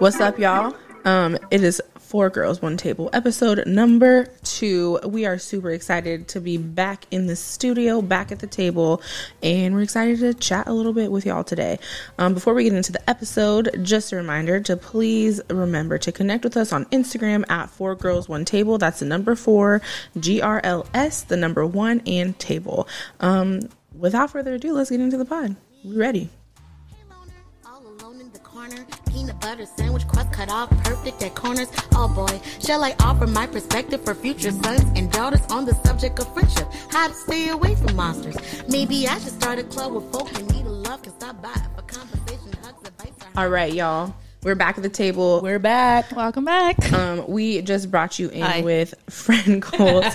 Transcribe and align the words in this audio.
What's 0.00 0.18
up, 0.18 0.38
y'all? 0.38 0.74
Um, 1.04 1.36
it 1.50 1.62
is 1.62 1.82
Four 1.98 2.30
Girls 2.30 2.62
One 2.62 2.78
Table 2.78 3.10
episode 3.12 3.66
number 3.66 4.28
two. 4.42 4.98
We 5.04 5.26
are 5.26 5.36
super 5.36 5.70
excited 5.72 6.26
to 6.28 6.40
be 6.40 6.56
back 6.56 7.04
in 7.10 7.26
the 7.26 7.36
studio, 7.36 8.00
back 8.00 8.32
at 8.32 8.38
the 8.38 8.46
table, 8.46 9.02
and 9.42 9.74
we're 9.74 9.82
excited 9.82 10.20
to 10.20 10.32
chat 10.32 10.68
a 10.68 10.72
little 10.72 10.94
bit 10.94 11.12
with 11.12 11.26
y'all 11.26 11.44
today. 11.44 11.78
Um, 12.18 12.32
before 12.32 12.54
we 12.54 12.64
get 12.64 12.72
into 12.72 12.92
the 12.92 13.10
episode, 13.10 13.78
just 13.82 14.10
a 14.12 14.16
reminder 14.16 14.58
to 14.60 14.76
please 14.78 15.38
remember 15.50 15.98
to 15.98 16.10
connect 16.10 16.44
with 16.44 16.56
us 16.56 16.72
on 16.72 16.86
Instagram 16.86 17.44
at 17.50 17.68
Four 17.68 17.94
Girls 17.94 18.26
One 18.26 18.46
Table. 18.46 18.78
That's 18.78 19.00
the 19.00 19.04
number 19.04 19.36
four, 19.36 19.82
G 20.18 20.40
R 20.40 20.62
L 20.64 20.86
S, 20.94 21.20
the 21.20 21.36
number 21.36 21.66
one, 21.66 22.00
and 22.06 22.38
table. 22.38 22.88
Um, 23.20 23.68
without 23.94 24.30
further 24.30 24.54
ado, 24.54 24.72
let's 24.72 24.88
get 24.88 25.00
into 25.00 25.18
the 25.18 25.26
pod. 25.26 25.56
We 25.84 25.94
ready? 25.94 26.30
Butter 29.40 29.66
sandwich 29.66 30.06
crust 30.06 30.32
cut 30.32 30.50
off 30.50 30.68
perfect 30.84 31.22
at 31.22 31.34
corners. 31.34 31.68
Oh 31.94 32.08
boy, 32.08 32.40
shall 32.60 32.84
I 32.84 32.94
offer 33.00 33.26
my 33.26 33.46
perspective 33.46 34.04
for 34.04 34.14
future 34.14 34.50
sons 34.50 34.84
and 34.94 35.10
daughters 35.10 35.40
on 35.50 35.64
the 35.64 35.74
subject 35.86 36.18
of 36.18 36.32
friendship? 36.34 36.68
How 36.90 37.08
to 37.08 37.14
stay 37.14 37.48
away 37.48 37.74
from 37.74 37.96
monsters? 37.96 38.36
Maybe 38.68 39.08
I 39.08 39.18
should 39.18 39.32
start 39.32 39.58
a 39.58 39.64
club 39.64 39.92
where 39.92 40.02
folk 40.12 40.38
in 40.38 40.46
need 40.48 40.66
of 40.66 40.72
love 40.72 41.02
can 41.02 41.12
stop 41.12 41.40
by 41.42 41.54
for 41.74 41.82
conversation, 41.82 42.52
hugs, 42.62 42.86
advice. 42.86 43.12
All 43.36 43.48
right, 43.48 43.72
y'all. 43.72 44.14
We're 44.42 44.54
back 44.54 44.78
at 44.78 44.82
the 44.82 44.88
table. 44.88 45.42
We're 45.42 45.58
back. 45.58 46.16
Welcome 46.16 46.46
back. 46.46 46.90
Um, 46.94 47.26
we 47.28 47.60
just 47.60 47.90
brought 47.90 48.18
you 48.18 48.30
in 48.30 48.40
Hi. 48.40 48.62
with 48.62 48.94
Friend 49.10 49.60
Goals, 49.60 50.06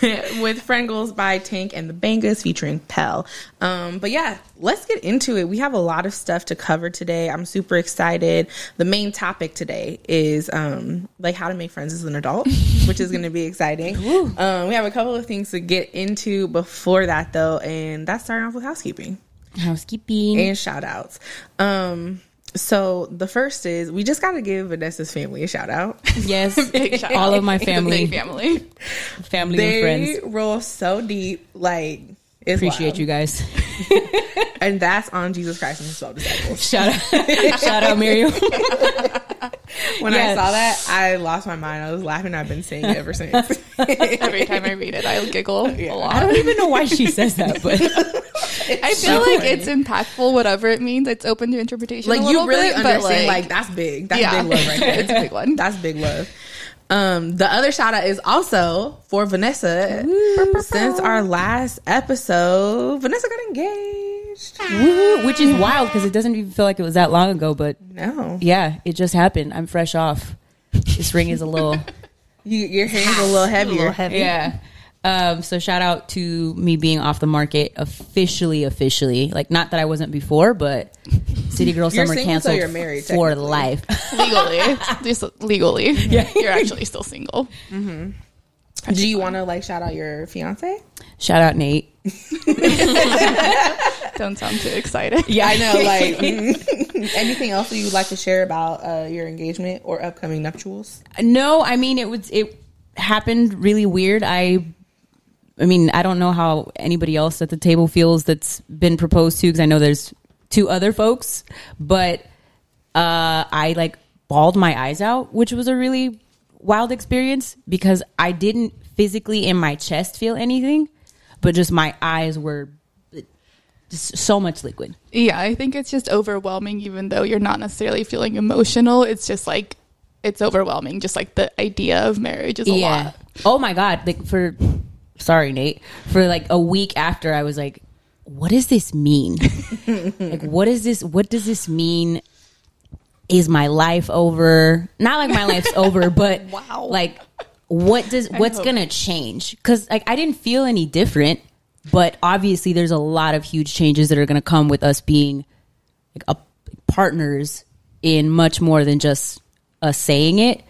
with 0.40 0.62
Friend 0.62 0.86
Goals 0.86 1.10
by 1.10 1.38
Tank 1.38 1.72
and 1.74 1.90
the 1.90 1.94
Bangas 1.94 2.42
featuring 2.44 2.78
Pell. 2.78 3.26
Um, 3.60 3.98
but 3.98 4.12
yeah, 4.12 4.38
let's 4.60 4.86
get 4.86 5.02
into 5.02 5.36
it. 5.36 5.48
We 5.48 5.58
have 5.58 5.74
a 5.74 5.80
lot 5.80 6.06
of 6.06 6.14
stuff 6.14 6.44
to 6.46 6.54
cover 6.54 6.90
today. 6.90 7.28
I'm 7.28 7.44
super 7.44 7.76
excited. 7.76 8.46
The 8.76 8.84
main 8.84 9.10
topic 9.10 9.56
today 9.56 9.98
is 10.08 10.48
um, 10.52 11.08
like 11.18 11.34
how 11.34 11.48
to 11.48 11.54
make 11.54 11.72
friends 11.72 11.92
as 11.92 12.04
an 12.04 12.14
adult, 12.14 12.46
which 12.86 13.00
is 13.00 13.10
going 13.10 13.24
to 13.24 13.30
be 13.30 13.42
exciting. 13.46 13.96
Um, 14.38 14.68
we 14.68 14.74
have 14.74 14.84
a 14.84 14.92
couple 14.92 15.16
of 15.16 15.26
things 15.26 15.50
to 15.50 15.58
get 15.58 15.90
into 15.90 16.46
before 16.46 17.06
that 17.06 17.32
though, 17.32 17.58
and 17.58 18.06
that's 18.06 18.22
starting 18.22 18.46
off 18.46 18.54
with 18.54 18.62
housekeeping 18.62 19.18
Housekeeping. 19.58 20.38
and 20.40 20.56
shout 20.56 20.84
outs. 20.84 21.18
Um, 21.58 22.20
so 22.54 23.06
the 23.06 23.26
first 23.26 23.64
is 23.66 23.90
we 23.90 24.04
just 24.04 24.20
got 24.20 24.32
to 24.32 24.42
give 24.42 24.68
Vanessa's 24.68 25.12
family 25.12 25.42
a 25.42 25.48
shout 25.48 25.70
out. 25.70 26.00
yes. 26.20 26.54
Shout 27.00 27.12
All 27.12 27.32
out. 27.32 27.38
of 27.38 27.44
my 27.44 27.58
family, 27.58 28.06
big 28.06 28.10
family. 28.18 28.58
family 29.24 29.56
they 29.56 29.74
and 29.74 29.82
friends. 29.82 30.20
They 30.20 30.28
roll 30.28 30.60
so 30.60 31.00
deep, 31.00 31.46
like 31.54 32.00
it's 32.44 32.58
Appreciate 32.60 32.88
wild. 32.88 32.98
you 32.98 33.06
guys. 33.06 33.42
and 34.60 34.80
that's 34.80 35.08
on 35.10 35.32
Jesus 35.32 35.58
Christ 35.58 35.80
and 35.80 35.88
His 35.88 35.98
Twelve 35.98 36.16
Disciples. 36.16 36.68
Shout 36.68 36.88
out, 36.88 37.60
shout 37.60 37.82
out, 37.82 37.98
Miriam. 37.98 38.32
When 40.00 40.12
I 40.14 40.34
saw 40.34 40.50
that, 40.50 40.84
I 40.88 41.16
lost 41.16 41.46
my 41.46 41.56
mind. 41.56 41.82
I 41.82 41.92
was 41.92 42.02
laughing. 42.04 42.34
I've 42.34 42.48
been 42.48 42.62
saying 42.62 42.84
it 42.84 42.96
ever 42.96 43.12
since. 43.14 43.32
Every 43.78 44.44
time 44.44 44.64
I 44.64 44.72
read 44.72 44.94
it, 44.94 45.06
I 45.06 45.24
giggle 45.24 45.66
a 45.66 45.94
lot. 45.94 46.14
I 46.14 46.20
don't 46.20 46.36
even 46.36 46.56
know 46.58 46.68
why 46.68 46.84
she 46.84 47.06
says 47.06 47.36
that, 47.36 47.62
but 47.62 47.80
I 47.80 48.94
feel 48.94 49.20
like 49.20 49.44
it's 49.44 49.66
impactful, 49.66 50.32
whatever 50.32 50.68
it 50.68 50.82
means. 50.82 51.08
It's 51.08 51.24
open 51.24 51.50
to 51.52 51.58
interpretation. 51.58 52.10
like 52.10 52.20
a 52.20 52.24
you 52.24 52.46
really 52.46 52.68
bit, 52.68 52.82
but, 52.82 52.86
understand. 52.96 53.26
Like, 53.26 53.48
that's 53.48 53.70
big. 53.70 54.08
That's 54.08 54.20
Yeah. 54.20 54.42
big 54.42 54.50
love 54.50 54.66
right 54.66 54.80
there. 54.80 55.00
it's 55.00 55.10
a 55.10 55.20
big 55.20 55.32
one. 55.32 55.56
That's 55.56 55.76
big 55.76 55.96
love. 55.96 56.28
Um, 56.92 57.36
the 57.36 57.50
other 57.50 57.72
shout 57.72 57.94
out 57.94 58.04
is 58.04 58.20
also 58.24 58.98
for 59.08 59.24
Vanessa. 59.24 60.04
Since 60.60 61.00
our 61.00 61.22
last 61.22 61.78
episode, 61.86 63.00
Vanessa 63.00 63.28
got 63.28 63.40
engaged. 63.48 64.58
Woohoo, 64.58 65.24
which 65.24 65.40
is 65.40 65.54
wild 65.58 65.88
because 65.88 66.04
it 66.04 66.12
doesn't 66.12 66.34
even 66.36 66.50
feel 66.50 66.64
like 66.66 66.78
it 66.78 66.82
was 66.82 66.94
that 66.94 67.10
long 67.10 67.30
ago. 67.30 67.54
But 67.54 67.76
No, 67.80 68.38
yeah, 68.42 68.80
it 68.84 68.94
just 68.94 69.14
happened. 69.14 69.54
I'm 69.54 69.66
fresh 69.66 69.94
off. 69.94 70.34
This 70.72 71.14
ring 71.14 71.30
is 71.30 71.40
a 71.40 71.46
little, 71.46 71.76
you, 72.44 72.58
your 72.66 72.86
hands 72.88 73.18
a 73.20 73.24
little 73.24 73.46
heavier. 73.46 73.90
heavy. 73.90 74.18
Yeah. 74.18 74.58
Um, 75.04 75.42
so 75.42 75.58
shout 75.58 75.82
out 75.82 76.10
to 76.10 76.54
me 76.54 76.76
being 76.76 77.00
off 77.00 77.18
the 77.18 77.26
market 77.26 77.72
officially, 77.76 78.64
officially. 78.64 79.30
Like 79.30 79.50
not 79.50 79.72
that 79.72 79.80
I 79.80 79.84
wasn't 79.84 80.12
before, 80.12 80.54
but 80.54 80.96
City 81.50 81.72
Girl 81.72 81.92
You're 81.92 82.06
Summer 82.06 82.22
canceled 82.22 82.56
you're 82.56 82.68
married, 82.68 83.04
for 83.04 83.34
life. 83.34 83.82
legally, 84.12 84.76
just 85.02 85.42
legally. 85.42 85.90
Yeah, 85.90 86.30
you're 86.36 86.52
actually 86.52 86.84
still 86.84 87.02
single. 87.02 87.48
Do 87.70 89.08
you 89.08 89.18
want 89.18 89.36
to 89.36 89.44
like 89.44 89.62
shout 89.62 89.82
out 89.82 89.94
your 89.94 90.26
fiance? 90.26 90.80
shout 91.18 91.40
out 91.40 91.56
Nate. 91.56 91.88
Don't 94.16 94.36
sound 94.36 94.58
too 94.58 94.68
excited. 94.68 95.28
Yeah, 95.28 95.46
I 95.46 95.56
know. 95.56 95.72
Like, 95.82 96.16
mm, 96.18 97.10
anything 97.14 97.50
else 97.50 97.70
that 97.70 97.76
you'd 97.76 97.92
like 97.92 98.08
to 98.08 98.16
share 98.16 98.42
about 98.42 98.84
uh, 98.84 99.06
your 99.08 99.26
engagement 99.26 99.82
or 99.84 100.02
upcoming 100.02 100.42
nuptials? 100.42 101.02
No, 101.20 101.62
I 101.62 101.76
mean 101.76 101.98
it 101.98 102.08
was 102.08 102.28
it 102.30 102.60
happened 102.96 103.62
really 103.62 103.86
weird. 103.86 104.22
I 104.22 104.66
I 105.58 105.66
mean, 105.66 105.90
I 105.90 106.02
don't 106.02 106.18
know 106.18 106.32
how 106.32 106.72
anybody 106.76 107.16
else 107.16 107.42
at 107.42 107.50
the 107.50 107.56
table 107.56 107.88
feels 107.88 108.24
that's 108.24 108.60
been 108.62 108.96
proposed 108.96 109.40
to 109.40 109.48
because 109.48 109.60
I 109.60 109.66
know 109.66 109.78
there's 109.78 110.14
two 110.50 110.68
other 110.68 110.92
folks, 110.92 111.44
but 111.78 112.20
uh 112.94 113.44
I 113.50 113.74
like 113.76 113.98
bawled 114.28 114.56
my 114.56 114.78
eyes 114.80 115.00
out, 115.00 115.32
which 115.32 115.52
was 115.52 115.68
a 115.68 115.76
really 115.76 116.20
wild 116.58 116.92
experience 116.92 117.56
because 117.68 118.02
I 118.18 118.32
didn't 118.32 118.72
physically 118.96 119.46
in 119.46 119.56
my 119.56 119.74
chest 119.74 120.16
feel 120.18 120.36
anything, 120.36 120.88
but 121.40 121.54
just 121.54 121.72
my 121.72 121.94
eyes 122.00 122.38
were 122.38 122.70
just 123.90 124.16
so 124.16 124.40
much 124.40 124.64
liquid. 124.64 124.96
Yeah, 125.12 125.38
I 125.38 125.54
think 125.54 125.74
it's 125.74 125.90
just 125.90 126.08
overwhelming, 126.08 126.80
even 126.80 127.10
though 127.10 127.24
you're 127.24 127.38
not 127.38 127.60
necessarily 127.60 128.04
feeling 128.04 128.36
emotional. 128.36 129.02
It's 129.02 129.26
just 129.26 129.46
like 129.46 129.76
it's 130.22 130.40
overwhelming. 130.40 131.00
Just 131.00 131.14
like 131.14 131.34
the 131.34 131.52
idea 131.60 132.08
of 132.08 132.18
marriage 132.18 132.58
is 132.58 132.68
a 132.68 132.72
lot. 132.72 133.16
Oh 133.44 133.58
my 133.58 133.74
god! 133.74 134.00
Like 134.06 134.24
for 134.24 134.56
sorry, 135.22 135.52
Nate. 135.52 135.80
For 136.08 136.26
like 136.26 136.46
a 136.50 136.58
week 136.58 136.96
after, 136.96 137.32
I 137.32 137.42
was 137.42 137.56
like, 137.56 137.82
"What 138.24 138.50
does 138.50 138.66
this 138.66 138.92
mean? 138.94 139.36
like, 140.18 140.42
what 140.42 140.68
is 140.68 140.84
this? 140.84 141.02
What 141.02 141.30
does 141.30 141.46
this 141.46 141.68
mean? 141.68 142.20
Is 143.28 143.48
my 143.48 143.68
life 143.68 144.10
over? 144.10 144.88
Not 144.98 145.18
like 145.18 145.30
my 145.30 145.46
life's 145.46 145.72
over, 145.74 146.10
but 146.22 146.42
Wow. 146.44 146.86
Like, 146.90 147.18
what 147.68 148.08
does 148.10 148.28
what's 148.30 148.60
gonna 148.60 148.86
change? 148.86 149.56
Because 149.56 149.88
like 149.88 150.02
I 150.08 150.16
didn't 150.16 150.36
feel 150.36 150.64
any 150.64 150.84
different, 150.84 151.40
but 151.90 152.16
obviously 152.22 152.74
there's 152.74 152.90
a 152.90 152.98
lot 152.98 153.34
of 153.34 153.44
huge 153.44 153.72
changes 153.72 154.10
that 154.10 154.18
are 154.18 154.26
gonna 154.26 154.42
come 154.42 154.68
with 154.68 154.82
us 154.82 155.00
being 155.00 155.46
like 156.14 156.24
a, 156.28 156.36
partners 156.86 157.64
in 158.02 158.28
much 158.28 158.60
more 158.60 158.84
than 158.84 158.98
just 158.98 159.40
us 159.80 159.96
saying 159.96 160.38
it. 160.38 160.62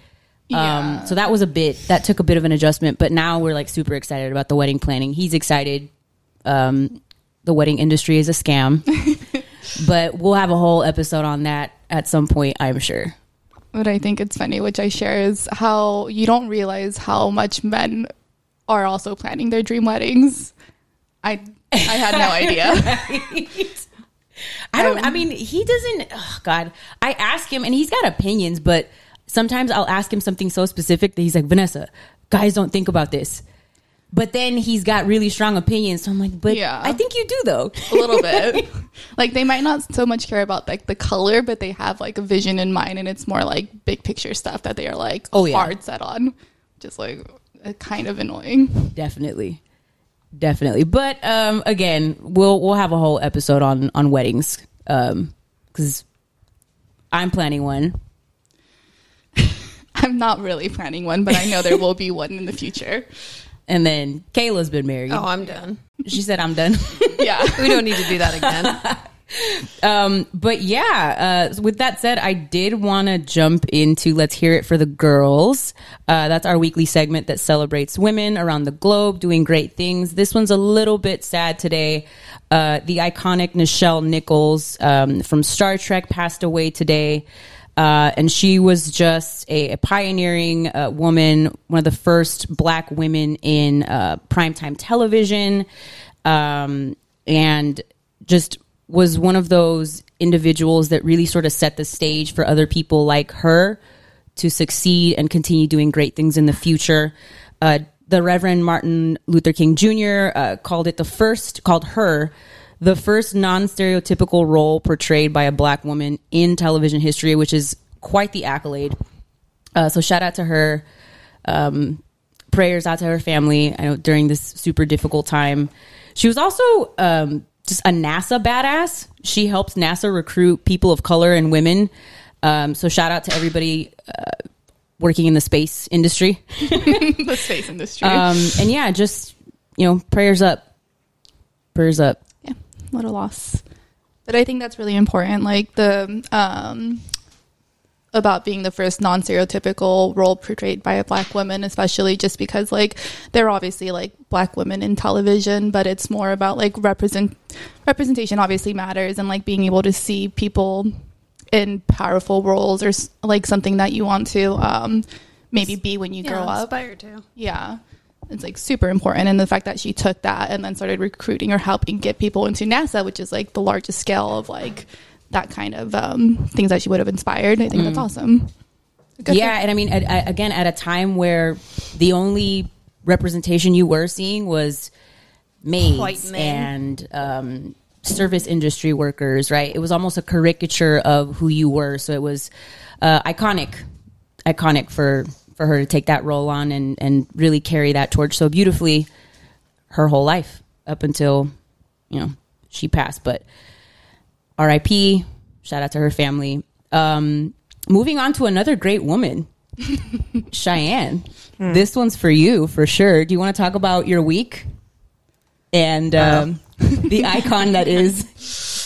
Yeah. 0.48 0.78
Um, 1.00 1.06
so 1.06 1.14
that 1.14 1.30
was 1.30 1.40
a 1.40 1.46
bit 1.46 1.78
that 1.88 2.04
took 2.04 2.20
a 2.20 2.22
bit 2.22 2.36
of 2.36 2.44
an 2.44 2.52
adjustment, 2.52 2.98
but 2.98 3.10
now 3.12 3.38
we're 3.38 3.54
like 3.54 3.68
super 3.68 3.94
excited 3.94 4.32
about 4.32 4.48
the 4.48 4.56
wedding 4.56 4.78
planning. 4.78 5.12
He's 5.12 5.34
excited. 5.34 5.88
Um, 6.44 7.00
the 7.44 7.54
wedding 7.54 7.78
industry 7.78 8.18
is 8.18 8.28
a 8.28 8.32
scam, 8.32 8.82
but 9.86 10.18
we'll 10.18 10.34
have 10.34 10.50
a 10.50 10.56
whole 10.56 10.82
episode 10.82 11.24
on 11.24 11.44
that 11.44 11.72
at 11.90 12.08
some 12.08 12.26
point, 12.26 12.56
I'm 12.60 12.78
sure. 12.78 13.14
what 13.72 13.86
I 13.86 13.98
think 13.98 14.20
it's 14.20 14.36
funny, 14.36 14.60
which 14.60 14.78
I 14.78 14.88
share, 14.88 15.22
is 15.22 15.48
how 15.52 16.08
you 16.08 16.26
don't 16.26 16.48
realize 16.48 16.96
how 16.96 17.30
much 17.30 17.64
men 17.64 18.06
are 18.68 18.84
also 18.84 19.14
planning 19.14 19.50
their 19.50 19.62
dream 19.62 19.84
weddings. 19.84 20.54
I 21.24 21.40
I 21.72 21.76
had 21.76 22.18
no 22.18 22.28
idea. 22.28 22.72
I 24.74 24.82
don't. 24.82 24.98
I 24.98 25.10
mean, 25.10 25.30
he 25.30 25.64
doesn't. 25.64 26.08
Oh 26.12 26.38
God, 26.42 26.72
I 27.00 27.12
ask 27.12 27.48
him, 27.48 27.64
and 27.64 27.74
he's 27.74 27.90
got 27.90 28.06
opinions, 28.06 28.60
but 28.60 28.88
sometimes 29.32 29.70
I'll 29.70 29.88
ask 29.88 30.12
him 30.12 30.20
something 30.20 30.50
so 30.50 30.66
specific 30.66 31.14
that 31.14 31.22
he's 31.22 31.34
like, 31.34 31.46
Vanessa, 31.46 31.88
guys 32.30 32.54
don't 32.54 32.70
think 32.72 32.88
about 32.88 33.10
this. 33.10 33.42
But 34.14 34.34
then 34.34 34.58
he's 34.58 34.84
got 34.84 35.06
really 35.06 35.30
strong 35.30 35.56
opinions. 35.56 36.02
So 36.02 36.10
I'm 36.10 36.18
like, 36.18 36.38
but 36.38 36.54
Yeah. 36.54 36.78
I 36.84 36.92
think 36.92 37.14
you 37.14 37.26
do 37.26 37.40
though. 37.46 37.72
a 37.90 37.94
little 37.94 38.20
bit. 38.20 38.68
like 39.16 39.32
they 39.32 39.42
might 39.44 39.62
not 39.62 39.94
so 39.94 40.04
much 40.04 40.28
care 40.28 40.42
about 40.42 40.68
like 40.68 40.84
the 40.86 40.94
color, 40.94 41.40
but 41.40 41.60
they 41.60 41.72
have 41.72 41.98
like 41.98 42.18
a 42.18 42.22
vision 42.22 42.58
in 42.58 42.74
mind, 42.74 42.98
and 42.98 43.08
it's 43.08 43.26
more 43.26 43.42
like 43.42 43.84
big 43.86 44.02
picture 44.04 44.34
stuff 44.34 44.62
that 44.64 44.76
they 44.76 44.86
are 44.86 44.96
like 44.96 45.28
Oh, 45.32 45.46
yeah. 45.46 45.56
hard 45.56 45.82
set 45.82 46.02
on. 46.02 46.34
Just 46.78 46.98
like 46.98 47.26
uh, 47.64 47.72
kind 47.74 48.06
of 48.06 48.18
annoying. 48.18 48.66
definitely 48.94 49.62
definitely 50.38 50.82
but 50.82 51.18
um 51.22 51.62
again 51.66 52.16
we'll 52.20 52.58
we'll 52.60 52.72
have 52.72 52.90
a 52.90 52.96
whole 52.96 53.20
episode 53.20 53.60
on 53.60 53.90
on 53.94 54.10
weddings 54.10 54.66
um 54.86 55.32
because 55.66 56.04
i'm 57.12 57.30
planning 57.30 57.62
one 57.62 57.94
I'm 60.02 60.18
not 60.18 60.40
really 60.40 60.68
planning 60.68 61.04
one, 61.04 61.24
but 61.24 61.36
I 61.36 61.44
know 61.46 61.62
there 61.62 61.78
will 61.78 61.94
be 61.94 62.10
one 62.10 62.32
in 62.32 62.44
the 62.46 62.52
future. 62.52 63.06
and 63.68 63.86
then 63.86 64.24
kayla's 64.34 64.70
been 64.70 64.86
married 64.86 65.12
Oh, 65.12 65.22
I'm 65.24 65.44
done. 65.44 65.78
she 66.06 66.20
said 66.22 66.40
i'm 66.40 66.52
done 66.54 66.74
Yeah. 67.18 67.40
We 67.60 67.68
don't 67.68 67.84
need 67.84 67.96
to 67.96 68.04
do 68.08 68.18
that 68.18 68.34
again. 68.34 68.98
um 69.82 70.26
but 70.34 70.60
yeah 70.60 71.48
uh 71.56 71.62
with 71.62 71.78
that 71.78 72.00
said 72.00 72.18
i 72.18 72.34
did 72.34 72.74
want 72.74 73.08
to 73.08 73.16
jump 73.18 73.64
into 73.72 74.14
let's 74.14 74.34
hear 74.34 74.52
it 74.52 74.66
for 74.66 74.76
the 74.76 74.84
girls 74.84 75.72
uh 76.08 76.28
that's 76.28 76.44
our 76.44 76.58
weekly 76.58 76.84
segment 76.84 77.28
that 77.28 77.40
celebrates 77.40 77.98
women 77.98 78.36
around 78.36 78.64
the 78.64 78.70
globe 78.72 79.20
doing 79.20 79.42
great 79.42 79.74
things 79.74 80.14
this 80.16 80.34
one's 80.34 80.50
a 80.50 80.56
little 80.58 80.98
bit 80.98 81.24
sad 81.24 81.58
today 81.58 82.04
uh 82.50 82.80
the 82.84 82.98
iconic 82.98 83.52
nichelle 83.52 84.04
nichols 84.04 84.76
um 84.80 85.22
from 85.22 85.42
star 85.42 85.78
trek 85.78 86.10
passed 86.10 86.42
away 86.42 86.70
today 86.70 87.24
Uh, 87.76 88.12
and 88.16 88.30
she 88.30 88.58
was 88.58 88.90
just 88.90 89.48
a, 89.48 89.70
a 89.70 89.76
pioneering 89.78 90.68
uh, 90.68 90.90
woman, 90.90 91.56
one 91.68 91.78
of 91.78 91.84
the 91.84 91.90
first 91.90 92.54
black 92.54 92.90
women 92.90 93.36
in 93.36 93.82
uh, 93.84 94.16
primetime 94.28 94.74
television, 94.76 95.64
um, 96.24 96.94
and 97.26 97.80
just 98.26 98.58
was 98.88 99.18
one 99.18 99.36
of 99.36 99.48
those 99.48 100.02
individuals 100.20 100.90
that 100.90 101.02
really 101.04 101.24
sort 101.24 101.46
of 101.46 101.52
set 101.52 101.78
the 101.78 101.84
stage 101.84 102.34
for 102.34 102.46
other 102.46 102.66
people 102.66 103.06
like 103.06 103.32
her 103.32 103.80
to 104.36 104.50
succeed 104.50 105.14
and 105.16 105.30
continue 105.30 105.66
doing 105.66 105.90
great 105.90 106.14
things 106.14 106.36
in 106.36 106.44
the 106.44 106.52
future. 106.52 107.14
Uh, 107.62 107.78
the 108.08 108.22
Reverend 108.22 108.64
Martin 108.64 109.18
Luther 109.26 109.52
King 109.54 109.76
Jr. 109.76 110.30
Uh, 110.34 110.56
called 110.62 110.86
it 110.86 110.98
the 110.98 111.04
first, 111.04 111.64
called 111.64 111.84
her 111.84 112.32
the 112.82 112.96
first 112.96 113.32
non 113.32 113.64
stereotypical 113.64 114.44
role 114.44 114.80
portrayed 114.80 115.32
by 115.32 115.44
a 115.44 115.52
black 115.52 115.84
woman 115.84 116.18
in 116.32 116.56
television 116.56 117.00
history, 117.00 117.36
which 117.36 117.52
is 117.52 117.76
quite 118.00 118.32
the 118.32 118.46
accolade. 118.46 118.92
Uh, 119.72 119.88
so 119.88 120.00
shout 120.00 120.24
out 120.24 120.34
to 120.34 120.44
her. 120.44 120.84
Um, 121.44 122.02
prayers 122.50 122.84
out 122.84 122.98
to 122.98 123.04
her 123.04 123.20
family. 123.20 123.72
I 123.78 123.84
know 123.84 123.96
during 123.96 124.26
this 124.26 124.40
super 124.40 124.84
difficult 124.84 125.26
time. 125.26 125.70
She 126.14 126.26
was 126.26 126.36
also 126.36 126.92
um, 126.98 127.46
just 127.68 127.82
a 127.82 127.90
NASA 127.90 128.42
badass. 128.42 129.06
She 129.22 129.46
helped 129.46 129.76
NASA 129.76 130.12
recruit 130.12 130.64
people 130.64 130.90
of 130.90 131.04
color 131.04 131.32
and 131.34 131.52
women. 131.52 131.88
Um, 132.42 132.74
so 132.74 132.88
shout 132.88 133.12
out 133.12 133.24
to 133.24 133.34
everybody 133.34 133.94
uh, 134.08 134.48
working 134.98 135.26
in 135.26 135.34
the 135.34 135.40
space 135.40 135.88
industry. 135.92 136.42
the 136.58 137.36
space 137.38 137.68
industry. 137.68 138.08
Um, 138.08 138.36
and 138.58 138.68
yeah, 138.68 138.90
just 138.90 139.36
you 139.76 139.86
know, 139.86 140.02
prayers 140.10 140.42
up, 140.42 140.76
prayers 141.74 142.00
up. 142.00 142.24
Yeah, 142.92 142.96
what 142.96 143.04
a 143.04 143.10
loss. 143.10 143.62
But 144.24 144.36
I 144.36 144.44
think 144.44 144.60
that's 144.60 144.78
really 144.78 144.96
important. 144.96 145.42
Like 145.42 145.74
the 145.74 146.24
um, 146.30 147.00
about 148.14 148.44
being 148.44 148.62
the 148.62 148.70
first 148.70 149.00
non-stereotypical 149.00 150.14
role 150.14 150.36
portrayed 150.36 150.82
by 150.82 150.94
a 150.94 151.04
black 151.04 151.34
woman, 151.34 151.64
especially 151.64 152.16
just 152.16 152.38
because 152.38 152.70
like 152.70 152.98
there 153.32 153.46
are 153.46 153.50
obviously 153.50 153.90
like 153.90 154.12
black 154.28 154.56
women 154.56 154.82
in 154.82 154.96
television, 154.96 155.70
but 155.70 155.86
it's 155.86 156.10
more 156.10 156.30
about 156.30 156.56
like 156.56 156.76
represent 156.78 157.36
representation. 157.86 158.38
Obviously 158.38 158.74
matters, 158.74 159.18
and 159.18 159.28
like 159.28 159.44
being 159.44 159.64
able 159.64 159.82
to 159.82 159.92
see 159.92 160.28
people 160.28 160.92
in 161.50 161.80
powerful 161.80 162.42
roles 162.42 162.82
or 162.82 162.92
like 163.22 163.46
something 163.46 163.78
that 163.78 163.92
you 163.92 164.04
want 164.04 164.26
to 164.28 164.52
um, 164.54 165.04
maybe 165.50 165.76
be 165.76 165.98
when 165.98 166.14
you 166.14 166.22
grow 166.22 166.42
up. 166.42 166.64
Aspire 166.64 166.96
to. 166.96 167.22
Yeah. 167.34 167.78
It's 168.32 168.42
like 168.42 168.58
super 168.58 168.88
important. 168.88 169.28
And 169.28 169.38
the 169.38 169.46
fact 169.46 169.66
that 169.66 169.78
she 169.78 169.92
took 169.92 170.22
that 170.22 170.50
and 170.50 170.64
then 170.64 170.74
started 170.74 171.00
recruiting 171.00 171.52
or 171.52 171.58
helping 171.58 171.98
get 171.98 172.18
people 172.18 172.46
into 172.46 172.64
NASA, 172.64 173.04
which 173.04 173.20
is 173.20 173.30
like 173.32 173.52
the 173.52 173.60
largest 173.60 173.98
scale 173.98 174.38
of 174.38 174.48
like 174.48 174.86
that 175.30 175.50
kind 175.50 175.74
of 175.74 175.94
um, 175.94 176.36
things 176.48 176.70
that 176.70 176.82
she 176.82 176.88
would 176.88 176.98
have 176.98 177.08
inspired. 177.08 177.60
I 177.60 177.68
think 177.68 177.84
that's 177.84 177.98
awesome. 177.98 178.48
Good 179.22 179.36
yeah, 179.36 179.60
and 179.60 179.70
I 179.70 179.74
mean, 179.74 179.90
at, 179.90 180.02
at- 180.02 180.28
again, 180.28 180.52
at 180.52 180.66
a 180.66 180.72
time 180.72 181.16
where 181.16 181.56
the 181.96 182.12
only 182.14 182.68
representation 183.04 183.74
you 183.74 183.86
were 183.86 184.06
seeing 184.08 184.46
was 184.46 184.90
maids 185.62 185.98
White 185.98 186.30
men. 186.30 186.40
and 186.40 187.08
um, 187.12 187.74
service 188.02 188.46
industry 188.46 188.92
workers, 188.92 189.50
right? 189.50 189.74
It 189.74 189.78
was 189.78 189.92
almost 189.92 190.18
a 190.18 190.22
caricature 190.22 190.98
of 190.98 191.36
who 191.36 191.48
you 191.48 191.68
were. 191.70 191.98
So 191.98 192.12
it 192.12 192.22
was 192.22 192.50
uh, 193.00 193.22
iconic, 193.22 193.74
iconic 194.44 194.90
for 194.90 195.24
for 195.54 195.66
her 195.66 195.78
to 195.78 195.86
take 195.86 196.06
that 196.06 196.24
role 196.24 196.48
on 196.48 196.72
and 196.72 196.96
and 197.00 197.26
really 197.34 197.60
carry 197.60 197.92
that 197.92 198.10
torch 198.10 198.36
so 198.36 198.48
beautifully 198.48 199.06
her 199.88 200.08
whole 200.08 200.24
life 200.24 200.62
up 200.86 201.02
until 201.02 201.48
you 202.08 202.20
know 202.20 202.30
she 202.68 202.88
passed. 202.88 203.24
But 203.24 203.42
R.I.P. 204.58 205.24
Shout 205.62 205.82
out 205.82 205.92
to 205.92 205.98
her 205.98 206.10
family. 206.10 206.64
Um, 206.90 207.54
moving 207.88 208.18
on 208.18 208.32
to 208.34 208.46
another 208.46 208.76
great 208.76 209.02
woman, 209.02 209.46
Cheyenne. 210.52 211.24
This 211.58 211.94
one's 211.94 212.16
for 212.16 212.30
you 212.30 212.66
for 212.66 212.86
sure. 212.86 213.24
Do 213.24 213.32
you 213.32 213.38
want 213.38 213.54
to 213.54 213.62
talk 213.62 213.76
about 213.76 214.08
your 214.08 214.20
week 214.20 214.66
and 215.72 216.12
um, 216.14 216.60
the 216.78 217.24
icon 217.24 217.72
that 217.72 217.86
is? 217.86 218.78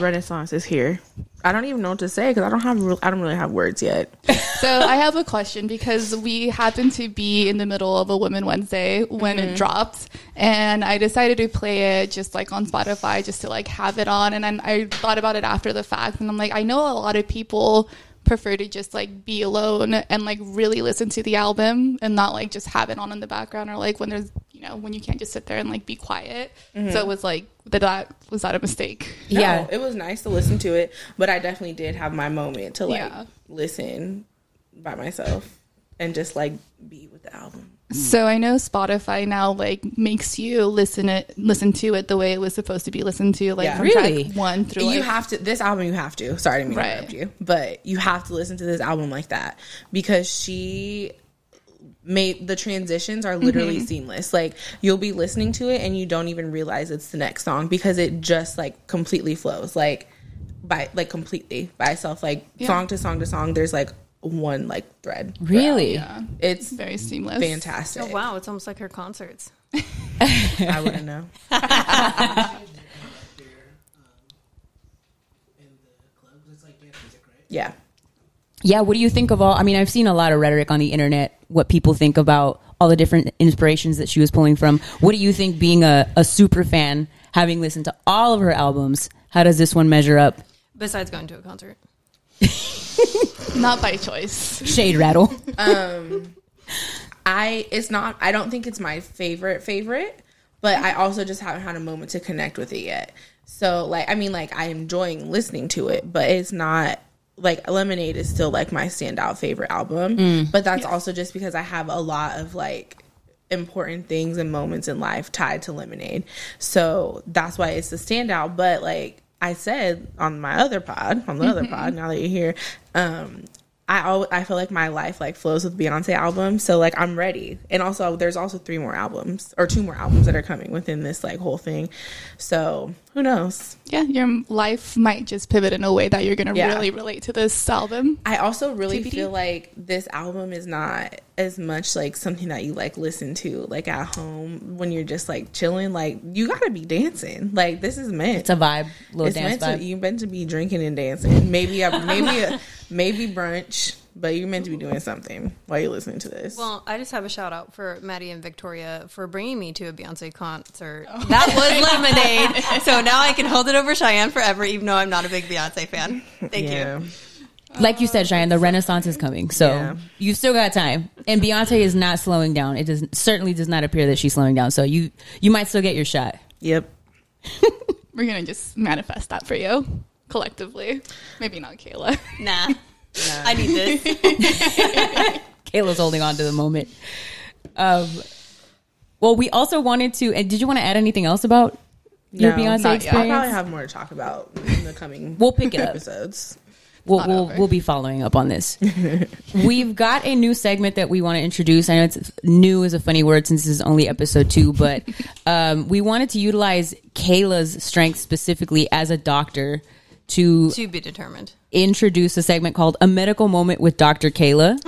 Renaissance 0.00 0.52
is 0.52 0.64
here. 0.64 1.00
I 1.44 1.52
don't 1.52 1.66
even 1.66 1.82
know 1.82 1.90
what 1.90 1.98
to 1.98 2.08
say 2.08 2.30
because 2.30 2.42
I 2.42 2.48
don't 2.48 2.60
have 2.60 2.98
I 3.02 3.10
don't 3.10 3.20
really 3.20 3.34
have 3.34 3.52
words 3.52 3.82
yet. 3.82 4.12
So 4.54 4.80
I 4.80 4.96
have 4.96 5.14
a 5.14 5.24
question 5.24 5.66
because 5.66 6.16
we 6.16 6.48
happened 6.48 6.92
to 6.92 7.10
be 7.10 7.50
in 7.50 7.58
the 7.58 7.66
middle 7.66 7.98
of 7.98 8.08
a 8.08 8.16
Women 8.16 8.46
Wednesday 8.46 9.02
when 9.02 9.38
it 9.38 9.48
mm-hmm. 9.48 9.54
dropped, 9.56 10.08
and 10.36 10.82
I 10.82 10.96
decided 10.96 11.36
to 11.36 11.48
play 11.48 12.00
it 12.00 12.10
just 12.10 12.34
like 12.34 12.50
on 12.50 12.64
Spotify 12.64 13.22
just 13.22 13.42
to 13.42 13.50
like 13.50 13.68
have 13.68 13.98
it 13.98 14.08
on. 14.08 14.32
And 14.32 14.42
then 14.42 14.60
I 14.60 14.86
thought 14.86 15.18
about 15.18 15.36
it 15.36 15.44
after 15.44 15.74
the 15.74 15.82
fact, 15.82 16.20
and 16.20 16.30
I'm 16.30 16.38
like, 16.38 16.54
I 16.54 16.62
know 16.62 16.78
a 16.78 16.94
lot 16.94 17.14
of 17.14 17.28
people 17.28 17.90
prefer 18.24 18.56
to 18.56 18.66
just 18.68 18.94
like 18.94 19.24
be 19.24 19.42
alone 19.42 19.94
and 19.94 20.24
like 20.24 20.38
really 20.40 20.82
listen 20.82 21.08
to 21.10 21.22
the 21.22 21.36
album 21.36 21.98
and 22.02 22.14
not 22.16 22.32
like 22.32 22.50
just 22.50 22.68
have 22.68 22.90
it 22.90 22.98
on 22.98 23.12
in 23.12 23.20
the 23.20 23.26
background 23.26 23.70
or 23.70 23.76
like 23.76 24.00
when 24.00 24.08
there's 24.10 24.30
you 24.50 24.60
know 24.60 24.76
when 24.76 24.92
you 24.92 25.00
can't 25.00 25.18
just 25.18 25.32
sit 25.32 25.46
there 25.46 25.58
and 25.58 25.70
like 25.70 25.86
be 25.86 25.96
quiet. 25.96 26.52
Mm-hmm. 26.74 26.90
So 26.90 27.00
it 27.00 27.06
was 27.06 27.22
like 27.22 27.44
that. 27.66 27.80
that 27.82 28.14
was 28.30 28.42
that 28.42 28.54
a 28.54 28.58
mistake? 28.60 29.14
No, 29.30 29.40
Yeah. 29.40 29.66
it 29.70 29.78
was 29.78 29.94
nice 29.94 30.22
to 30.22 30.28
listen 30.28 30.58
to 30.60 30.74
it, 30.74 30.92
but 31.18 31.28
I 31.28 31.38
definitely 31.38 31.74
did 31.74 31.94
have 31.96 32.12
my 32.14 32.28
moment 32.28 32.76
to 32.76 32.86
like 32.86 32.98
Yeah. 32.98 33.24
listen 33.48 34.24
by 34.76 34.94
myself 34.94 35.58
and 35.98 36.14
just 36.14 36.34
like 36.34 36.52
be 36.88 37.08
with 37.12 37.22
the 37.22 37.34
album. 37.34 37.73
So 37.92 38.26
I 38.26 38.38
know 38.38 38.54
Spotify 38.54 39.28
now 39.28 39.52
like 39.52 39.96
makes 39.98 40.38
you 40.38 40.64
listen 40.66 41.08
it 41.08 41.34
listen 41.36 41.72
to 41.74 41.94
it 41.94 42.08
the 42.08 42.16
way 42.16 42.32
it 42.32 42.40
was 42.40 42.54
supposed 42.54 42.86
to 42.86 42.90
be 42.90 43.02
listened 43.02 43.34
to, 43.36 43.54
like 43.54 43.66
Yeah. 43.66 43.76
from 43.76 43.86
Really? 43.86 44.24
track 44.24 44.36
one 44.36 44.64
through. 44.64 44.84
you 44.84 45.00
like- 45.00 45.04
have 45.08 45.28
to 45.28 45.38
this 45.38 45.60
album 45.60 45.86
you 45.86 45.92
have 45.92 46.16
to 46.16 46.38
sorry 46.38 46.64
to 46.64 46.70
Right. 46.70 46.92
interrupt 46.92 47.12
you 47.12 47.30
but 47.40 47.84
you 47.86 47.98
have 47.98 48.24
to 48.24 48.34
listen 48.34 48.56
to 48.56 48.64
this 48.64 48.80
album 48.80 49.10
like 49.10 49.28
that 49.28 49.58
because 49.92 50.28
she 50.28 51.12
made 52.06 52.46
the 52.46 52.56
transitions 52.56 53.24
are 53.24 53.36
literally 53.36 53.76
Mm-hmm. 53.76 53.86
seamless 53.86 54.32
like 54.32 54.54
you'll 54.80 54.98
be 54.98 55.12
listening 55.12 55.52
to 55.52 55.68
it 55.70 55.80
and 55.80 55.96
you 55.98 56.04
don't 56.06 56.28
even 56.28 56.50
realize 56.50 56.90
it's 56.90 57.08
the 57.10 57.18
next 57.18 57.44
song 57.44 57.68
because 57.68 57.96
it 57.98 58.20
just 58.20 58.58
like 58.58 58.86
completely 58.86 59.34
flows 59.34 59.74
like 59.76 60.08
by 60.62 60.88
like 60.94 61.08
completely 61.10 61.70
by 61.78 61.86
itself 61.92 62.22
like 62.22 62.46
song 62.62 62.86
to 62.88 62.98
song 62.98 63.20
to 63.20 63.26
song 63.26 63.54
there's 63.54 63.72
like 63.72 63.90
one 64.24 64.66
like 64.68 64.84
thread 65.02 65.36
Really? 65.40 65.94
yeah, 65.94 66.22
it's 66.40 66.70
very 66.70 66.96
seamless. 66.96 67.38
fantastic 67.38 68.02
Oh 68.02 68.06
wow, 68.06 68.36
it's 68.36 68.48
almost 68.48 68.66
like 68.66 68.78
her 68.78 68.88
concerts. 68.88 69.52
i 70.20 70.80
wouldn't 70.84 71.04
know 71.04 71.24
yeah 77.48 77.72
Yeah, 78.62 78.80
what 78.80 78.94
do 78.94 79.00
you 79.00 79.10
think 79.10 79.30
of 79.30 79.42
all? 79.42 79.52
I 79.54 79.62
mean, 79.62 79.76
I've 79.76 79.90
seen 79.90 80.06
a 80.06 80.14
lot 80.14 80.32
of 80.32 80.40
rhetoric 80.40 80.70
on 80.70 80.80
the 80.80 80.92
internet. 80.92 81.38
What 81.48 81.68
people 81.68 81.92
think 81.92 82.16
about 82.16 82.62
all 82.80 82.88
the 82.88 82.96
different 82.96 83.30
inspirations 83.38 83.98
that 83.98 84.08
she 84.08 84.20
was 84.20 84.30
pulling 84.30 84.56
from. 84.56 84.78
What 85.00 85.12
do 85.12 85.18
you 85.18 85.32
think, 85.34 85.58
being 85.58 85.84
a, 85.84 86.10
a 86.16 86.24
super 86.24 86.64
fan, 86.64 87.06
having 87.32 87.60
listened 87.60 87.84
to 87.84 87.94
all 88.06 88.32
of 88.32 88.40
her 88.40 88.52
albums? 88.52 89.10
How 89.28 89.44
does 89.44 89.58
this 89.58 89.74
one 89.74 89.88
measure 89.90 90.16
up? 90.16 90.38
Besides 90.76 91.10
going 91.10 91.26
to 91.28 91.34
a 91.38 91.42
concert. 91.42 91.76
Not 93.56 93.80
by 93.80 93.96
choice. 93.96 94.62
Shade 94.66 94.96
rattle. 94.96 95.32
Um, 95.58 96.34
I 97.26 97.66
it's 97.70 97.90
not 97.90 98.16
I 98.20 98.32
don't 98.32 98.50
think 98.50 98.66
it's 98.66 98.80
my 98.80 99.00
favorite 99.00 99.62
favorite, 99.62 100.20
but 100.60 100.78
I 100.78 100.94
also 100.94 101.24
just 101.24 101.40
haven't 101.40 101.62
had 101.62 101.76
a 101.76 101.80
moment 101.80 102.10
to 102.10 102.20
connect 102.20 102.58
with 102.58 102.72
it 102.72 102.80
yet. 102.80 103.12
So 103.46 103.86
like 103.86 104.10
I 104.10 104.14
mean 104.14 104.32
like 104.32 104.52
I'm 104.54 104.70
enjoying 104.72 105.30
listening 105.30 105.68
to 105.68 105.88
it, 105.88 106.10
but 106.10 106.28
it's 106.28 106.52
not 106.52 107.00
like 107.36 107.68
Lemonade 107.68 108.16
is 108.16 108.28
still 108.28 108.50
like 108.50 108.72
my 108.72 108.86
standout 108.86 109.38
favorite 109.38 109.70
album, 109.70 110.48
but 110.52 110.64
that's 110.64 110.84
also 110.84 111.12
just 111.12 111.32
because 111.32 111.54
I 111.54 111.62
have 111.62 111.88
a 111.88 111.98
lot 112.00 112.38
of 112.38 112.54
like 112.54 113.02
important 113.50 114.08
things 114.08 114.36
and 114.38 114.50
moments 114.50 114.88
in 114.88 115.00
life 115.00 115.30
tied 115.32 115.62
to 115.62 115.72
Lemonade. 115.72 116.24
So 116.58 117.22
that's 117.26 117.58
why 117.58 117.70
it's 117.70 117.90
the 117.90 117.96
standout, 117.96 118.56
but 118.56 118.82
like 118.82 119.22
I 119.40 119.54
said 119.54 120.08
on 120.18 120.40
my 120.40 120.56
other 120.56 120.80
pod, 120.80 121.28
on 121.28 121.38
the 121.38 121.46
other 121.46 121.66
pod, 121.66 121.94
now 121.94 122.08
that 122.08 122.18
you're 122.18 122.28
here, 122.28 122.54
um, 122.94 123.44
I 123.86 123.98
al- 123.98 124.28
I 124.32 124.44
feel 124.44 124.56
like 124.56 124.70
my 124.70 124.88
life 124.88 125.20
like 125.20 125.36
flows 125.36 125.64
with 125.64 125.78
Beyonce 125.78 126.14
albums, 126.14 126.64
so 126.64 126.78
like 126.78 126.94
I'm 126.96 127.18
ready. 127.18 127.58
And 127.70 127.82
also, 127.82 128.16
there's 128.16 128.36
also 128.36 128.56
three 128.56 128.78
more 128.78 128.94
albums 128.94 129.52
or 129.58 129.66
two 129.66 129.82
more 129.82 129.94
albums 129.94 130.26
that 130.26 130.34
are 130.34 130.42
coming 130.42 130.70
within 130.70 131.02
this 131.02 131.22
like 131.22 131.38
whole 131.38 131.58
thing. 131.58 131.90
So 132.38 132.94
who 133.14 133.22
knows? 133.22 133.76
Yeah, 133.86 134.02
your 134.02 134.42
life 134.48 134.96
might 134.96 135.24
just 135.26 135.48
pivot 135.48 135.72
in 135.72 135.84
a 135.84 135.92
way 135.92 136.08
that 136.08 136.24
you're 136.24 136.34
gonna 136.36 136.54
Yeah. 136.54 136.66
really 136.74 136.90
relate 136.90 137.22
to 137.24 137.32
this 137.32 137.68
album. 137.70 138.18
I 138.26 138.36
also 138.38 138.74
really 138.74 138.98
TBD. 139.02 139.10
feel 139.10 139.30
like 139.30 139.72
this 139.76 140.08
album 140.12 140.52
is 140.52 140.66
not 140.66 141.20
as 141.38 141.58
much 141.58 141.96
like 141.96 142.16
something 142.16 142.48
that 142.48 142.64
you 142.64 142.72
like 142.74 142.96
listen 142.96 143.34
to 143.34 143.66
like 143.68 143.88
at 143.88 144.14
home 144.16 144.76
when 144.78 144.90
you're 144.92 145.04
just 145.04 145.28
like 145.28 145.52
chilling. 145.52 145.92
Like 145.92 146.18
you 146.32 146.48
gotta 146.48 146.70
be 146.70 146.84
dancing. 146.84 147.50
Like 147.52 147.80
this 147.80 147.98
is 147.98 148.12
meant. 148.12 148.38
It's 148.38 148.50
a 148.50 148.56
vibe, 148.56 148.88
little 149.12 149.26
it's 149.26 149.36
dance 149.36 149.60
meant 149.60 149.62
vibe. 149.62 149.78
to 149.78 149.84
you 149.84 149.96
meant 149.96 150.20
to 150.20 150.26
be 150.26 150.44
drinking 150.44 150.82
and 150.84 150.96
dancing. 150.96 151.50
Maybe 151.50 151.82
a, 151.82 151.96
maybe 152.04 152.40
a, 152.42 152.60
maybe 152.90 153.28
brunch, 153.32 153.94
but 154.16 154.34
you're 154.34 154.46
meant 154.48 154.64
to 154.66 154.70
be 154.70 154.76
doing 154.76 155.00
something 155.00 155.54
while 155.66 155.80
you're 155.80 155.90
listening 155.90 156.18
to 156.20 156.28
this. 156.28 156.56
Well, 156.56 156.82
I 156.86 156.98
just 156.98 157.10
have 157.12 157.24
a 157.24 157.28
shout 157.28 157.52
out 157.52 157.74
for 157.74 157.98
Maddie 158.02 158.30
and 158.30 158.42
Victoria 158.42 159.06
for 159.08 159.26
bringing 159.26 159.58
me 159.58 159.72
to 159.74 159.86
a 159.86 159.92
Beyonce 159.92 160.32
concert. 160.32 161.06
Oh. 161.10 161.24
That 161.24 161.48
was 161.48 162.52
Lemonade. 162.72 162.82
so 162.82 163.00
now 163.00 163.20
I 163.20 163.32
can 163.32 163.46
hold 163.46 163.68
it 163.68 163.74
over 163.74 163.94
Cheyenne 163.94 164.30
forever, 164.30 164.64
even 164.64 164.86
though 164.86 164.94
I'm 164.96 165.10
not 165.10 165.24
a 165.24 165.28
big 165.28 165.44
Beyonce 165.44 165.88
fan. 165.88 166.22
Thank 166.40 166.68
you. 166.70 167.08
like 167.80 168.00
you 168.00 168.06
said, 168.06 168.28
Cheyenne, 168.28 168.48
the 168.50 168.58
Renaissance 168.58 169.06
is 169.06 169.16
coming, 169.16 169.50
so 169.50 169.66
Yeah. 169.68 169.96
you've 170.18 170.36
still 170.36 170.52
got 170.52 170.72
time. 170.72 171.10
And 171.26 171.42
Beyonce 171.42 171.80
is 171.80 171.94
not 171.96 172.18
slowing 172.20 172.54
down. 172.54 172.76
It 172.76 172.84
does 172.84 173.04
certainly 173.12 173.52
does 173.54 173.66
not 173.68 173.82
appear 173.82 174.06
that 174.06 174.18
she's 174.18 174.34
slowing 174.34 174.54
down. 174.54 174.70
So 174.70 174.82
you 174.84 175.10
you 175.40 175.50
might 175.50 175.66
still 175.68 175.82
get 175.82 175.96
your 175.96 176.04
shot. 176.04 176.36
Yep. 176.60 176.88
We're 178.14 178.26
gonna 178.26 178.44
just 178.44 178.76
manifest 178.76 179.30
that 179.30 179.44
for 179.46 179.54
you 179.56 179.84
collectively. 180.28 181.02
Maybe 181.40 181.58
not 181.60 181.74
Kayla. 181.78 182.16
Nah. 182.38 182.68
I 183.44 183.54
need 183.54 183.68
this. 183.68 184.02
Kayla's 185.72 185.98
holding 185.98 186.22
on 186.22 186.34
to 186.36 186.42
the 186.44 186.52
moment. 186.52 186.88
Um, 187.76 188.08
well, 189.20 189.36
we 189.36 189.50
also 189.50 189.80
wanted 189.80 190.14
to. 190.14 190.32
And 190.34 190.48
did 190.48 190.60
you 190.60 190.66
want 190.66 190.78
to 190.78 190.84
add 190.84 190.96
anything 190.96 191.24
else 191.24 191.44
about 191.44 191.78
your 192.32 192.56
No, 192.56 192.62
Beyonce 192.62 192.64
not 192.64 192.66
yet. 192.82 192.86
I'll 192.86 192.94
experience? 192.96 193.28
probably 193.30 193.50
have 193.50 193.70
more 193.70 193.82
to 193.82 193.88
talk 193.88 194.10
about 194.10 194.50
in 194.66 194.84
the 194.84 194.92
coming 194.92 195.36
We'll 195.38 195.52
pick 195.52 195.74
it 195.74 195.80
up. 195.80 195.90
episodes. 195.90 196.58
we'll 197.06 197.26
we'll, 197.26 197.46
we'll 197.58 197.68
be 197.68 197.80
following 197.80 198.22
up 198.22 198.34
on 198.36 198.48
this. 198.48 198.78
We've 199.54 199.94
got 199.94 200.24
a 200.24 200.34
new 200.34 200.54
segment 200.54 200.96
that 200.96 201.08
we 201.08 201.20
want 201.22 201.36
to 201.36 201.42
introduce. 201.42 201.88
I 201.88 201.96
know 201.96 202.04
it's 202.04 202.32
new 202.42 202.82
is 202.82 202.94
a 202.94 203.00
funny 203.00 203.22
word 203.22 203.46
since 203.46 203.62
this 203.64 203.70
is 203.70 203.80
only 203.82 204.08
episode 204.08 204.50
two, 204.50 204.72
but 204.72 205.04
um, 205.46 205.88
we 205.88 206.00
wanted 206.00 206.30
to 206.30 206.38
utilize 206.40 206.94
Kayla's 207.14 207.82
strength 207.82 208.18
specifically 208.18 208.88
as 208.92 209.10
a 209.10 209.16
doctor 209.16 209.82
to 210.28 210.70
to 210.70 210.88
be 210.88 211.00
determined. 211.00 211.52
introduce 211.72 212.36
a 212.36 212.42
segment 212.42 212.74
called 212.74 212.96
A 213.00 213.06
Medical 213.06 213.48
Moment 213.48 213.80
with 213.80 213.96
Dr. 213.96 214.30
Kayla. 214.30 214.78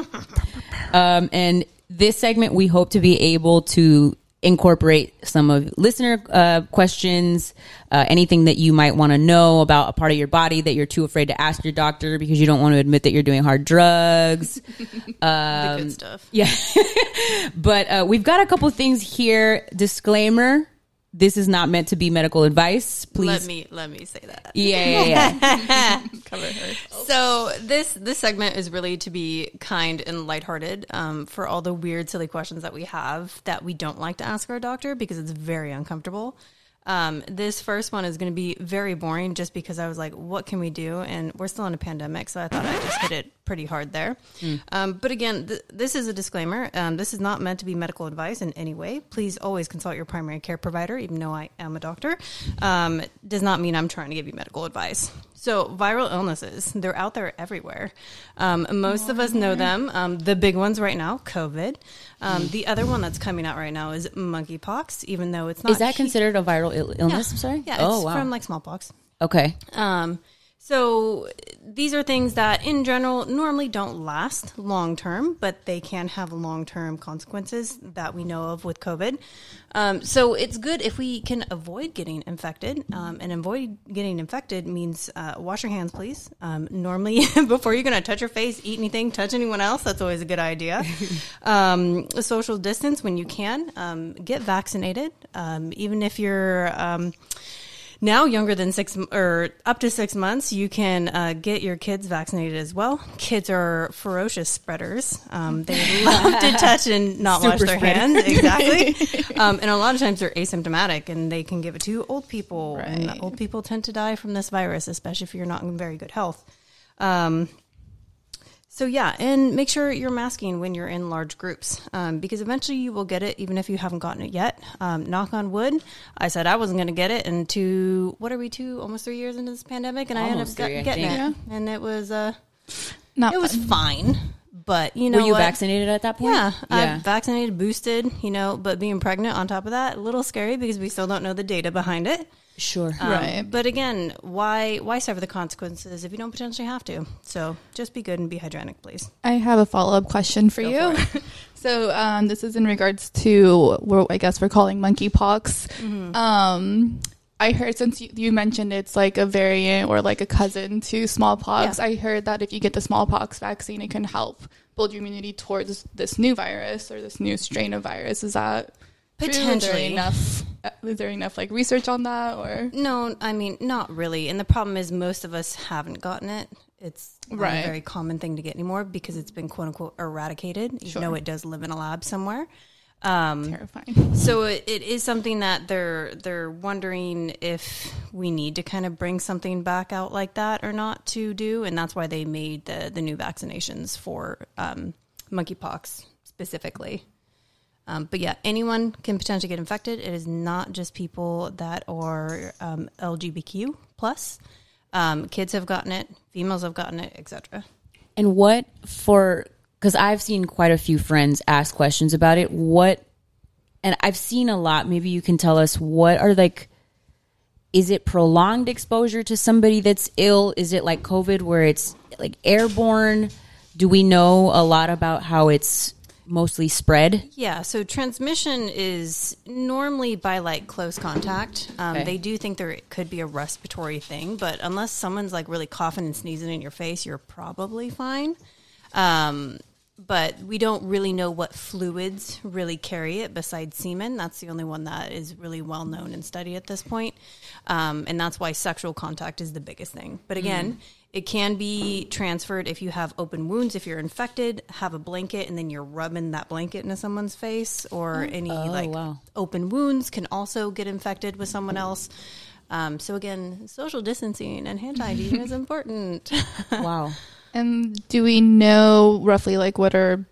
um, 0.95 1.28
and 1.33 1.64
this 1.88 2.19
segment, 2.19 2.55
we 2.55 2.66
hope 2.66 2.90
to 2.90 3.00
be 3.00 3.21
able 3.21 3.62
to 3.62 4.16
incorporate 4.43 5.14
some 5.26 5.50
of 5.50 5.73
listener 5.76 6.23
uh, 6.31 6.61
questions, 6.71 7.55
uh, 7.90 8.05
anything 8.09 8.45
that 8.45 8.57
you 8.57 8.73
might 8.73 8.95
want 8.95 9.12
to 9.12 9.19
know 9.19 9.61
about 9.61 9.88
a 9.88 9.93
part 9.93 10.12
of 10.12 10.19
your 10.19 10.28
body 10.28 10.61
that 10.61 10.75
you're 10.75 10.87
too 10.87 11.05
afraid 11.05 11.28
to 11.28 11.40
ask 11.40 11.64
your 11.64 11.73
doctor 11.73 12.19
because 12.19 12.38
you 12.38 12.47
don't 12.47 12.61
want 12.61 12.75
to 12.75 12.78
admit 12.78 13.02
that 13.05 13.12
you're 13.12 13.23
doing 13.23 13.43
hard 13.43 13.64
drugs. 13.64 14.55
the 14.78 15.75
good 15.78 15.93
stuff. 15.93 16.28
Yeah. 16.31 16.50
but 17.57 17.87
uh, 17.90 18.05
we've 18.07 18.23
got 18.23 18.40
a 18.40 18.47
couple 18.47 18.69
things 18.71 19.02
here. 19.02 19.66
Disclaimer 19.75 20.69
this 21.17 21.39
is 21.39 21.49
not 21.49 21.71
meant 21.71 21.89
to 21.89 21.97
be 21.97 22.11
medical 22.11 22.43
advice. 22.43 23.07
Please. 23.07 23.27
Let 23.27 23.47
me 23.47 23.67
let 23.71 23.89
me 23.91 24.05
say 24.05 24.21
that. 24.27 24.53
yeah, 24.55 25.05
yeah, 25.05 25.39
yeah. 25.69 26.03
Cover 26.27 26.47
her. 26.47 26.75
So 27.07 27.53
this 27.61 27.95
this 27.95 28.19
segment 28.19 28.57
is 28.57 28.71
really 28.71 28.99
to 28.99 29.11
be 29.11 29.51
kind 29.59 30.03
and 30.07 30.27
lighthearted 30.27 30.87
um, 30.91 31.25
for 31.25 31.49
all 31.49 31.63
the 31.63 31.73
weird, 31.73 32.11
silly 32.11 32.27
questions 32.27 32.63
that 32.63 32.75
we 32.75 32.85
have 32.85 33.41
that 33.45 33.65
we 33.65 33.73
don't 33.73 33.99
like 33.99 34.19
to 34.19 34.25
ask 34.25 34.51
our 34.51 34.61
doctor 34.61 34.95
because 34.95 35.19
it's 35.19 35.31
very 35.31 35.73
uncomfortable. 35.73 36.37
Um, 36.87 37.23
this 37.28 37.61
first 37.61 37.93
one 37.93 38.05
is 38.05 38.16
going 38.16 38.31
to 38.31 38.35
be 38.35 38.57
very 38.61 38.95
boring, 38.95 39.35
just 39.35 39.52
because 39.52 39.78
I 39.78 39.88
was 39.88 39.99
like, 39.99 40.14
"What 40.14 40.47
can 40.47 40.61
we 40.61 40.71
do?" 40.71 41.00
And 41.00 41.33
we're 41.35 41.49
still 41.49 41.66
in 41.66 41.75
a 41.75 41.78
pandemic, 41.78 42.28
so 42.28 42.40
I 42.40 42.49
thought 42.49 42.64
I'd 42.64 42.83
just 42.83 43.00
hit 43.02 43.12
it 43.12 43.33
pretty 43.45 43.64
hard 43.64 43.93
there. 43.93 44.16
Um, 44.73 44.95
but 44.95 45.11
again, 45.11 45.47
th- 45.47 45.62
this 45.73 45.95
is 45.95 46.09
a 46.09 46.12
disclaimer. 46.12 46.71
Um, 46.75 46.97
this 46.97 47.14
is 47.14 47.21
not 47.21 47.40
meant 47.40 47.61
to 47.61 47.64
be 47.64 47.75
medical 47.75 48.07
advice 48.07 48.43
in 48.43 48.52
any 48.55 48.75
way. 48.75 49.00
Please 49.00 49.37
always 49.37 49.69
consult 49.69 49.97
your 49.97 50.05
primary 50.05 50.40
care 50.40 50.57
provider, 50.57 50.99
even 50.99 51.19
though 51.19 51.33
I 51.35 51.50
am 51.59 51.76
a 51.76 51.81
doctor. 51.81 52.19
Um, 52.62 53.02
does 53.26 53.43
not 53.43 53.61
mean 53.61 53.76
I'm 53.76 53.88
trying 53.88 54.09
to 54.11 54.14
give 54.14 54.26
you 54.26 54.33
medical 54.33 54.64
advice. 54.64 55.11
So, 55.47 55.67
viral 55.67 56.11
illnesses, 56.11 56.73
they're 56.75 56.97
out 56.97 57.15
there 57.15 57.33
everywhere. 57.38 57.93
Um, 58.37 58.67
most 58.69 59.09
of 59.09 59.21
us 59.21 59.33
know 59.33 59.55
them. 59.55 59.88
Um, 59.95 60.19
the 60.19 60.35
big 60.35 60.57
ones 60.57 60.81
right 60.81 60.97
now, 60.97 61.19
COVID. 61.19 61.76
Um, 62.21 62.49
the 62.49 62.67
other 62.67 62.85
one 62.85 63.00
that's 63.00 63.17
coming 63.17 63.47
out 63.47 63.57
right 63.57 63.73
now 63.73 63.93
is 63.93 64.09
monkeypox, 64.09 65.05
even 65.05 65.31
though 65.31 65.47
it's 65.47 65.62
not. 65.62 65.71
Is 65.71 65.79
that 65.79 65.95
hu- 65.95 66.03
considered 66.03 66.35
a 66.35 66.43
viral 66.43 66.75
Ill- 66.75 66.97
illness? 66.99 67.31
I'm 67.31 67.37
sorry? 67.37 67.62
Yeah, 67.65 67.75
it's 67.75 67.85
oh, 67.85 68.03
wow. 68.03 68.15
from 68.19 68.29
like 68.29 68.43
smallpox. 68.43 68.93
okay. 69.23 69.55
Um, 69.73 70.19
so 70.59 71.29
these 71.67 71.93
are 71.95 72.03
things 72.05 72.35
that, 72.35 72.65
in 72.65 72.85
general, 72.85 73.27
normally 73.27 73.69
don't 73.69 73.99
last 74.05 74.57
long 74.57 74.95
term, 74.95 75.37
but 75.41 75.67
they 75.67 75.81
can 75.81 76.07
have 76.09 76.33
long 76.33 76.65
term 76.65 76.97
consequences 76.97 77.77
that 77.83 78.15
we 78.15 78.23
know 78.23 78.45
of 78.51 78.65
with 78.65 78.79
COVID. 78.79 79.19
Um, 79.73 80.03
so 80.03 80.35
it's 80.35 80.59
good 80.59 80.81
if 80.81 80.97
we 80.97 81.21
can 81.23 81.45
avoid 81.51 81.93
getting 81.93 82.23
infected. 82.27 82.85
Um, 82.93 83.19
and 83.21 83.33
avoid 83.33 83.79
getting 83.93 84.21
infected 84.21 84.67
means 84.67 85.11
uh, 85.17 85.35
wash 85.39 85.65
your 85.65 85.73
hands, 85.73 85.91
please. 85.91 86.31
Um, 86.41 86.69
normally, 86.71 87.27
before 87.49 87.75
you're 87.75 87.83
going 87.83 87.97
to 87.97 88.01
touch 88.01 88.21
your 88.21 88.29
face, 88.29 88.61
eat 88.63 88.79
anything, 88.79 89.11
touch 89.11 89.35
anyone 89.35 89.61
else, 89.61 89.83
that's 89.83 90.01
always 90.01 90.21
a 90.21 90.25
good 90.25 90.39
idea. 90.39 90.85
um, 91.43 92.09
social 92.11 92.59
distance 92.59 93.03
when 93.03 93.17
you 93.17 93.25
can. 93.25 93.73
Um, 93.75 94.13
get 94.13 94.41
vaccinated, 94.41 95.13
um, 95.35 95.73
even 95.75 96.03
if 96.03 96.21
you're. 96.21 96.73
Now 98.00 98.25
younger 98.26 98.55
than 98.55 98.73
six 98.73 98.97
or 99.11 99.50
up 99.65 99.81
to 99.81 99.91
six 99.91 100.15
months, 100.15 100.53
you 100.53 100.69
can 100.69 101.09
uh, 101.09 101.33
get 101.33 101.62
your 101.62 101.76
kids 101.76 102.07
vaccinated 102.07 102.59
as 102.59 102.75
well. 102.75 102.99
Kids 103.19 103.49
are 103.49 103.91
ferocious 103.93 104.49
spreaders. 104.49 105.19
Um, 105.31 105.65
they 105.65 106.05
love 106.05 106.41
to 106.41 106.53
touch 106.53 106.87
and 106.87 107.21
not 107.21 107.43
wash 107.43 107.59
their 107.59 107.76
spreader. 107.79 107.99
hands. 107.99 108.17
Exactly. 108.26 109.35
um, 109.37 109.59
and 109.61 109.71
a 109.71 109.76
lot 109.76 109.95
of 109.95 110.00
times 110.00 110.21
they're 110.21 110.31
asymptomatic 110.31 111.09
and 111.09 111.33
they 111.33 111.43
can 111.43 111.61
give 111.61 111.75
it 111.75 111.83
to 111.83 112.05
old 112.09 112.29
people. 112.29 112.76
And 112.76 113.21
old 113.21 113.38
people 113.38 113.62
tend 113.62 113.85
to 113.85 113.93
die 113.93 114.17
from 114.17 114.35
this 114.35 114.50
virus, 114.50 114.88
especially 114.88 115.25
if 115.25 115.35
you're 115.35 115.47
not 115.47 115.62
in 115.62 115.76
very 115.76 115.97
good 115.97 116.11
health. 116.11 116.45
Um, 116.99 117.49
so 118.76 118.85
yeah, 118.85 119.16
and 119.18 119.56
make 119.56 119.71
sure 119.71 119.90
you're 119.90 120.11
masking 120.11 120.61
when 120.61 120.75
you're 120.75 120.87
in 120.87 121.09
large 121.09 121.38
groups, 121.38 121.80
um, 121.95 122.18
because 122.21 122.42
eventually 122.42 122.76
you 122.76 122.92
will 122.92 123.06
get 123.06 123.23
it, 123.23 123.38
even 123.38 123.56
if 123.56 123.71
you 123.71 123.78
haven't 123.78 124.00
gotten 124.00 124.21
it 124.21 124.35
yet. 124.35 124.59
Um, 124.83 125.06
knock 125.06 125.33
on 125.33 125.50
wood. 125.50 125.83
I 126.18 126.28
said 126.28 126.47
I 126.47 126.56
wasn't 126.56 126.76
going 126.76 126.88
to 126.88 126.92
get 126.92 127.11
it, 127.11 127.26
and 127.26 127.49
two, 127.49 128.16
what 128.18 128.33
are 128.33 128.38
we 128.38 128.50
two, 128.50 128.78
almost 128.83 129.06
three 129.06 129.16
years 129.16 129.37
into 129.37 129.50
this 129.50 129.62
pandemic, 129.62 130.11
and 130.11 130.18
Almost 130.18 130.61
I 130.61 130.64
ended 130.64 130.78
up 130.80 130.85
get- 130.85 130.97
getting 130.99 131.09
think. 131.09 131.37
it, 131.49 131.52
and 131.54 131.68
it 131.71 131.80
was 131.80 132.11
uh, 132.11 132.35
Not 133.16 133.33
it 133.33 133.40
was 133.40 133.56
fine. 133.56 134.16
But 134.66 134.97
you 134.97 135.11
know, 135.11 135.18
Were 135.21 135.25
you 135.26 135.33
what? 135.33 135.38
vaccinated 135.38 135.88
at 135.88 136.02
that 136.02 136.18
point? 136.18 136.35
Yeah, 136.35 136.50
Yeah. 136.71 136.95
I'm 136.97 137.00
vaccinated, 137.00 137.56
boosted, 137.56 138.11
you 138.21 138.33
know, 138.33 138.56
but 138.56 138.78
being 138.80 138.99
pregnant 139.00 139.37
on 139.38 139.47
top 139.47 139.64
of 139.64 139.71
that, 139.71 139.97
a 139.97 140.00
little 140.00 140.25
scary 140.25 140.56
because 140.56 140.78
we 140.78 140.88
still 140.88 141.06
don't 141.06 141.23
know 141.23 141.33
the 141.35 141.45
data 141.45 141.71
behind 141.71 142.06
it. 142.09 142.28
Sure. 142.59 142.93
Um, 143.01 143.11
Right. 143.11 143.45
But 143.49 143.67
again, 143.67 144.15
why 144.21 144.79
why 144.79 144.99
suffer 144.99 145.21
the 145.21 145.27
consequences 145.27 146.05
if 146.05 146.13
you 146.13 146.19
don't 146.19 146.31
potentially 146.31 146.67
have 146.67 146.85
to? 146.85 147.07
So 147.23 147.57
just 147.75 147.93
be 147.95 148.03
good 148.03 148.19
and 148.19 148.31
be 148.31 148.39
hygienic, 148.39 148.81
please. 148.83 149.11
I 149.23 149.33
have 149.33 149.59
a 149.59 149.67
follow 149.67 149.97
up 149.97 150.09
question 150.09 150.51
for 150.51 150.63
Go 150.63 150.69
you. 150.91 150.97
for 150.97 151.21
so 151.55 151.91
um, 151.91 152.29
this 152.29 152.43
is 152.43 152.57
in 152.57 152.65
regards 152.65 153.11
to 153.11 153.77
what 153.81 154.07
I 154.11 154.19
guess 154.19 154.41
we're 154.41 154.49
calling 154.49 154.81
monkeypox. 154.81 155.69
Mm-hmm. 155.69 156.17
Um, 156.17 157.01
I 157.39 157.53
heard 157.53 157.77
since 157.77 158.01
you, 158.01 158.09
you 158.15 158.33
mentioned 158.33 158.73
it's 158.73 158.97
like 158.97 159.19
a 159.19 159.27
variant 159.27 159.91
or 159.91 160.01
like 160.01 160.23
a 160.23 160.27
cousin 160.27 160.81
to 160.83 161.07
smallpox. 161.07 161.79
Yeah. 161.79 161.85
I 161.85 161.95
heard 161.97 162.25
that 162.25 162.41
if 162.41 162.53
you 162.53 162.61
get 162.61 162.73
the 162.73 162.81
smallpox 162.81 163.39
vaccine, 163.39 163.83
it 163.83 163.91
can 163.91 164.05
help 164.05 164.43
build 164.75 164.93
your 164.93 165.01
immunity 165.03 165.33
towards 165.35 165.83
this 165.95 166.19
new 166.19 166.35
virus 166.35 166.91
or 166.91 167.03
this 167.03 167.21
new 167.21 167.37
strain 167.37 167.75
of 167.75 167.83
virus. 167.83 168.25
Is 168.25 168.33
that 168.33 168.75
true? 169.19 169.29
Is 169.29 169.37
there 169.37 169.45
Potentially. 169.45 169.93
enough? 169.93 170.43
Uh, 170.67 170.87
Is 170.87 170.97
there 170.99 171.09
enough 171.11 171.37
like 171.39 171.51
research 171.51 171.89
on 171.89 172.03
that 172.05 172.37
or? 172.37 172.71
No, 172.73 173.15
I 173.21 173.33
mean 173.33 173.57
not 173.61 173.91
really. 173.91 174.29
And 174.29 174.39
the 174.41 174.45
problem 174.45 174.77
is 174.77 174.91
most 174.93 175.25
of 175.25 175.35
us 175.35 175.55
haven't 175.55 176.01
gotten 176.01 176.29
it. 176.29 176.49
It's 176.79 177.19
not 177.31 177.41
Right. 177.41 177.59
a 177.61 177.67
very 177.67 177.81
common 177.81 178.19
thing 178.19 178.37
to 178.37 178.43
get 178.43 178.55
anymore 178.55 178.85
because 178.85 179.17
it's 179.17 179.31
been 179.31 179.49
quote 179.49 179.69
unquote 179.69 179.95
eradicated, 179.99 180.87
Sure. 180.87 181.01
though 181.03 181.15
it 181.15 181.25
does 181.25 181.45
live 181.45 181.63
in 181.63 181.71
a 181.71 181.77
lab 181.77 182.05
somewhere. 182.05 182.47
Um, 183.03 183.51
Terrifying. 183.51 184.15
so 184.15 184.43
it, 184.45 184.65
it 184.67 184.83
is 184.83 185.03
something 185.03 185.41
that 185.41 185.69
they're 185.69 186.15
they're 186.15 186.51
wondering 186.51 187.37
if 187.43 187.93
we 188.13 188.31
need 188.31 188.57
to 188.57 188.63
kind 188.63 188.87
of 188.87 188.99
bring 188.99 189.21
something 189.21 189.63
back 189.63 189.93
out 189.93 190.13
like 190.13 190.35
that 190.35 190.65
or 190.65 190.73
not 190.73 191.05
to 191.07 191.35
do, 191.35 191.65
and 191.65 191.77
that's 191.77 191.95
why 191.95 192.07
they 192.07 192.25
made 192.25 192.65
the 192.65 192.91
the 192.93 193.03
new 193.03 193.17
vaccinations 193.17 193.99
for 193.99 194.47
um, 194.57 194.95
monkeypox 195.31 196.07
specifically. 196.25 197.05
Um, 197.87 198.09
but 198.11 198.21
yeah, 198.21 198.35
anyone 198.45 198.93
can 198.93 199.19
potentially 199.19 199.49
get 199.49 199.59
infected. 199.59 200.00
It 200.00 200.12
is 200.12 200.26
not 200.26 200.73
just 200.73 200.95
people 200.95 201.52
that 201.57 201.85
are 201.87 202.52
um, 202.61 202.90
LGBTQ 202.99 203.76
plus. 203.97 204.38
Um, 204.93 205.28
kids 205.28 205.52
have 205.52 205.66
gotten 205.66 205.93
it, 205.93 206.09
females 206.31 206.62
have 206.62 206.75
gotten 206.75 207.00
it, 207.00 207.12
etc. 207.16 207.64
And 208.16 208.35
what 208.35 208.64
for? 208.87 209.47
Because 209.78 209.95
I've 209.95 210.23
seen 210.23 210.47
quite 210.47 210.73
a 210.73 210.78
few 210.78 210.99
friends 210.99 211.43
ask 211.47 211.75
questions 211.75 212.14
about 212.14 212.38
it. 212.38 212.50
What? 212.50 213.05
And 213.85 213.97
I've 214.00 214.16
seen 214.16 214.49
a 214.49 214.59
lot. 214.59 214.88
Maybe 214.88 215.11
you 215.11 215.23
can 215.23 215.38
tell 215.38 215.59
us 215.59 215.78
what 215.78 216.19
are 216.19 216.35
like. 216.35 216.69
Is 217.73 217.90
it 217.90 218.07
prolonged 218.07 218.71
exposure 218.71 219.23
to 219.25 219.37
somebody 219.37 219.81
that's 219.81 220.09
ill? 220.16 220.55
Is 220.57 220.73
it 220.73 220.83
like 220.83 221.02
COVID, 221.02 221.43
where 221.43 221.64
it's 221.64 221.95
like 222.19 222.37
airborne? 222.43 223.28
Do 223.76 223.88
we 223.88 224.02
know 224.02 224.50
a 224.55 224.64
lot 224.64 224.88
about 224.88 225.23
how 225.23 225.50
it's 225.50 225.93
mostly 226.26 226.68
spread? 226.68 227.28
Yeah, 227.33 227.62
so 227.62 227.83
transmission 227.85 228.68
is 228.68 229.37
normally 229.47 230.16
by 230.16 230.38
like 230.38 230.66
close 230.66 230.99
contact. 230.99 231.71
Um, 231.78 231.97
Okay. 231.97 232.04
They 232.04 232.18
do 232.18 232.37
think 232.37 232.59
there 232.59 232.78
could 232.90 233.09
be 233.09 233.21
a 233.21 233.26
respiratory 233.26 234.00
thing, 234.00 234.37
but 234.37 234.59
unless 234.62 234.90
someone's 234.90 235.33
like 235.33 235.49
really 235.49 235.66
coughing 235.66 236.04
and 236.06 236.16
sneezing 236.16 236.50
in 236.52 236.61
your 236.61 236.71
face, 236.71 237.06
you're 237.06 237.18
probably 237.18 237.90
fine. 237.90 238.37
Um, 238.92 239.59
but 239.99 240.38
we 240.40 240.59
don't 240.59 240.83
really 240.85 241.14
know 241.14 241.30
what 241.30 241.54
fluids 241.54 242.38
really 242.42 242.76
carry 242.76 243.21
it 243.21 243.33
besides 243.33 243.78
semen. 243.78 244.18
That's 244.18 244.40
the 244.40 244.50
only 244.50 244.64
one 244.64 244.85
that 244.85 245.11
is 245.11 245.35
really 245.35 245.62
well 245.62 245.87
known 245.87 246.12
and 246.12 246.23
studied 246.23 246.56
at 246.56 246.66
this 246.66 246.83
point. 246.83 247.14
Um, 247.66 248.04
and 248.06 248.21
that's 248.21 248.38
why 248.38 248.52
sexual 248.52 248.92
contact 248.92 249.40
is 249.40 249.54
the 249.54 249.61
biggest 249.61 249.92
thing. 249.92 250.18
But 250.28 250.37
again, 250.37 250.78
it 251.17 251.25
can 251.25 251.55
be 251.55 252.05
transferred 252.11 252.69
if 252.69 252.83
you 252.83 252.91
have 252.91 253.15
open 253.17 253.49
wounds, 253.49 253.75
if 253.75 253.87
you're 253.87 253.99
infected, 253.99 254.61
have 254.69 254.93
a 254.93 254.99
blanket, 254.99 255.49
and 255.49 255.57
then 255.57 255.71
you're 255.71 255.83
rubbing 255.83 256.33
that 256.33 256.51
blanket 256.51 256.85
into 256.85 256.95
someone's 256.95 257.35
face, 257.35 257.87
or 257.87 258.29
any 258.31 258.51
like 258.51 258.91
wow. 258.91 259.19
open 259.35 259.71
wounds 259.71 260.11
can 260.11 260.29
also 260.31 260.71
get 260.71 260.87
infected 260.87 261.37
with 261.37 261.49
someone 261.49 261.79
else. 261.79 262.11
Um, 262.69 262.99
so 262.99 263.15
again, 263.15 263.67
social 263.67 264.03
distancing 264.03 264.67
and 264.67 264.79
hand 264.79 264.99
hygiene 264.99 265.41
is 265.41 265.53
important. 265.63 266.31
Wow. 266.71 267.13
And 267.55 268.07
do 268.09 268.23
we 268.23 268.43
know 268.43 269.21
roughly 269.23 269.57
like 269.57 269.79
what 269.79 269.95
are 269.95 270.23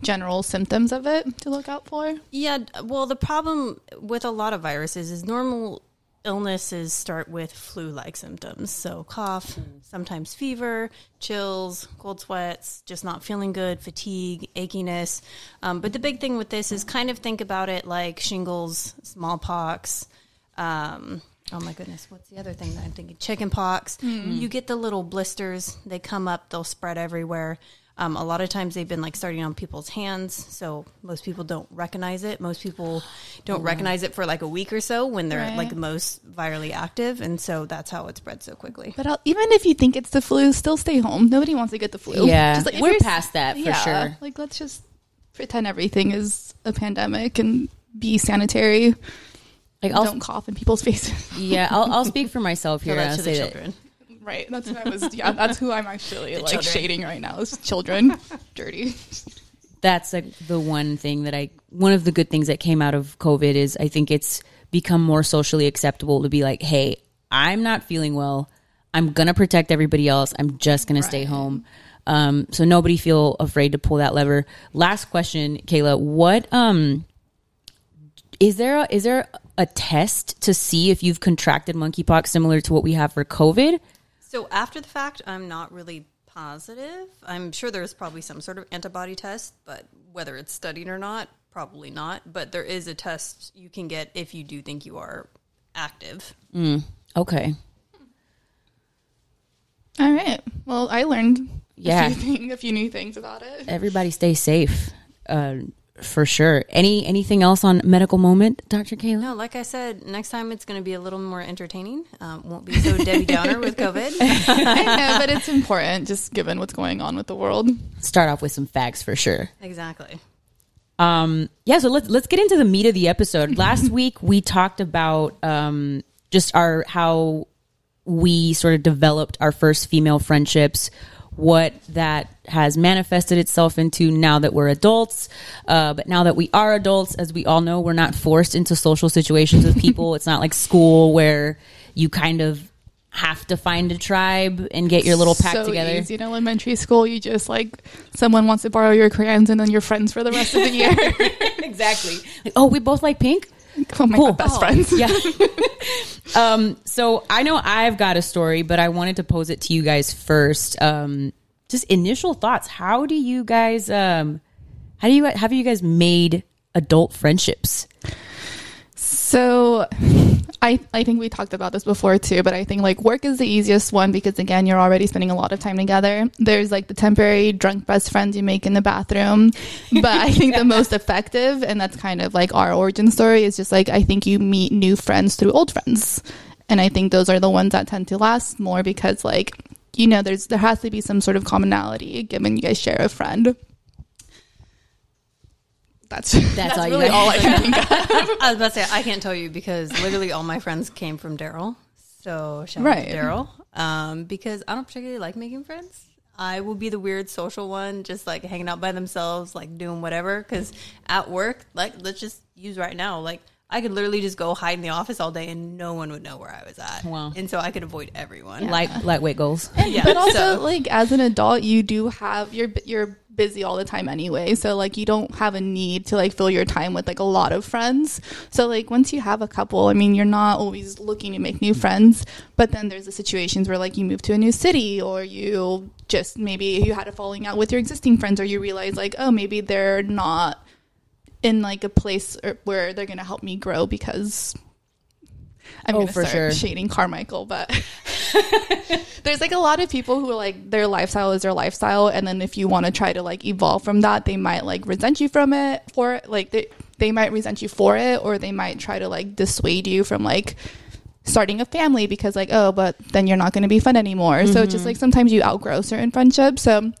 general 0.00 0.44
symptoms 0.44 0.92
of 0.92 1.08
it 1.08 1.38
to 1.38 1.50
look 1.50 1.68
out 1.68 1.88
for? 1.88 2.14
Yeah, 2.30 2.58
well, 2.84 3.06
the 3.06 3.16
problem 3.16 3.80
with 3.98 4.24
a 4.24 4.30
lot 4.30 4.52
of 4.52 4.60
viruses 4.60 5.10
is 5.10 5.24
normal 5.24 5.82
illnesses 6.24 6.92
start 6.92 7.28
with 7.28 7.52
flu-like 7.52 8.16
symptoms. 8.16 8.70
So 8.70 9.04
cough, 9.04 9.58
sometimes 9.82 10.34
fever, 10.34 10.90
chills, 11.18 11.88
cold 11.98 12.20
sweats, 12.20 12.82
just 12.86 13.04
not 13.04 13.24
feeling 13.24 13.52
good, 13.52 13.80
fatigue, 13.80 14.48
achiness. 14.54 15.22
Um, 15.62 15.80
but 15.80 15.92
the 15.92 15.98
big 15.98 16.20
thing 16.20 16.36
with 16.36 16.50
this 16.50 16.72
is 16.72 16.84
kind 16.84 17.10
of 17.10 17.18
think 17.18 17.40
about 17.40 17.68
it 17.68 17.86
like 17.86 18.20
shingles, 18.20 18.94
smallpox. 19.02 20.08
Um, 20.58 21.22
oh 21.52 21.60
my 21.60 21.72
goodness, 21.72 22.06
what's 22.10 22.28
the 22.28 22.38
other 22.38 22.52
thing 22.52 22.74
that 22.74 22.84
I'm 22.84 22.92
thinking? 22.92 23.16
Chicken 23.16 23.48
pox. 23.48 23.96
You 24.02 24.48
get 24.48 24.66
the 24.66 24.76
little 24.76 25.02
blisters. 25.02 25.78
They 25.86 25.98
come 25.98 26.28
up. 26.28 26.50
They'll 26.50 26.64
spread 26.64 26.98
everywhere. 26.98 27.58
Um, 28.00 28.16
a 28.16 28.24
lot 28.24 28.40
of 28.40 28.48
times 28.48 28.74
they've 28.74 28.88
been 28.88 29.02
like 29.02 29.14
starting 29.14 29.44
on 29.44 29.54
people's 29.54 29.90
hands, 29.90 30.32
so 30.34 30.86
most 31.02 31.22
people 31.22 31.44
don't 31.44 31.68
recognize 31.70 32.24
it. 32.24 32.40
Most 32.40 32.62
people 32.62 33.02
don't 33.44 33.62
recognize 33.62 34.02
it 34.02 34.14
for 34.14 34.24
like 34.24 34.40
a 34.42 34.48
week 34.48 34.72
or 34.72 34.80
so 34.80 35.06
when 35.06 35.28
they're 35.28 35.38
Right. 35.38 35.56
like 35.56 35.76
most 35.76 36.26
virally 36.28 36.72
active, 36.72 37.20
and 37.20 37.38
so 37.40 37.66
that's 37.66 37.90
how 37.90 38.06
it 38.08 38.16
spreads 38.16 38.46
so 38.46 38.54
quickly. 38.54 38.94
But 38.96 39.06
I'll, 39.06 39.20
even 39.26 39.52
if 39.52 39.66
you 39.66 39.74
think 39.74 39.96
it's 39.96 40.10
the 40.10 40.22
flu, 40.22 40.52
still 40.54 40.76
stay 40.78 40.98
home. 40.98 41.28
Nobody 41.28 41.54
wants 41.54 41.72
to 41.72 41.78
get 41.78 41.92
the 41.92 41.98
flu. 41.98 42.26
Yeah. 42.26 42.54
Just, 42.54 42.66
like, 42.72 42.80
We're 42.82 42.98
past 42.98 43.34
that 43.34 43.56
for 43.58 43.72
sure. 43.74 44.16
Like 44.22 44.38
let's 44.38 44.58
just 44.58 44.82
pretend 45.34 45.66
everything 45.66 46.12
is 46.12 46.54
a 46.64 46.72
pandemic 46.72 47.38
and 47.38 47.68
be 47.98 48.16
sanitary. 48.18 48.94
Like 49.82 49.92
I'll 49.92 50.04
don't 50.04 50.20
cough 50.20 50.48
in 50.48 50.54
people's 50.54 50.82
faces. 50.88 51.38
yeah, 51.38 51.68
I'll, 51.70 51.92
I'll 51.92 52.04
speak 52.04 52.30
for 52.30 52.40
myself 52.40 52.82
here. 52.82 52.94
that 52.96 53.10
I'll 53.10 53.16
to 53.16 53.22
the 53.22 53.34
say 53.34 53.38
that 53.40 53.52
children. 53.52 53.74
Right. 54.30 54.46
That's 54.50 54.68
who 54.68 54.76
I 54.76 54.88
was. 54.88 55.14
Yeah, 55.14 55.32
that's 55.32 55.58
who 55.58 55.72
I'm 55.72 55.86
actually 55.86 56.36
like 56.36 56.46
children. 56.46 56.62
shading 56.62 57.02
right 57.02 57.20
now. 57.20 57.38
Is 57.40 57.56
children 57.62 58.16
dirty. 58.54 58.94
that's 59.80 60.12
like 60.12 60.32
the 60.46 60.58
one 60.60 60.96
thing 60.96 61.24
that 61.24 61.34
I 61.34 61.50
one 61.70 61.92
of 61.92 62.04
the 62.04 62.12
good 62.12 62.30
things 62.30 62.46
that 62.46 62.60
came 62.60 62.80
out 62.82 62.94
of 62.94 63.18
COVID 63.18 63.54
is 63.54 63.76
I 63.78 63.88
think 63.88 64.10
it's 64.10 64.42
become 64.70 65.02
more 65.02 65.22
socially 65.22 65.66
acceptable 65.66 66.22
to 66.22 66.28
be 66.28 66.42
like, 66.44 66.62
hey, 66.62 66.96
I'm 67.30 67.62
not 67.62 67.84
feeling 67.84 68.14
well. 68.14 68.50
I'm 68.94 69.12
gonna 69.12 69.34
protect 69.34 69.70
everybody 69.70 70.08
else. 70.08 70.32
I'm 70.38 70.58
just 70.58 70.86
gonna 70.88 71.02
stay 71.02 71.24
home. 71.24 71.64
Um, 72.06 72.46
so 72.50 72.64
nobody 72.64 72.96
feel 72.96 73.36
afraid 73.38 73.72
to 73.72 73.78
pull 73.78 73.98
that 73.98 74.14
lever. 74.14 74.46
Last 74.72 75.06
question, 75.10 75.58
Kayla. 75.58 75.98
What 76.00 76.46
um 76.52 77.04
is 78.40 78.56
there 78.56 78.78
a, 78.78 78.86
is 78.90 79.04
there 79.04 79.28
a 79.58 79.66
test 79.66 80.40
to 80.42 80.54
see 80.54 80.90
if 80.90 81.02
you've 81.02 81.20
contracted 81.20 81.76
monkeypox 81.76 82.28
similar 82.28 82.60
to 82.62 82.72
what 82.72 82.82
we 82.82 82.94
have 82.94 83.12
for 83.12 83.24
COVID? 83.24 83.78
So 84.30 84.46
after 84.52 84.80
the 84.80 84.86
fact, 84.86 85.22
I'm 85.26 85.48
not 85.48 85.72
really 85.72 86.06
positive. 86.26 87.08
I'm 87.26 87.50
sure 87.50 87.72
there's 87.72 87.92
probably 87.92 88.20
some 88.20 88.40
sort 88.40 88.58
of 88.58 88.64
antibody 88.70 89.16
test, 89.16 89.54
but 89.64 89.86
whether 90.12 90.36
it's 90.36 90.52
studied 90.52 90.86
or 90.86 91.00
not, 91.00 91.28
probably 91.50 91.90
not. 91.90 92.32
But 92.32 92.52
there 92.52 92.62
is 92.62 92.86
a 92.86 92.94
test 92.94 93.50
you 93.56 93.68
can 93.68 93.88
get 93.88 94.12
if 94.14 94.32
you 94.32 94.44
do 94.44 94.62
think 94.62 94.86
you 94.86 94.98
are 94.98 95.28
active. 95.74 96.32
Okay. 97.16 97.54
All 99.98 100.12
right. 100.12 100.40
Well, 100.64 100.88
I 100.90 101.02
learned 101.02 101.48
Yeah. 101.74 102.06
a 102.06 102.10
few, 102.14 102.36
thing, 102.36 102.52
a 102.52 102.56
few 102.56 102.72
new 102.72 102.88
things 102.88 103.16
about 103.16 103.42
it. 103.42 103.64
everybody 103.66 104.12
stay 104.12 104.34
safe 104.34 104.90
uh, 105.28 105.56
for 106.04 106.24
sure 106.26 106.64
any 106.70 107.04
anything 107.06 107.42
else 107.42 107.64
on 107.64 107.80
medical 107.84 108.18
moment 108.18 108.62
dr 108.68 108.94
kayla 108.96 109.20
No, 109.20 109.34
like 109.34 109.56
I 109.56 109.62
said, 109.62 110.04
next 110.06 110.30
time 110.30 110.52
it's 110.52 110.64
going 110.64 110.78
to 110.80 110.84
be 110.84 110.94
a 110.94 111.00
little 111.00 111.18
more 111.18 111.40
entertaining. 111.40 112.04
Um, 112.20 112.42
won't 112.48 112.64
be 112.64 112.72
so 112.80 112.96
Debbie 112.96 113.24
Downer 113.26 113.58
with 113.58 113.76
COVID. 113.76 114.12
I 114.20 114.82
know, 114.84 115.18
but 115.18 115.30
it's 115.30 115.48
important 115.48 116.08
just 116.08 116.32
given 116.32 116.58
what's 116.58 116.72
going 116.72 117.00
on 117.00 117.16
with 117.16 117.26
the 117.26 117.34
world. 117.36 117.68
start 118.00 118.28
off 118.30 118.42
with 118.42 118.52
some 118.52 118.66
facts 118.66 119.02
for 119.02 119.14
sure 119.16 119.50
exactly. 119.60 120.18
um 120.98 121.48
yeah 121.66 121.78
so 121.78 121.88
let's 121.88 122.08
let's 122.08 122.26
get 122.26 122.38
into 122.40 122.56
the 122.56 122.64
meat 122.64 122.86
of 122.86 122.94
the 122.94 123.08
episode 123.08 123.56
last 123.58 123.90
week 124.00 124.22
we 124.22 124.40
talked 124.40 124.80
about 124.80 125.36
um 125.42 126.02
just 126.30 126.54
our 126.54 126.84
how 126.88 127.46
we 128.04 128.52
sort 128.54 128.74
of 128.74 128.82
developed 128.82 129.36
our 129.40 129.52
first 129.52 129.88
female 129.88 130.18
friendships 130.18 130.90
what 131.36 131.72
that 131.90 132.39
has 132.50 132.76
manifested 132.76 133.38
itself 133.38 133.78
into 133.78 134.10
now 134.10 134.38
that 134.38 134.52
we're 134.52 134.68
adults 134.68 135.28
uh, 135.68 135.94
but 135.94 136.06
now 136.08 136.24
that 136.24 136.36
we 136.36 136.50
are 136.52 136.74
adults 136.74 137.14
as 137.14 137.32
we 137.32 137.46
all 137.46 137.60
know 137.60 137.80
we're 137.80 137.92
not 137.92 138.14
forced 138.14 138.54
into 138.54 138.76
social 138.76 139.08
situations 139.08 139.64
with 139.64 139.78
people 139.80 140.14
it's 140.16 140.26
not 140.26 140.40
like 140.40 140.52
school 140.54 141.12
where 141.12 141.58
you 141.94 142.08
kind 142.08 142.40
of 142.40 142.70
have 143.12 143.44
to 143.48 143.56
find 143.56 143.90
a 143.90 143.98
tribe 143.98 144.68
and 144.70 144.88
get 144.88 145.04
your 145.04 145.16
little 145.16 145.34
pack 145.34 145.52
so 145.54 145.66
together 145.66 145.90
Easy. 145.96 146.14
In 146.14 146.22
elementary 146.22 146.76
school, 146.76 147.04
you 147.04 147.18
just 147.18 147.48
like 147.48 147.82
someone 148.14 148.46
wants 148.46 148.62
to 148.62 148.70
borrow 148.70 148.92
your 148.92 149.10
crayons, 149.10 149.50
and 149.50 149.58
then 149.58 149.68
you're 149.68 149.80
friends 149.80 150.12
for 150.12 150.22
the 150.22 150.30
rest 150.30 150.54
of 150.54 150.62
the 150.62 150.70
year. 150.70 150.94
exactly 151.58 152.18
like, 152.44 152.52
oh 152.54 152.66
we 152.66 152.78
both 152.78 153.02
like 153.02 153.18
pink 153.18 153.48
oh 153.98 154.06
my 154.06 154.16
Cool. 154.16 154.26
god, 154.32 154.38
best 154.38 154.56
Oh. 154.56 154.58
friends. 154.60 154.92
Yeah. 154.96 155.08
um, 156.36 156.76
so 156.84 157.24
I 157.28 157.42
know 157.42 157.60
I've 157.62 157.96
got 157.98 158.16
a 158.16 158.22
story, 158.22 158.62
but 158.62 158.78
I 158.78 158.88
wanted 158.90 159.16
to 159.16 159.24
pose 159.24 159.50
it 159.50 159.62
to 159.62 159.74
you 159.74 159.82
guys 159.82 160.12
first. 160.12 160.80
Um, 160.80 161.32
just 161.70 161.84
initial 161.84 162.34
thoughts. 162.34 162.68
How 162.68 163.06
do 163.06 163.14
you 163.14 163.44
guys, 163.44 163.88
um, 163.88 164.40
how 164.98 165.08
do 165.08 165.14
you, 165.14 165.24
have 165.24 165.52
you 165.52 165.64
guys 165.64 165.82
made 165.82 166.44
adult 166.74 167.12
friendships? 167.12 167.88
So 168.96 169.86
I 170.62 170.78
I 170.92 171.04
think 171.04 171.20
we 171.20 171.28
talked 171.28 171.54
about 171.54 171.72
this 171.72 171.84
before 171.84 172.18
too, 172.18 172.42
but 172.42 172.52
I 172.52 172.64
think 172.64 172.82
like 172.82 173.00
work 173.02 173.24
is 173.24 173.38
the 173.38 173.46
easiest 173.46 173.92
one 173.92 174.12
because 174.12 174.38
again, 174.38 174.66
you're 174.66 174.78
already 174.78 175.06
spending 175.06 175.30
a 175.30 175.34
lot 175.34 175.52
of 175.52 175.60
time 175.60 175.78
together. 175.78 176.28
There's 176.38 176.70
like 176.70 176.86
the 176.86 176.94
temporary 176.94 177.52
drunk 177.52 177.86
best 177.86 178.10
friends 178.10 178.36
you 178.36 178.42
make 178.42 178.66
in 178.66 178.74
the 178.74 178.82
bathroom. 178.82 179.52
But 179.92 180.04
I 180.04 180.30
think 180.30 180.54
the 180.54 180.64
most 180.64 180.92
effective 180.92 181.62
and 181.62 181.80
that's 181.80 181.96
kind 181.96 182.20
of 182.20 182.34
like 182.34 182.54
our 182.54 182.72
origin 182.72 183.10
story 183.10 183.44
is 183.44 183.56
just 183.56 183.72
like 183.72 183.88
I 183.88 184.02
think 184.02 184.26
you 184.26 184.38
meet 184.38 184.72
new 184.72 184.96
friends 184.96 185.36
through 185.36 185.52
old 185.52 185.72
friends. 185.72 186.22
And 186.68 186.80
I 186.80 186.88
think 186.88 187.10
those 187.10 187.28
are 187.28 187.40
the 187.40 187.50
ones 187.50 187.72
that 187.72 187.88
tend 187.88 188.08
to 188.08 188.18
last 188.18 188.60
more 188.60 188.82
because 188.82 189.24
like 189.24 189.56
you 189.96 190.06
know 190.06 190.22
there's 190.22 190.46
there 190.48 190.58
has 190.58 190.80
to 190.80 190.90
be 190.90 191.00
some 191.00 191.20
sort 191.20 191.36
of 191.36 191.44
commonality 191.44 192.22
given 192.22 192.56
you 192.56 192.62
guys 192.62 192.78
share 192.78 192.96
a 192.98 193.08
friend. 193.08 193.56
That's 196.08 196.32
that's, 196.56 196.76
all 196.76 196.88
you 196.88 196.94
really 196.94 197.08
all 197.08 197.28
I 197.28 197.38
can 197.38 197.62
think 197.62 197.76
of. 197.78 197.86
I 198.40 198.48
was 198.50 198.56
about 198.56 198.72
to 198.74 198.84
say 198.84 198.86
I 198.90 199.02
can't 199.02 199.22
tell 199.22 199.34
you 199.34 199.48
because 199.48 199.92
literally 200.02 200.32
all 200.32 200.42
my 200.42 200.58
friends 200.58 200.90
came 200.90 201.18
from 201.18 201.36
Daryl. 201.36 201.76
So 202.22 202.64
shout 202.66 202.82
out 202.82 202.86
Right. 202.86 203.08
to 203.08 203.14
Daryl. 203.16 203.48
Um, 203.74 204.24
because 204.24 204.64
I 204.66 204.74
don't 204.74 204.86
particularly 204.86 205.20
like 205.20 205.36
making 205.36 205.62
friends. 205.64 206.06
I 206.36 206.62
will 206.62 206.74
be 206.74 206.88
the 206.88 206.98
weird 206.98 207.28
social 207.28 207.68
one, 207.68 208.02
just 208.02 208.26
like 208.26 208.42
hanging 208.42 208.68
out 208.68 208.80
by 208.80 208.90
themselves, 208.92 209.54
like 209.54 209.78
doing 209.78 210.00
whatever. 210.00 210.42
Because 210.42 210.72
at 211.06 211.30
work, 211.30 211.64
like 211.74 211.92
let's 212.00 212.18
just 212.18 212.42
use 212.56 212.76
right 212.76 212.96
now, 212.96 213.20
like 213.20 213.40
I 213.70 213.80
could 213.80 213.92
literally 213.92 214.20
just 214.20 214.36
go 214.36 214.54
hide 214.54 214.74
in 214.74 214.82
the 214.82 214.88
office 214.88 215.20
all 215.20 215.30
day 215.30 215.48
and 215.48 215.76
no 215.76 215.94
one 215.94 216.10
would 216.10 216.22
know 216.22 216.36
where 216.36 216.50
I 216.50 216.64
was 216.66 216.78
at. 216.78 217.04
Wow. 217.04 217.32
And 217.36 217.48
so 217.48 217.58
I 217.58 217.70
could 217.70 217.82
avoid 217.84 218.10
everyone. 218.14 218.66
Light, 218.68 218.90
lightweight 219.04 219.36
goals. 219.36 219.70
yeah, 219.86 220.02
but 220.04 220.16
also 220.16 220.56
so- 220.56 220.60
like 220.60 220.86
as 220.88 221.12
an 221.12 221.20
adult 221.20 221.62
you 221.62 221.82
do 221.82 222.08
have 222.08 222.52
you're 222.52 222.68
you're 222.84 223.16
busy 223.32 223.62
all 223.64 223.76
the 223.76 223.84
time 223.84 224.08
anyway 224.08 224.54
so 224.54 224.76
like 224.76 224.96
you 224.98 225.06
don't 225.06 225.34
have 225.36 225.54
a 225.54 225.60
need 225.60 226.04
to 226.04 226.16
like 226.16 226.32
fill 226.32 226.50
your 226.50 226.64
time 226.64 226.92
with 226.92 227.06
like 227.06 227.20
a 227.20 227.24
lot 227.24 227.52
of 227.52 227.64
friends 227.64 228.20
so 228.50 228.66
like 228.66 228.90
once 228.90 229.12
you 229.14 229.20
have 229.20 229.40
a 229.40 229.48
couple 229.48 229.86
i 229.86 229.94
mean 229.94 230.14
you're 230.14 230.26
not 230.26 230.58
always 230.58 230.98
looking 230.98 231.32
to 231.32 231.38
make 231.38 231.62
new 231.62 231.72
friends 231.72 232.26
but 232.56 232.72
then 232.72 232.88
there's 232.90 233.06
the 233.06 233.12
situations 233.12 233.66
where 233.68 233.78
like 233.78 233.96
you 233.96 234.04
move 234.04 234.20
to 234.20 234.34
a 234.34 234.36
new 234.38 234.52
city 234.52 235.00
or 235.00 235.22
you 235.22 235.88
just 236.08 236.36
maybe 236.36 236.66
you 236.84 236.92
had 236.92 237.08
a 237.08 237.12
falling 237.12 237.46
out 237.46 237.56
with 237.56 237.70
your 237.72 237.78
existing 237.78 238.18
friends 238.18 238.40
or 238.40 238.44
you 238.44 238.60
realize 238.60 238.94
like 238.96 239.14
oh 239.18 239.30
maybe 239.30 239.60
they're 239.62 240.02
not 240.02 240.62
in 241.42 241.62
like 241.62 241.84
a 241.84 241.88
place 241.88 242.36
er, 242.44 242.58
where 242.64 242.92
they're 242.92 243.06
gonna 243.06 243.24
help 243.24 243.42
me 243.42 243.56
grow 243.56 243.86
because 243.86 244.54
I'm 245.86 245.94
Oh, 245.94 246.00
gonna 246.00 246.12
for 246.12 246.24
start 246.24 246.32
sure. 246.32 246.52
shading 246.52 246.88
Carmichael, 246.88 247.46
but 247.46 247.68
there's 249.22 249.40
like 249.40 249.52
a 249.52 249.58
lot 249.58 249.80
of 249.80 249.88
people 249.90 250.20
who 250.20 250.30
are 250.30 250.36
like 250.36 250.70
their 250.70 250.86
lifestyle 250.86 251.32
is 251.32 251.42
their 251.42 251.52
lifestyle, 251.52 252.08
and 252.08 252.26
then 252.26 252.42
if 252.42 252.56
you 252.56 252.68
want 252.68 252.86
to 252.86 252.92
try 252.92 253.12
to 253.12 253.22
like 253.22 253.44
evolve 253.44 253.82
from 253.82 254.00
that, 254.02 254.24
they 254.24 254.36
might 254.36 254.64
like 254.64 254.86
resent 254.86 255.20
you 255.20 255.28
from 255.28 255.52
it 255.52 255.82
for 255.92 256.14
it. 256.14 256.28
Like 256.28 256.50
they 256.50 256.66
they 256.98 257.12
might 257.12 257.32
resent 257.32 257.62
you 257.62 257.68
for 257.68 257.96
it, 257.96 258.22
or 258.22 258.38
they 258.38 258.52
might 258.52 258.78
try 258.78 258.98
to 258.98 259.08
like 259.08 259.36
dissuade 259.36 259.86
you 259.86 260.04
from 260.04 260.22
like 260.22 260.56
starting 261.24 261.60
a 261.60 261.64
family 261.64 262.06
because 262.06 262.36
like 262.36 262.48
oh, 262.52 262.72
but 262.72 262.98
then 262.98 263.26
you're 263.26 263.36
not 263.36 263.52
going 263.52 263.62
to 263.62 263.68
be 263.68 263.80
fun 263.80 263.96
anymore. 263.96 264.46
So 264.46 264.62
it's 264.62 264.72
just 264.72 264.82
mm-hmm. 264.82 264.88
like 264.88 264.96
sometimes 264.96 265.32
you 265.32 265.42
outgrow 265.42 265.80
certain 265.82 266.10
friendships. 266.10 266.62
So 266.62 266.92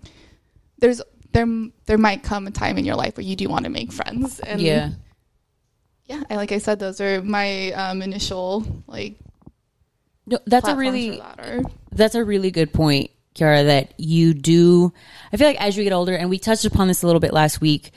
there's 0.78 1.02
there 1.32 1.46
there 1.86 1.98
might 1.98 2.22
come 2.22 2.46
a 2.46 2.50
time 2.50 2.78
in 2.78 2.84
your 2.84 2.96
life 2.96 3.16
where 3.16 3.24
you 3.24 3.36
do 3.36 3.48
want 3.48 3.64
to 3.64 3.70
make 3.70 3.92
friends. 3.92 4.40
And 4.40 4.60
yeah. 4.60 4.90
yeah, 6.06 6.22
and 6.28 6.36
like 6.36 6.52
I 6.52 6.58
said, 6.58 6.78
those 6.78 7.00
are 7.00 7.22
my 7.22 7.72
um, 7.72 8.02
initial 8.02 8.64
like. 8.86 9.16
No, 10.26 10.38
that's 10.46 10.68
a 10.68 10.76
really 10.76 11.20
that's 11.90 12.14
a 12.14 12.24
really 12.24 12.50
good 12.50 12.72
point, 12.72 13.10
Kiara, 13.34 13.66
that 13.66 13.94
you 13.98 14.34
do 14.34 14.92
I 15.32 15.36
feel 15.36 15.48
like 15.48 15.60
as 15.60 15.76
you 15.76 15.84
get 15.84 15.92
older, 15.92 16.14
and 16.14 16.30
we 16.30 16.38
touched 16.38 16.64
upon 16.64 16.88
this 16.88 17.02
a 17.02 17.06
little 17.06 17.20
bit 17.20 17.32
last 17.32 17.60
week, 17.60 17.92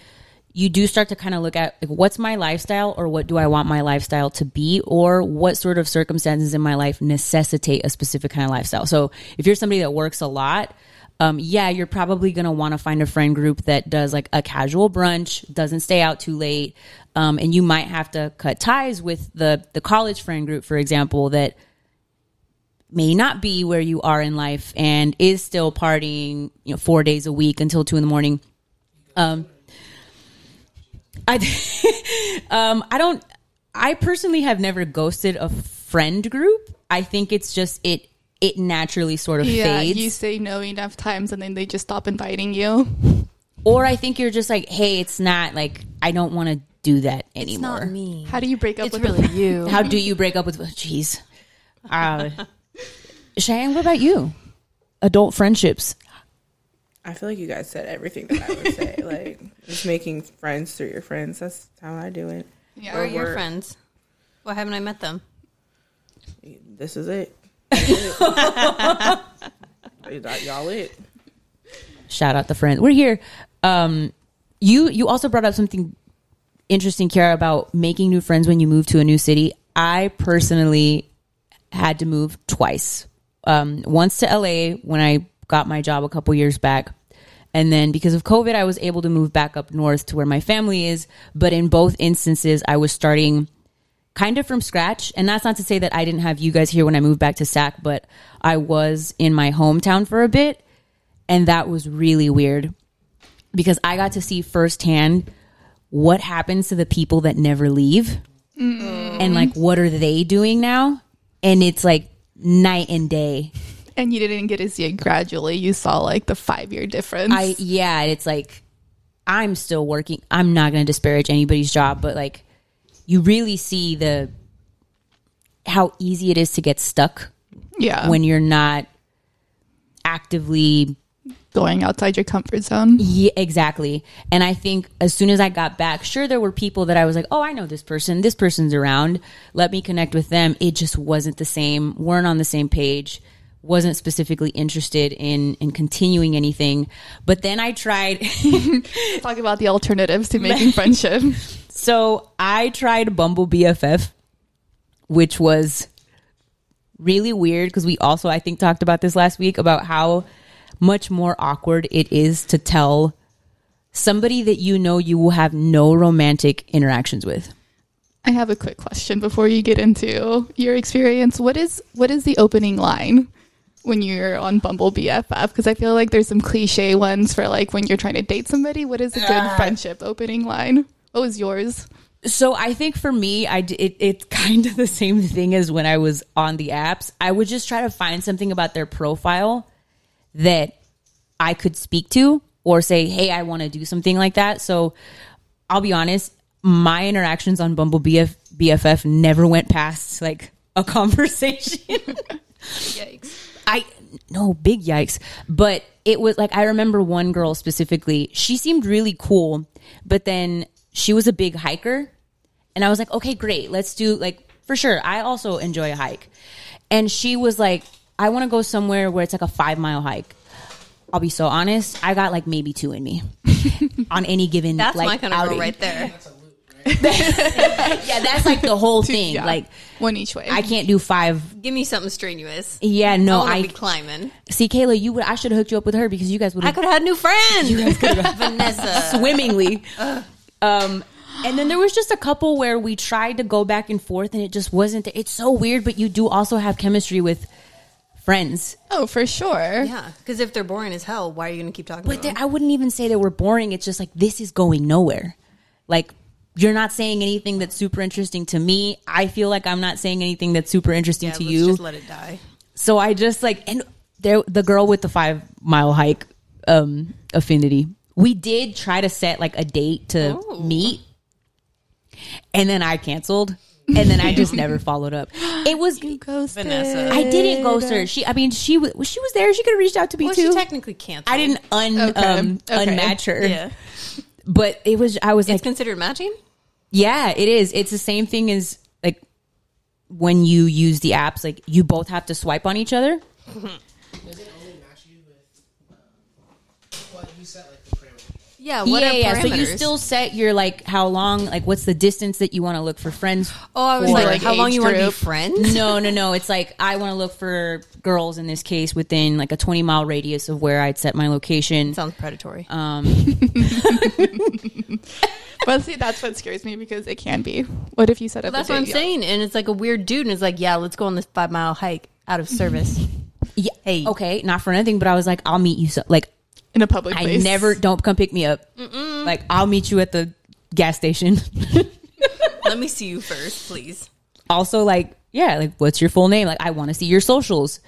you 0.54 0.70
do 0.70 0.86
start 0.88 1.10
to 1.10 1.16
kind 1.16 1.34
of 1.34 1.42
look 1.42 1.56
at 1.56 1.76
like, 1.82 1.90
what's 1.90 2.20
my 2.20 2.36
lifestyle 2.36 2.94
or 2.96 3.08
what 3.08 3.28
do 3.28 3.38
I 3.38 3.48
want 3.48 3.68
my 3.68 3.82
lifestyle 3.82 4.30
to 4.32 4.46
be 4.46 4.82
or 4.86 5.24
what 5.24 5.58
sort 5.58 5.78
of 5.80 5.88
circumstances 5.88 6.54
in 6.54 6.62
my 6.62 6.76
life 6.76 7.02
necessitate 7.02 7.86
a 7.86 7.90
specific 7.90 8.32
kind 8.32 8.46
of 8.46 8.52
lifestyle. 8.52 8.86
So 8.86 9.12
if 9.38 9.48
you're 9.48 9.56
somebody 9.56 9.80
that 9.82 9.92
works 9.92 10.22
a 10.22 10.28
lot, 10.28 10.74
um, 11.20 11.40
yeah, 11.40 11.70
you're 11.70 11.88
probably 11.88 12.32
going 12.32 12.46
to 12.46 12.52
want 12.52 12.74
to 12.74 12.78
find 12.78 13.02
a 13.02 13.06
friend 13.06 13.36
group 13.36 13.64
that 13.64 13.90
does 13.90 14.14
like 14.14 14.30
a 14.34 14.42
casual 14.42 14.90
brunch, 14.90 15.52
doesn't 15.54 15.82
stay 15.82 16.02
out 16.02 16.20
too 16.20 16.38
late. 16.38 16.76
Um, 17.16 17.38
and 17.38 17.54
you 17.54 17.62
might 17.62 17.88
have 17.88 18.12
to 18.12 18.34
cut 18.38 18.60
ties 18.60 19.02
with 19.02 19.32
the, 19.34 19.64
the 19.74 19.82
college 19.82 20.24
friend 20.24 20.48
group, 20.48 20.64
for 20.64 20.78
example, 20.78 21.30
that 21.30 21.56
may 22.92 23.16
not 23.16 23.42
be 23.42 23.64
where 23.64 23.80
you 23.80 24.02
are 24.02 24.22
in 24.22 24.36
life 24.36 24.74
and 24.76 25.16
is 25.20 25.44
still 25.44 25.72
partying, 25.72 26.52
you 26.64 26.74
know, 26.74 26.78
four 26.78 27.04
days 27.04 27.26
a 27.26 27.32
week 27.32 27.60
until 27.60 27.84
two 27.84 27.96
in 27.96 28.02
the 28.02 28.08
morning. 28.08 28.40
Um, 29.16 29.46
I, 31.28 31.36
um, 32.50 32.84
I 32.92 32.98
don't, 32.98 33.24
I 33.74 33.94
personally 33.94 34.42
have 34.42 34.60
never 34.60 34.86
ghosted 34.86 35.36
a 35.36 35.50
friend 35.50 36.30
group. 36.30 36.76
I 36.90 37.02
think 37.02 37.32
it's 37.32 37.54
just, 37.54 37.80
it, 37.84 38.08
it 38.44 38.58
naturally 38.58 39.16
sort 39.18 39.40
of 39.42 39.48
Yeah, 39.48 39.80
fades. 39.80 39.98
you 40.00 40.10
say 40.10 40.38
no 40.38 40.62
enough 40.62 40.98
times 40.98 41.32
and 41.32 41.42
then 41.42 41.54
they 41.54 41.66
just 41.66 41.84
stop 41.84 42.08
inviting 42.08 42.54
you. 42.54 42.88
or 43.64 43.86
I 43.86 43.96
think 43.96 44.20
you're 44.20 44.32
just 44.32 44.50
like, 44.50 44.68
hey, 44.68 45.00
it's 45.00 45.20
not 45.20 45.54
like, 45.56 45.86
I 46.02 46.12
don't 46.12 46.34
want 46.34 46.50
to 46.50 46.60
do 46.84 47.00
that 47.02 47.26
anymore. 47.36 47.78
It's 47.78 47.86
not 47.86 47.92
me. 47.92 48.26
How 48.30 48.40
do 48.42 48.48
you 48.48 48.58
break 48.58 48.80
up 48.80 48.88
It's 48.88 48.94
with 48.94 49.04
really 49.04 49.24
a 49.26 49.30
you. 49.30 49.68
How 49.70 49.82
do 49.82 49.98
you 49.98 50.16
break 50.16 50.36
up 50.36 50.46
with, 50.46 50.58
jeez. 50.60 51.22
Uh, 51.90 52.30
Cheyenne, 53.38 53.74
what 53.74 53.82
about 53.82 54.00
you? 54.02 54.34
Adult 55.02 55.34
friendships. 55.34 55.96
I 57.06 57.14
feel 57.14 57.30
like 57.30 57.38
you 57.38 57.48
guys 57.48 57.70
said 57.70 57.86
everything 57.88 58.28
that 58.28 58.50
I 58.50 58.54
would 58.54 58.74
say. 58.74 58.96
like 59.04 59.66
just 59.66 59.86
making 59.86 60.22
friends 60.24 60.74
through 60.76 60.88
your 60.90 61.02
friends. 61.02 61.40
That's 61.40 61.68
how 61.82 61.96
I 61.96 62.10
do 62.10 62.30
it. 62.30 62.46
Yeah. 62.76 62.94
Where 62.94 63.04
are 63.04 63.06
your 63.06 63.24
Work. 63.26 63.34
friends? 63.36 63.76
Why 64.44 64.54
haven't 64.54 64.74
I 64.74 64.80
met 64.80 65.00
them? 65.00 65.22
This 66.42 66.96
is 66.98 67.08
it. 67.08 67.36
Y'all 70.44 70.70
it. 70.70 70.98
shout 72.08 72.36
out 72.36 72.48
the 72.48 72.56
friend. 72.56 72.80
We're 72.82 72.92
here. 72.92 73.20
Um, 73.64 74.14
you 74.60 74.90
you 74.90 75.08
also 75.08 75.30
brought 75.30 75.46
up 75.46 75.54
something 75.54 75.96
interesting, 76.70 77.10
Kiara, 77.10 77.34
about 77.34 77.74
making 77.74 78.10
new 78.10 78.22
friends 78.22 78.48
when 78.48 78.60
you 78.60 78.68
move 78.68 78.86
to 78.88 79.00
a 79.00 79.04
new 79.04 79.18
city. 79.18 79.54
I 79.76 80.12
personally 80.18 81.10
had 81.72 82.00
to 82.00 82.06
move 82.06 82.38
twice. 82.48 83.08
Um, 83.46 83.84
once 83.86 84.18
to 84.18 84.26
LA 84.26 84.76
when 84.84 85.02
I 85.02 85.28
got 85.48 85.68
my 85.68 85.82
job 85.82 86.04
a 86.04 86.10
couple 86.10 86.34
years 86.34 86.58
back. 86.58 86.94
And 87.54 87.72
then 87.72 87.92
because 87.92 88.14
of 88.16 88.24
COVID, 88.24 88.56
I 88.56 88.64
was 88.64 88.80
able 88.80 89.04
to 89.04 89.10
move 89.10 89.32
back 89.32 89.58
up 89.58 89.72
north 89.72 90.08
to 90.08 90.16
where 90.16 90.26
my 90.26 90.40
family 90.40 90.88
is. 90.88 91.08
But 91.36 91.54
in 91.54 91.68
both 91.68 91.96
instances, 92.00 92.64
I 92.68 92.78
was 92.78 92.92
starting 92.92 93.48
kind 94.16 94.38
of 94.38 94.46
from 94.46 94.62
scratch. 94.62 95.12
And 95.16 95.28
that's 95.28 95.44
not 95.44 95.58
to 95.58 95.64
say 95.64 95.80
that 95.80 95.94
I 95.94 96.06
didn't 96.06 96.22
have 96.22 96.40
you 96.40 96.52
guys 96.52 96.70
here 96.70 96.86
when 96.86 96.96
I 96.96 97.00
moved 97.00 97.20
back 97.20 97.38
to 97.38 97.46
SAC, 97.46 97.82
but 97.82 98.06
I 98.42 98.58
was 98.58 99.14
in 99.18 99.34
my 99.34 99.52
hometown 99.52 100.08
for 100.08 100.24
a 100.24 100.30
bit. 100.30 100.64
And 101.28 101.48
that 101.48 101.68
was 101.70 101.88
really 101.88 102.30
weird 102.30 102.74
because 103.56 103.80
I 103.84 103.96
got 103.96 104.14
to 104.14 104.22
see 104.22 104.42
firsthand 104.42 105.32
what 105.90 106.22
happens 106.22 106.70
to 106.70 106.76
the 106.76 106.86
people 106.86 107.22
that 107.22 107.38
never 107.38 107.70
leave 107.70 108.18
and 109.20 109.34
like 109.34 109.54
what 109.54 109.80
are 109.80 109.90
they 109.90 110.24
doing 110.24 110.60
now. 110.60 111.02
And 111.42 111.64
it's 111.64 111.84
like 111.84 112.10
night 112.36 112.90
and 112.90 113.10
day. 113.10 113.52
And 113.96 114.14
you 114.14 114.20
didn't 114.20 114.48
get 114.48 114.58
to 114.58 114.70
see 114.70 114.86
it 114.86 114.94
gradually. 114.94 115.56
You 115.56 115.74
saw 115.74 116.00
like 116.00 116.26
the 116.26 116.36
five 116.36 116.74
year 116.74 116.88
difference. 116.88 117.34
I 117.34 117.56
yeah, 117.58 118.04
it's 118.04 118.26
like 118.26 118.64
I'm 119.26 119.56
still 119.56 119.86
working. 119.86 120.22
I'm 120.32 120.54
not 120.54 120.72
going 120.72 120.86
to 120.86 120.90
disparage 120.90 121.30
anybody's 121.30 121.72
job, 121.72 122.02
but 122.02 122.16
like 122.16 122.44
you 123.06 123.22
really 123.22 123.58
see 123.58 123.96
the 123.96 124.30
how 125.66 125.94
easy 126.00 126.32
it 126.32 126.38
is 126.38 126.52
to 126.54 126.62
get 126.62 126.80
stuck 126.80 127.30
yeah. 127.80 128.10
when 128.10 128.24
you're 128.24 128.40
not 128.40 128.86
actively 130.06 130.96
going 131.54 131.84
outside 131.84 132.18
your 132.18 132.24
comfort 132.24 132.64
zone. 132.64 132.98
yeah, 133.00 133.32
exactly. 133.38 134.04
And 134.32 134.44
I 134.44 134.54
think 134.54 134.90
as 135.00 135.14
soon 135.14 135.30
as 135.30 135.40
I 135.40 135.50
got 135.50 135.78
back, 135.78 136.04
sure 136.04 136.28
there 136.28 136.40
were 136.40 136.52
people 136.52 136.86
that 136.86 136.98
I 136.98 137.06
was 137.06 137.16
like, 137.16 137.26
"Oh, 137.32 137.42
I 137.42 137.54
know 137.54 137.66
this 137.66 137.84
person. 137.84 138.22
This 138.22 138.36
person's 138.36 138.74
around. 138.74 139.20
Let 139.54 139.72
me 139.72 139.82
connect 139.82 140.14
with 140.14 140.30
them." 140.30 140.56
It 140.60 140.76
just 140.76 140.98
wasn't 140.98 141.38
the 141.38 141.46
same. 141.46 141.96
weren't 141.96 142.28
on 142.28 142.38
the 142.38 142.46
same 142.46 142.70
page. 142.70 143.22
Wasn't 143.62 143.96
specifically 143.96 144.50
interested 144.50 145.14
in 145.14 145.54
in 145.56 145.72
continuing 145.72 146.36
anything. 146.36 146.90
But 147.26 147.42
then 147.44 147.60
I 147.60 147.72
tried 147.72 148.22
Talk 149.22 149.38
about 149.38 149.60
the 149.60 149.70
alternatives 149.70 150.30
to 150.30 150.40
making 150.40 150.72
friendship. 150.74 151.24
So 151.76 152.30
I 152.38 152.70
tried 152.70 153.16
Bumble 153.16 153.48
BFF, 153.48 154.12
which 155.08 155.40
was 155.40 155.88
really 157.00 157.34
weird 157.34 157.70
because 157.70 157.84
we 157.84 157.98
also, 157.98 158.30
I 158.30 158.38
think, 158.38 158.60
talked 158.60 158.84
about 158.84 159.02
this 159.02 159.16
last 159.16 159.40
week 159.40 159.58
about 159.58 159.84
how 159.84 160.26
much 160.80 161.10
more 161.10 161.36
awkward 161.40 161.88
it 161.90 162.12
is 162.12 162.46
to 162.46 162.60
tell 162.60 163.16
somebody 163.92 164.44
that 164.44 164.58
you 164.58 164.78
know 164.78 165.00
you 165.00 165.18
will 165.18 165.32
have 165.32 165.52
no 165.52 165.96
romantic 165.96 166.70
interactions 166.70 167.26
with. 167.26 167.52
I 168.24 168.30
have 168.30 168.52
a 168.52 168.56
quick 168.56 168.78
question 168.78 169.20
before 169.20 169.48
you 169.48 169.64
get 169.64 169.80
into 169.80 170.48
your 170.56 170.76
experience. 170.76 171.40
What 171.40 171.58
is 171.58 171.82
what 171.94 172.12
is 172.12 172.24
the 172.24 172.38
opening 172.38 172.78
line 172.78 173.30
when 173.82 174.04
you're 174.04 174.38
on 174.38 174.60
Bumble 174.60 174.92
BFF? 174.92 175.48
Because 175.48 175.66
I 175.66 175.74
feel 175.74 175.96
like 175.96 176.12
there's 176.12 176.28
some 176.28 176.40
cliche 176.40 176.94
ones 176.94 177.34
for 177.34 177.48
like 177.48 177.74
when 177.74 177.88
you're 177.88 177.98
trying 177.98 178.14
to 178.14 178.22
date 178.22 178.48
somebody. 178.48 178.86
What 178.86 179.02
is 179.02 179.18
a 179.18 179.22
good 179.22 179.52
friendship 179.56 180.04
opening 180.04 180.46
line? 180.46 180.86
What 181.14 181.22
was 181.22 181.40
yours? 181.40 181.88
So 182.26 182.56
I 182.56 182.74
think 182.74 182.98
for 182.98 183.12
me, 183.12 183.46
I 183.46 183.60
it, 183.60 183.98
it's 184.00 184.24
kind 184.32 184.66
of 184.66 184.76
the 184.76 184.88
same 184.88 185.22
thing 185.22 185.54
as 185.56 185.72
when 185.72 185.86
I 185.86 186.00
was 186.00 186.24
on 186.36 186.58
the 186.58 186.70
apps. 186.70 187.12
I 187.22 187.32
would 187.32 187.48
just 187.48 187.68
try 187.68 187.82
to 187.82 187.90
find 187.90 188.24
something 188.24 188.52
about 188.52 188.74
their 188.74 188.88
profile 188.88 189.68
that 190.36 190.82
I 191.40 191.54
could 191.54 191.78
speak 191.78 192.10
to 192.10 192.42
or 192.64 192.82
say, 192.82 193.06
"Hey, 193.06 193.30
I 193.30 193.44
want 193.44 193.62
to 193.62 193.70
do 193.70 193.86
something 193.86 194.18
like 194.18 194.34
that." 194.34 194.60
So 194.60 194.96
I'll 195.70 195.82
be 195.82 195.94
honest, 195.94 196.34
my 196.64 197.08
interactions 197.08 197.60
on 197.60 197.76
Bumble 197.76 198.00
BF, 198.00 198.36
BFF 198.58 199.06
never 199.06 199.46
went 199.46 199.70
past 199.70 200.20
like 200.20 200.52
a 200.76 200.84
conversation. 200.84 202.16
Yikes. 202.60 203.60
I 203.68 203.86
no 204.32 204.56
big 204.56 204.82
yikes, 204.82 205.20
but 205.48 205.84
it 206.06 206.20
was 206.20 206.40
like 206.40 206.56
I 206.58 206.64
remember 206.64 207.04
one 207.04 207.34
girl 207.34 207.54
specifically. 207.54 208.32
She 208.34 208.58
seemed 208.58 208.88
really 208.88 209.16
cool, 209.18 209.68
but 210.04 210.26
then 210.26 210.66
she 210.94 211.12
was 211.14 211.28
a 211.28 211.34
big 211.34 211.56
hiker, 211.56 212.10
and 212.76 212.86
I 212.86 212.90
was 212.90 213.00
like, 213.00 213.12
okay, 213.12 213.34
great, 213.36 213.70
let's 213.72 213.96
do 213.96 214.16
like 214.16 214.48
for 214.64 214.76
sure. 214.76 215.02
I 215.04 215.22
also 215.22 215.58
enjoy 215.58 215.92
a 215.92 215.96
hike, 215.96 216.30
and 216.90 217.12
she 217.12 217.36
was 217.36 217.60
like, 217.60 217.84
I 218.18 218.30
want 218.30 218.44
to 218.44 218.50
go 218.50 218.62
somewhere 218.62 219.12
where 219.12 219.24
it's 219.24 219.34
like 219.34 219.42
a 219.42 219.48
five 219.48 219.78
mile 219.78 220.02
hike. 220.02 220.34
I'll 221.12 221.20
be 221.20 221.30
so 221.30 221.48
honest, 221.48 222.04
I 222.04 222.14
got 222.16 222.32
like 222.32 222.48
maybe 222.48 222.74
two 222.74 222.92
in 222.92 223.04
me 223.04 223.22
on 224.12 224.26
any 224.26 224.48
given. 224.48 224.78
That's 224.78 224.96
like, 224.98 225.06
my 225.06 225.18
kind 225.18 225.34
of 225.34 225.50
girl 225.50 225.60
right 225.60 225.80
there. 225.80 226.12
Yeah, 226.86 228.20
that's 228.20 228.46
like 228.46 228.62
the 228.62 228.76
whole 228.76 229.04
thing. 229.14 229.36
Yeah. 229.36 229.46
Like 229.46 229.68
One 230.00 230.18
each 230.18 230.36
way. 230.36 230.48
I 230.52 230.62
can't 230.62 230.86
do 230.88 231.00
five. 231.00 231.62
Give 231.62 231.74
me 231.74 231.86
something 231.86 232.10
strenuous. 232.10 232.78
Yeah, 232.82 233.16
no, 233.16 233.38
I 233.38 233.40
want 233.40 233.52
I 233.52 233.62
be 233.62 233.68
climbing. 233.70 234.32
see 234.50 234.68
Kayla. 234.68 235.00
You 235.00 235.14
would. 235.14 235.24
I 235.24 235.36
should 235.36 235.52
have 235.52 235.60
hooked 235.60 235.72
you 235.72 235.78
up 235.78 235.86
with 235.86 235.96
her 235.96 236.10
because 236.10 236.30
you 236.30 236.40
guys 236.40 236.56
would 236.56 236.66
I 236.66 236.72
could 236.74 236.84
have 236.84 236.94
had 236.94 237.04
new 237.04 237.16
friends. 237.16 237.72
You 237.72 237.78
guys 237.78 237.98
could 237.98 238.18
have 238.18 238.36
Vanessa. 238.38 239.18
swimmingly. 239.18 239.84
Um, 240.64 241.04
and 241.46 241.58
then 241.58 241.68
there 241.68 241.78
was 241.80 241.92
just 241.94 242.12
a 242.12 242.18
couple 242.18 242.58
where 242.58 242.80
we 242.80 242.96
tried 242.96 243.38
to 243.38 243.44
go 243.44 243.66
back 243.66 243.90
and 243.90 244.02
forth, 244.02 244.34
and 244.34 244.42
it 244.44 244.52
just 244.52 244.72
wasn't. 244.72 245.08
It's 245.14 245.32
so 245.32 245.52
weird, 245.52 245.84
but 245.84 245.98
you 245.98 246.08
do 246.10 246.28
also 246.28 246.58
have 246.58 246.78
chemistry 246.78 247.22
with 247.22 247.46
friends. 248.24 248.78
oh, 248.92 249.06
for 249.06 249.26
sure. 249.26 249.84
Yeah, 249.84 250.12
because 250.20 250.40
if 250.40 250.54
they're 250.54 250.64
boring 250.64 250.94
as 250.94 251.04
hell, 251.04 251.32
why 251.32 251.50
are 251.50 251.52
you 251.52 251.62
going 251.62 251.72
to 251.74 251.76
keep 251.76 251.88
talking 251.88 252.06
But 252.06 252.18
to 252.18 252.22
they, 252.22 252.28
them? 252.30 252.38
I 252.38 252.46
wouldn't 252.46 252.72
even 252.72 252.90
say 252.92 253.08
they 253.08 253.16
were 253.16 253.30
boring. 253.30 253.72
It's 253.74 253.86
just 253.86 254.00
like 254.00 254.14
this 254.16 254.40
is 254.40 254.52
going 254.52 254.88
nowhere. 254.88 255.36
Like 255.88 256.14
you're 256.56 256.74
not 256.74 256.92
saying 256.94 257.22
anything 257.22 257.60
that's 257.60 257.76
super 257.76 258.00
interesting 258.00 258.46
to 258.48 258.60
me. 258.60 258.98
I 259.08 259.28
feel 259.28 259.50
like 259.50 259.68
I'm 259.68 259.82
not 259.82 260.00
saying 260.00 260.22
anything 260.22 260.54
that's 260.54 260.70
super 260.72 260.94
interesting 260.94 261.30
Yeah, 261.30 261.34
to 261.36 261.44
let's 261.44 261.52
you. 261.52 261.68
just 261.68 261.80
let 261.82 261.96
it 261.96 262.08
die. 262.08 262.40
so 262.76 262.98
I 262.98 263.14
just 263.16 263.44
like 263.44 263.68
and 263.68 263.82
there 264.20 264.42
the 264.48 264.64
girl 264.64 264.88
with 264.88 265.02
the 265.02 265.10
five 265.10 265.42
mile 265.62 265.92
hike 265.92 266.26
um 266.68 267.14
affinity. 267.34 267.88
We 268.16 268.34
did 268.34 268.76
try 268.76 269.02
to 269.02 269.10
set 269.10 269.40
like 269.40 269.58
a 269.58 269.64
date 269.66 270.10
to 270.10 270.40
Oh. 270.40 270.60
meet, 270.60 271.02
and 272.54 272.70
then 272.70 272.82
I 272.84 272.98
canceled 272.98 273.56
and 273.88 274.10
then 274.10 274.22
I 274.22 274.34
just 274.34 274.54
never 274.54 274.80
followed 274.90 275.14
up. 275.14 275.30
It 275.34 275.78
was 275.78 276.00
Ghosted. 276.00 276.64
Vanessa. 276.68 277.12
I 277.12 277.24
didn't 277.24 277.64
ghost 277.64 277.90
her. 277.90 278.06
She, 278.06 278.26
I 278.26 278.34
mean, 278.34 278.52
she 278.52 278.78
was 278.78 278.92
she 279.08 279.20
was 279.20 279.34
there. 279.34 279.54
She 279.54 279.64
could 279.64 279.72
have 279.74 279.80
reached 279.80 279.98
out 279.98 280.12
to 280.12 280.18
me 280.18 280.26
Well, 280.26 280.36
too. 280.36 280.52
she 280.52 280.54
technically 280.54 280.94
canceled. 280.94 281.34
I 281.34 281.38
didn't 281.38 281.60
un 281.72 282.00
Okay. 282.00 282.22
um 282.22 282.60
Okay. 282.72 282.86
unmatch 282.86 283.26
her. 283.26 283.46
Yeah, 283.46 283.70
But 284.46 284.80
it 284.86 285.00
was 285.00 285.18
I 285.22 285.34
was 285.34 285.48
it's 285.48 285.54
like, 285.56 285.64
considered 285.64 285.98
matching. 285.98 286.34
yeah, 286.92 287.32
it 287.36 287.50
is. 287.50 287.74
It's 287.74 287.92
the 287.92 287.98
same 287.98 288.26
thing 288.28 288.52
as 288.52 288.78
like 289.04 289.22
when 290.08 290.46
you 290.46 290.64
use 290.66 291.00
the 291.02 291.12
apps. 291.12 291.44
Like 291.44 291.62
you 291.66 291.84
both 291.84 292.08
have 292.10 292.28
to 292.28 292.36
swipe 292.36 292.66
on 292.66 292.78
each 292.78 292.94
other. 292.94 293.20
Does 293.54 293.64
it 294.40 294.50
only 294.62 294.74
match 294.80 295.06
you 295.10 295.18
with 295.28 295.62
uh, 295.92 295.96
what 297.12 297.30
you 297.38 297.44
set 297.46 297.68
like 297.70 297.84
the 297.84 297.96
parameters? 297.98 298.53
Yeah, 298.64 298.84
what 298.84 299.02
yeah, 299.02 299.12
yeah. 299.12 299.42
So 299.42 299.48
you 299.48 299.66
still 299.66 299.98
set 299.98 300.34
your 300.34 300.54
like 300.54 300.86
how 300.86 301.08
long, 301.08 301.48
like 301.48 301.68
what's 301.68 301.84
the 301.84 301.94
distance 301.94 302.38
that 302.38 302.54
you 302.54 302.64
want 302.64 302.78
to 302.78 302.82
look 302.82 302.98
for 302.98 303.12
friends. 303.12 303.54
Oh, 303.76 303.86
I 303.86 304.00
was 304.00 304.10
for. 304.10 304.14
like, 304.14 304.26
like 304.26 304.42
how 304.42 304.54
long 304.54 304.72
you 304.72 304.82
want 304.82 304.96
to 304.96 305.06
be 305.06 305.12
friends? 305.12 305.76
no, 305.76 306.00
no, 306.00 306.10
no. 306.10 306.32
It's 306.32 306.48
like 306.48 306.74
I 306.80 306.96
want 306.96 307.12
to 307.12 307.16
look 307.16 307.34
for 307.34 307.82
girls 308.02 308.38
in 308.38 308.48
this 308.48 308.64
case 308.64 308.96
within 308.96 309.38
like 309.38 309.52
a 309.52 309.58
twenty 309.58 309.84
mile 309.84 310.06
radius 310.06 310.48
of 310.48 310.62
where 310.62 310.82
I'd 310.82 310.98
set 310.98 311.14
my 311.14 311.28
location. 311.28 311.94
Sounds 311.94 312.14
predatory. 312.14 312.66
Um, 312.70 313.06
But 315.66 315.82
see, 315.84 315.96
that's 315.96 316.22
what 316.22 316.36
scares 316.36 316.66
me 316.66 316.76
because 316.76 317.08
it 317.08 317.16
can 317.16 317.42
be. 317.42 317.62
What 317.62 318.10
if 318.10 318.20
you 318.20 318.28
set 318.28 318.44
Well, 318.44 318.50
up? 318.50 318.54
that's 318.54 318.70
a 318.70 318.74
what 318.74 318.78
I'm 318.80 318.84
date? 318.86 318.92
saying. 318.92 319.24
And 319.24 319.42
it's 319.42 319.56
like 319.56 319.68
a 319.70 319.72
weird 319.72 320.06
dude, 320.06 320.26
and 320.26 320.32
it's 320.34 320.42
like, 320.42 320.60
yeah, 320.60 320.76
let's 320.76 320.96
go 320.96 321.06
on 321.06 321.16
this 321.16 321.26
five 321.34 321.52
mile 321.52 321.74
hike 321.74 322.10
out 322.28 322.40
of 322.42 322.50
service. 322.50 323.00
yeah. 323.56 323.72
Hey. 323.84 324.06
Okay, 324.06 324.42
not 324.44 324.62
for 324.62 324.74
anything, 324.74 325.00
but 325.00 325.08
I 325.08 325.16
was 325.16 325.26
like, 325.26 325.42
I'll 325.46 325.60
meet 325.60 325.78
you. 325.78 325.88
So, 325.88 326.04
like, 326.08 326.28
in 326.74 326.82
a 326.82 326.88
public 326.88 327.16
place. 327.16 327.42
I 327.42 327.44
never 327.44 327.76
don't 327.76 328.02
come 328.02 328.16
pick 328.16 328.34
me 328.34 328.46
up. 328.46 328.62
Like, 328.78 329.44
I'll 329.50 329.68
meet 329.68 329.92
you 329.92 330.00
at 330.00 330.12
the 330.12 330.34
gas 330.74 330.98
station. 330.98 331.38
Let 332.66 332.80
me 332.80 332.88
see 332.88 333.08
you 333.08 333.22
first, 333.22 333.68
please. 333.68 334.10
also, 334.50 334.84
like, 334.84 335.16
yeah, 335.32 335.58
like, 335.58 335.74
what's 335.78 336.02
your 336.02 336.10
full 336.10 336.28
name? 336.28 336.48
Like, 336.48 336.58
I 336.60 336.72
want 336.72 336.90
to 336.90 336.94
see 336.94 337.06
your 337.06 337.22
socials. 337.22 337.80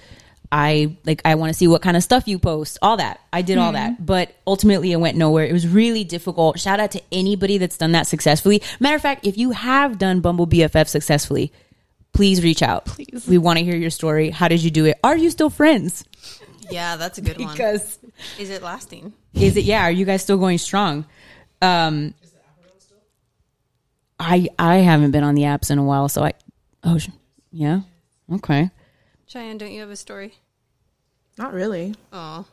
I 0.50 0.96
like 1.04 1.22
I 1.24 1.34
want 1.34 1.50
to 1.50 1.54
see 1.54 1.66
what 1.66 1.82
kind 1.82 1.96
of 1.96 2.02
stuff 2.02 2.28
you 2.28 2.38
post, 2.38 2.78
all 2.82 2.98
that. 2.98 3.20
I 3.32 3.42
did 3.42 3.58
all 3.58 3.72
that, 3.72 3.94
mm-hmm. 3.94 4.04
but 4.04 4.32
ultimately 4.46 4.92
it 4.92 4.96
went 4.96 5.16
nowhere. 5.16 5.44
It 5.44 5.52
was 5.52 5.66
really 5.66 6.04
difficult. 6.04 6.60
Shout 6.60 6.80
out 6.80 6.92
to 6.92 7.02
anybody 7.10 7.58
that's 7.58 7.76
done 7.76 7.92
that 7.92 8.06
successfully. 8.06 8.62
Matter 8.78 8.96
of 8.96 9.02
fact, 9.02 9.26
if 9.26 9.36
you 9.36 9.50
have 9.50 9.98
done 9.98 10.20
Bumble 10.20 10.46
BFF 10.46 10.88
successfully, 10.88 11.52
please 12.12 12.42
reach 12.42 12.62
out. 12.62 12.86
Please. 12.86 13.26
we 13.28 13.38
want 13.38 13.58
to 13.58 13.64
hear 13.64 13.76
your 13.76 13.90
story. 13.90 14.30
How 14.30 14.48
did 14.48 14.62
you 14.62 14.70
do 14.70 14.84
it? 14.84 14.98
Are 15.02 15.16
you 15.16 15.30
still 15.30 15.50
friends? 15.50 16.04
Yeah, 16.70 16.96
that's 16.96 17.18
a 17.18 17.20
good 17.20 17.38
one. 17.38 17.52
Because 17.52 17.98
Is 18.38 18.50
it 18.50 18.62
lasting? 18.62 19.12
is 19.34 19.56
it? 19.56 19.64
Yeah, 19.64 19.82
are 19.82 19.90
you 19.90 20.04
guys 20.04 20.22
still 20.22 20.38
going 20.38 20.58
strong? 20.58 21.04
Um, 21.62 22.14
is 22.22 22.30
the 22.30 22.38
app 22.38 22.58
around 22.64 22.80
still? 22.80 22.98
I 24.18 24.48
I 24.58 24.76
haven't 24.76 25.10
been 25.12 25.24
on 25.24 25.34
the 25.34 25.42
apps 25.42 25.70
in 25.70 25.78
a 25.78 25.84
while, 25.84 26.08
so 26.08 26.24
I. 26.24 26.32
Oh, 26.84 26.98
yeah. 27.52 27.80
Okay. 28.32 28.70
Cheyenne, 29.26 29.58
don't 29.58 29.72
you 29.72 29.80
have 29.80 29.90
a 29.90 29.96
story? 29.96 30.34
Not 31.38 31.52
really. 31.52 31.94
Oh, 32.12 32.46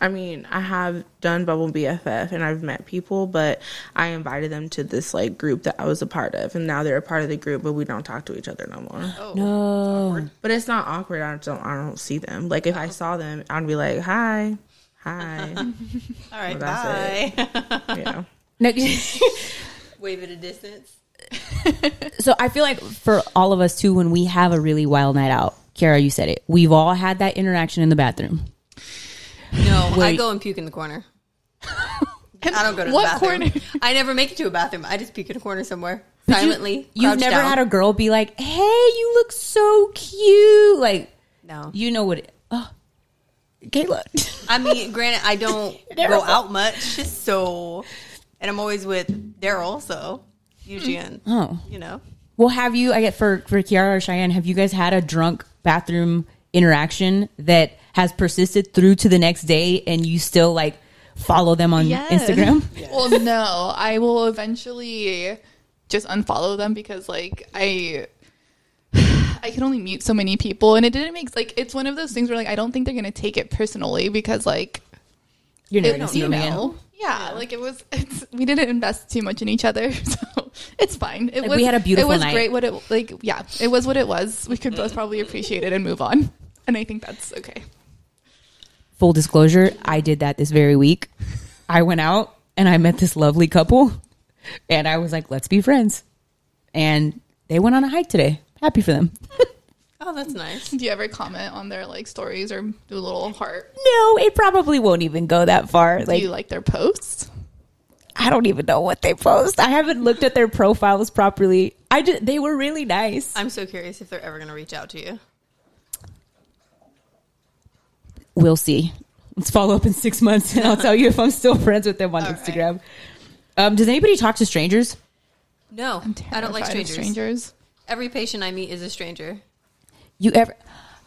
I 0.00 0.08
mean, 0.08 0.46
I 0.50 0.60
have 0.60 1.04
done 1.20 1.44
Bumble 1.44 1.72
BFF 1.72 2.32
and 2.32 2.44
I've 2.44 2.62
met 2.62 2.86
people, 2.86 3.26
but 3.26 3.60
I 3.96 4.08
invited 4.08 4.52
them 4.52 4.68
to 4.70 4.84
this 4.84 5.12
like 5.12 5.36
group 5.36 5.64
that 5.64 5.76
I 5.78 5.86
was 5.86 6.02
a 6.02 6.06
part 6.06 6.34
of, 6.34 6.54
and 6.54 6.66
now 6.66 6.82
they're 6.82 6.96
a 6.96 7.02
part 7.02 7.22
of 7.22 7.28
the 7.28 7.36
group, 7.36 7.62
but 7.62 7.72
we 7.72 7.84
don't 7.84 8.04
talk 8.04 8.24
to 8.26 8.38
each 8.38 8.48
other 8.48 8.66
no 8.70 8.80
more. 8.80 9.14
Oh. 9.18 9.32
No. 9.34 10.28
But 10.40 10.50
it's 10.52 10.68
not 10.68 10.86
awkward. 10.86 11.22
I 11.22 11.36
don't. 11.36 11.60
I 11.60 11.74
don't 11.74 11.98
see 11.98 12.18
them. 12.18 12.48
Like 12.48 12.66
if 12.66 12.76
I 12.76 12.86
oh. 12.86 12.90
saw 12.90 13.16
them, 13.16 13.44
I'd 13.50 13.66
be 13.66 13.74
like, 13.76 14.00
"Hi, 14.00 14.56
hi." 15.00 15.52
all 15.56 15.72
right, 16.32 16.58
Well, 16.58 17.32
bye. 17.36 17.96
yeah. 17.96 18.24
No, 18.60 18.72
Wave 20.00 20.20
at 20.24 20.30
a 20.30 20.36
distance. 20.36 20.96
so 22.18 22.34
I 22.40 22.48
feel 22.48 22.64
like 22.64 22.80
for 22.80 23.22
all 23.36 23.52
of 23.52 23.60
us 23.60 23.78
too, 23.78 23.94
when 23.94 24.10
we 24.10 24.24
have 24.24 24.52
a 24.52 24.60
really 24.60 24.84
wild 24.84 25.14
night 25.14 25.30
out, 25.30 25.54
Kiara, 25.76 26.02
you 26.02 26.10
said 26.10 26.28
it. 26.28 26.42
We've 26.48 26.72
all 26.72 26.94
had 26.94 27.20
that 27.20 27.36
interaction 27.36 27.84
in 27.84 27.88
the 27.88 27.94
bathroom. 27.94 28.46
No, 29.52 29.94
I 29.98 30.16
go 30.16 30.30
and 30.30 30.40
puke 30.40 30.58
in 30.58 30.64
the 30.64 30.70
corner. 30.70 31.04
I 32.42 32.62
don't 32.62 32.76
go 32.76 32.84
to 32.84 32.92
What 32.92 33.20
the 33.20 33.26
bathroom. 33.26 33.50
corner? 33.50 33.66
I 33.82 33.92
never 33.92 34.14
make 34.14 34.30
it 34.30 34.36
to 34.38 34.44
a 34.44 34.50
bathroom. 34.50 34.84
I 34.86 34.96
just 34.96 35.14
puke 35.14 35.30
in 35.30 35.36
a 35.36 35.40
corner 35.40 35.64
somewhere 35.64 36.04
silently. 36.28 36.88
You've 36.94 37.18
never 37.18 37.36
down. 37.36 37.44
had 37.44 37.58
a 37.58 37.64
girl 37.64 37.92
be 37.92 38.10
like, 38.10 38.38
"Hey, 38.38 38.56
you 38.56 39.12
look 39.14 39.32
so 39.32 39.90
cute." 39.94 40.78
Like, 40.78 41.16
no. 41.42 41.70
you 41.72 41.90
know 41.90 42.04
what? 42.04 42.18
It, 42.18 42.32
oh, 42.50 42.70
Kayla. 43.64 44.02
I 44.48 44.58
mean, 44.58 44.92
granted, 44.92 45.26
I 45.26 45.36
don't 45.36 45.76
go 45.96 46.22
out 46.22 46.52
much, 46.52 46.80
so, 46.80 47.84
and 48.40 48.50
I'm 48.50 48.60
always 48.60 48.86
with 48.86 49.40
Daryl, 49.40 49.82
so 49.82 50.24
usually, 50.62 50.96
mm. 50.96 51.06
in, 51.06 51.20
oh, 51.26 51.60
you 51.68 51.78
know, 51.78 52.00
well, 52.36 52.48
have 52.48 52.76
you? 52.76 52.92
I 52.92 53.00
get 53.00 53.14
for 53.14 53.42
for 53.46 53.62
Kiara 53.62 53.96
or 53.96 54.00
Cheyenne. 54.00 54.30
Have 54.30 54.46
you 54.46 54.54
guys 54.54 54.72
had 54.72 54.92
a 54.92 55.00
drunk 55.00 55.44
bathroom 55.62 56.26
interaction 56.52 57.28
that 57.38 57.72
has 57.98 58.12
persisted 58.12 58.72
through 58.72 58.94
to 58.94 59.08
the 59.08 59.18
next 59.18 59.42
day, 59.42 59.82
and 59.84 60.06
you 60.06 60.20
still 60.20 60.52
like 60.54 60.76
follow 61.16 61.56
them 61.56 61.74
on 61.74 61.88
Yes. 61.88 62.12
Instagram? 62.12 62.62
Well, 62.92 63.10
no, 63.20 63.72
I 63.74 63.98
will 63.98 64.26
eventually 64.26 65.36
just 65.88 66.06
unfollow 66.06 66.56
them 66.56 66.74
because 66.74 67.08
like 67.08 67.48
I 67.54 68.06
I 69.42 69.50
can 69.50 69.62
only 69.64 69.80
mute 69.80 70.02
so 70.04 70.14
many 70.14 70.36
people 70.36 70.76
and 70.76 70.86
it 70.86 70.92
didn't 70.92 71.12
make 71.12 71.34
like 71.34 71.54
it's 71.56 71.74
one 71.74 71.86
of 71.88 71.96
those 71.96 72.12
things 72.12 72.28
where 72.30 72.36
like 72.38 72.46
I 72.46 72.54
don't 72.54 72.70
think 72.72 72.86
they're 72.86 72.94
gonna 72.94 73.10
take 73.10 73.36
it 73.36 73.50
personally 73.50 74.08
because 74.10 74.46
like 74.46 74.80
You're 75.70 75.82
never 75.82 75.96
it- 75.96 75.98
gonna 75.98 76.08
see 76.08 76.18
you 76.18 76.24
them 76.24 76.34
again. 76.34 76.52
know 76.52 76.74
yeah, 77.00 77.32
like 77.34 77.52
it 77.52 77.60
was 77.60 77.82
it's, 77.92 78.24
we 78.32 78.44
didn't 78.44 78.68
invest 78.68 79.08
too 79.10 79.22
much 79.22 79.42
in 79.42 79.48
each 79.48 79.64
other 79.64 79.92
so 80.14 80.50
it's 80.78 80.94
fine 80.96 81.30
it 81.32 81.40
Like, 81.42 81.50
was 81.50 81.56
we 81.56 81.64
had 81.64 81.74
a 81.74 81.80
beautiful 81.80 82.10
it 82.10 82.14
was 82.14 82.20
night. 82.22 82.32
great 82.32 82.52
what 82.52 82.62
it 82.64 82.72
like 82.90 83.12
yeah 83.22 83.42
it 83.60 83.68
was 83.68 83.86
what 83.88 83.96
it 83.96 84.06
was 84.08 84.46
we 84.48 84.56
could 84.56 84.74
both 84.76 84.94
probably 84.94 85.20
appreciate 85.20 85.62
it 85.64 85.72
and 85.72 85.82
move 85.84 86.00
on 86.00 86.30
and 86.66 86.76
I 86.76 86.84
think 86.84 87.04
that's 87.06 87.32
okay 87.38 87.62
full 88.98 89.12
disclosure, 89.12 89.72
I 89.82 90.00
did 90.00 90.20
that 90.20 90.36
this 90.36 90.50
very 90.50 90.76
week. 90.76 91.08
I 91.68 91.82
went 91.82 92.00
out 92.00 92.36
and 92.56 92.68
I 92.68 92.78
met 92.78 92.98
this 92.98 93.16
lovely 93.16 93.46
couple, 93.46 93.92
and 94.68 94.88
I 94.88 94.98
was 94.98 95.12
like, 95.12 95.30
let's 95.30 95.48
be 95.48 95.60
friends. 95.60 96.02
And 96.74 97.20
they 97.48 97.58
went 97.58 97.76
on 97.76 97.84
a 97.84 97.88
hike 97.88 98.08
today. 98.08 98.40
Happy 98.60 98.80
for 98.80 98.92
them. 98.92 99.12
oh, 100.00 100.14
that's 100.14 100.34
nice. 100.34 100.70
do 100.70 100.84
you 100.84 100.90
ever 100.90 101.08
comment 101.08 101.54
on 101.54 101.68
their 101.68 101.86
like 101.86 102.06
stories 102.06 102.50
or 102.50 102.62
do 102.62 102.74
a 102.90 102.96
little 102.96 103.32
heart 103.32 103.74
No, 103.84 104.18
it 104.18 104.34
probably 104.34 104.78
won't 104.78 105.02
even 105.02 105.26
go 105.26 105.44
that 105.44 105.70
far. 105.70 106.00
do 106.00 106.04
Like, 106.06 106.22
you 106.22 106.28
like 106.28 106.48
their 106.48 106.62
posts 106.62 107.30
I 108.18 108.30
don't 108.30 108.46
even 108.46 108.66
know 108.66 108.80
what 108.80 109.00
they 109.00 109.14
post. 109.14 109.60
I 109.60 109.68
haven't 109.68 110.02
looked 110.02 110.24
at 110.24 110.34
their 110.34 110.48
profiles 110.48 111.08
properly. 111.08 111.76
I 111.90 112.02
just, 112.02 112.26
they 112.26 112.40
were 112.40 112.56
really 112.56 112.84
nice. 112.84 113.32
I'm 113.36 113.48
so 113.48 113.64
curious 113.64 114.00
if 114.00 114.10
they're 114.10 114.20
ever 114.20 114.38
going 114.38 114.48
to 114.48 114.54
reach 114.54 114.72
out 114.72 114.90
to 114.90 115.00
you. 115.00 115.20
We'll 118.42 118.56
see. 118.56 118.92
Let's 119.36 119.50
follow 119.50 119.74
up 119.76 119.84
in 119.86 119.92
six 119.92 120.22
months 120.22 120.56
and 120.56 120.64
I'll 120.64 120.76
tell 120.76 120.94
you 120.94 121.08
if 121.08 121.18
I'm 121.18 121.30
still 121.30 121.54
friends 121.56 121.86
with 121.86 121.98
them 121.98 122.14
on 122.14 122.22
All 122.24 122.30
right. 122.32 122.38
Instagram. 122.40 122.80
Um, 123.56 123.74
does 123.74 123.88
anybody 123.88 124.16
talk 124.16 124.36
to 124.36 124.46
strangers? 124.46 124.96
No, 125.70 126.02
I 126.32 126.40
don't 126.40 126.52
like 126.52 126.64
strangers. 126.66 126.94
strangers 126.94 127.54
Every 127.88 128.08
patient 128.08 128.42
I 128.42 128.50
meet 128.52 128.70
is 128.70 128.82
a 128.82 128.90
stranger. 128.90 129.40
You 130.18 130.30
ever 130.32 130.54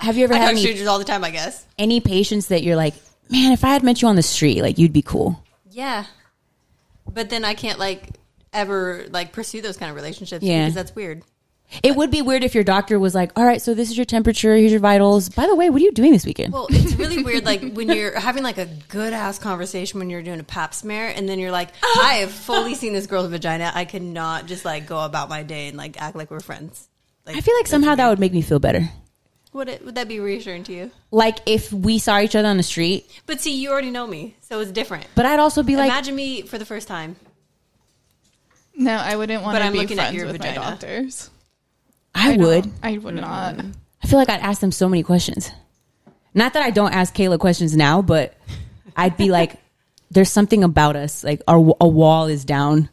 have 0.00 0.16
you 0.16 0.24
ever 0.24 0.34
I 0.34 0.38
had 0.38 0.50
any 0.50 0.60
strangers 0.60 0.86
all 0.86 0.98
the 0.98 1.04
time, 1.04 1.24
I 1.24 1.30
guess. 1.30 1.64
any 1.78 2.00
patients 2.00 2.48
that 2.48 2.62
you're 2.62 2.76
like, 2.76 2.94
man, 3.30 3.52
if 3.52 3.64
I 3.64 3.68
had 3.68 3.82
met 3.82 4.02
you 4.02 4.08
on 4.08 4.16
the 4.16 4.22
street, 4.22 4.62
like 4.62 4.78
you'd 4.78 4.92
be 4.92 5.02
cool. 5.02 5.42
Yeah, 5.70 6.04
but 7.12 7.30
then 7.30 7.44
I 7.44 7.54
can't 7.54 7.78
like 7.78 8.08
ever 8.52 9.06
like 9.10 9.32
pursue 9.32 9.60
those 9.60 9.76
kind 9.76 9.90
of 9.90 9.96
relationships 9.96 10.44
Yeah. 10.44 10.62
because 10.62 10.74
that's 10.74 10.94
weird. 10.94 11.22
It 11.82 11.94
would 11.96 12.10
be 12.10 12.22
weird 12.22 12.44
if 12.44 12.54
your 12.54 12.64
doctor 12.64 12.98
was 12.98 13.14
like, 13.14 13.30
all 13.38 13.44
right, 13.44 13.60
so 13.60 13.74
this 13.74 13.90
is 13.90 13.96
your 13.98 14.06
temperature, 14.06 14.56
here's 14.56 14.70
your 14.72 14.80
vitals. 14.80 15.28
By 15.28 15.46
the 15.46 15.54
way, 15.54 15.68
what 15.68 15.80
are 15.82 15.84
you 15.84 15.92
doing 15.92 16.12
this 16.12 16.24
weekend? 16.24 16.52
Well, 16.52 16.66
it's 16.70 16.94
really 16.94 17.22
weird, 17.22 17.44
like 17.44 17.74
when 17.74 17.88
you're 17.90 18.18
having 18.18 18.42
like 18.42 18.56
a 18.56 18.64
good 18.88 19.12
ass 19.12 19.38
conversation 19.38 19.98
when 20.00 20.08
you're 20.08 20.22
doing 20.22 20.40
a 20.40 20.44
pap 20.44 20.72
smear, 20.72 21.12
and 21.14 21.28
then 21.28 21.38
you're 21.38 21.50
like, 21.52 21.68
I 21.82 22.14
have 22.20 22.30
fully 22.32 22.74
seen 22.74 22.94
this 22.94 23.06
girl's 23.06 23.28
vagina. 23.30 23.70
I 23.74 23.84
cannot 23.84 24.46
just 24.46 24.64
like 24.64 24.86
go 24.86 24.98
about 25.04 25.28
my 25.28 25.42
day 25.42 25.68
and 25.68 25.76
like 25.76 26.00
act 26.00 26.16
like 26.16 26.30
we're 26.30 26.40
friends. 26.40 26.88
Like, 27.26 27.36
I 27.36 27.40
feel 27.42 27.54
like 27.56 27.66
somehow 27.66 27.94
that 27.96 28.08
would 28.08 28.18
make 28.18 28.32
me 28.32 28.40
feel 28.40 28.58
better. 28.58 28.88
would 29.52 29.68
it 29.68 29.84
would 29.84 29.96
that 29.96 30.08
be 30.08 30.20
reassuring 30.20 30.64
to 30.64 30.72
you? 30.72 30.90
Like 31.10 31.36
if 31.44 31.70
we 31.70 31.98
saw 31.98 32.18
each 32.20 32.34
other 32.34 32.48
on 32.48 32.56
the 32.56 32.62
street, 32.62 33.10
But 33.26 33.42
see, 33.42 33.54
you 33.60 33.70
already 33.70 33.90
know 33.90 34.06
me, 34.06 34.36
so 34.40 34.58
it's 34.60 34.72
different. 34.72 35.06
but 35.14 35.26
I'd 35.26 35.38
also 35.38 35.62
be 35.62 35.76
like, 35.76 35.90
Imagine 35.90 36.16
me 36.16 36.42
for 36.42 36.56
the 36.56 36.64
first 36.64 36.88
time. 36.88 37.16
No, 38.74 38.92
I 38.94 39.16
wouldn't 39.16 39.42
want 39.42 39.54
But 39.54 39.58
to 39.58 39.64
I'm 39.66 39.72
be 39.72 39.78
looking 39.80 39.98
at 39.98 40.14
your 40.14 40.24
with 40.26 40.36
vagina. 40.38 40.60
my 40.60 40.70
doctors. 40.70 41.28
I, 42.18 42.36
don't- 42.36 42.46
would. 42.46 42.72
I 42.82 42.98
would 42.98 43.14
not. 43.14 43.56
I 44.02 44.06
feel 44.06 44.18
like 44.18 44.28
I'd 44.28 44.40
ask 44.40 44.60
them 44.60 44.72
so 44.72 44.88
many 44.88 45.02
questions. 45.02 45.50
Not 46.34 46.52
that 46.54 46.62
I 46.62 46.70
don't 46.70 46.92
ask 46.94 47.14
Kayla 47.14 47.38
questions 47.38 47.76
now, 47.76 48.00
but 48.02 48.36
I'd 48.96 49.16
be 49.16 49.30
like, 49.30 49.56
there's 50.10 50.30
something 50.30 50.62
about 50.64 50.96
us, 50.96 51.24
like 51.24 51.42
our 51.48 51.56
a 51.80 51.88
wall 51.88 52.26
is 52.26 52.44
down 52.44 52.88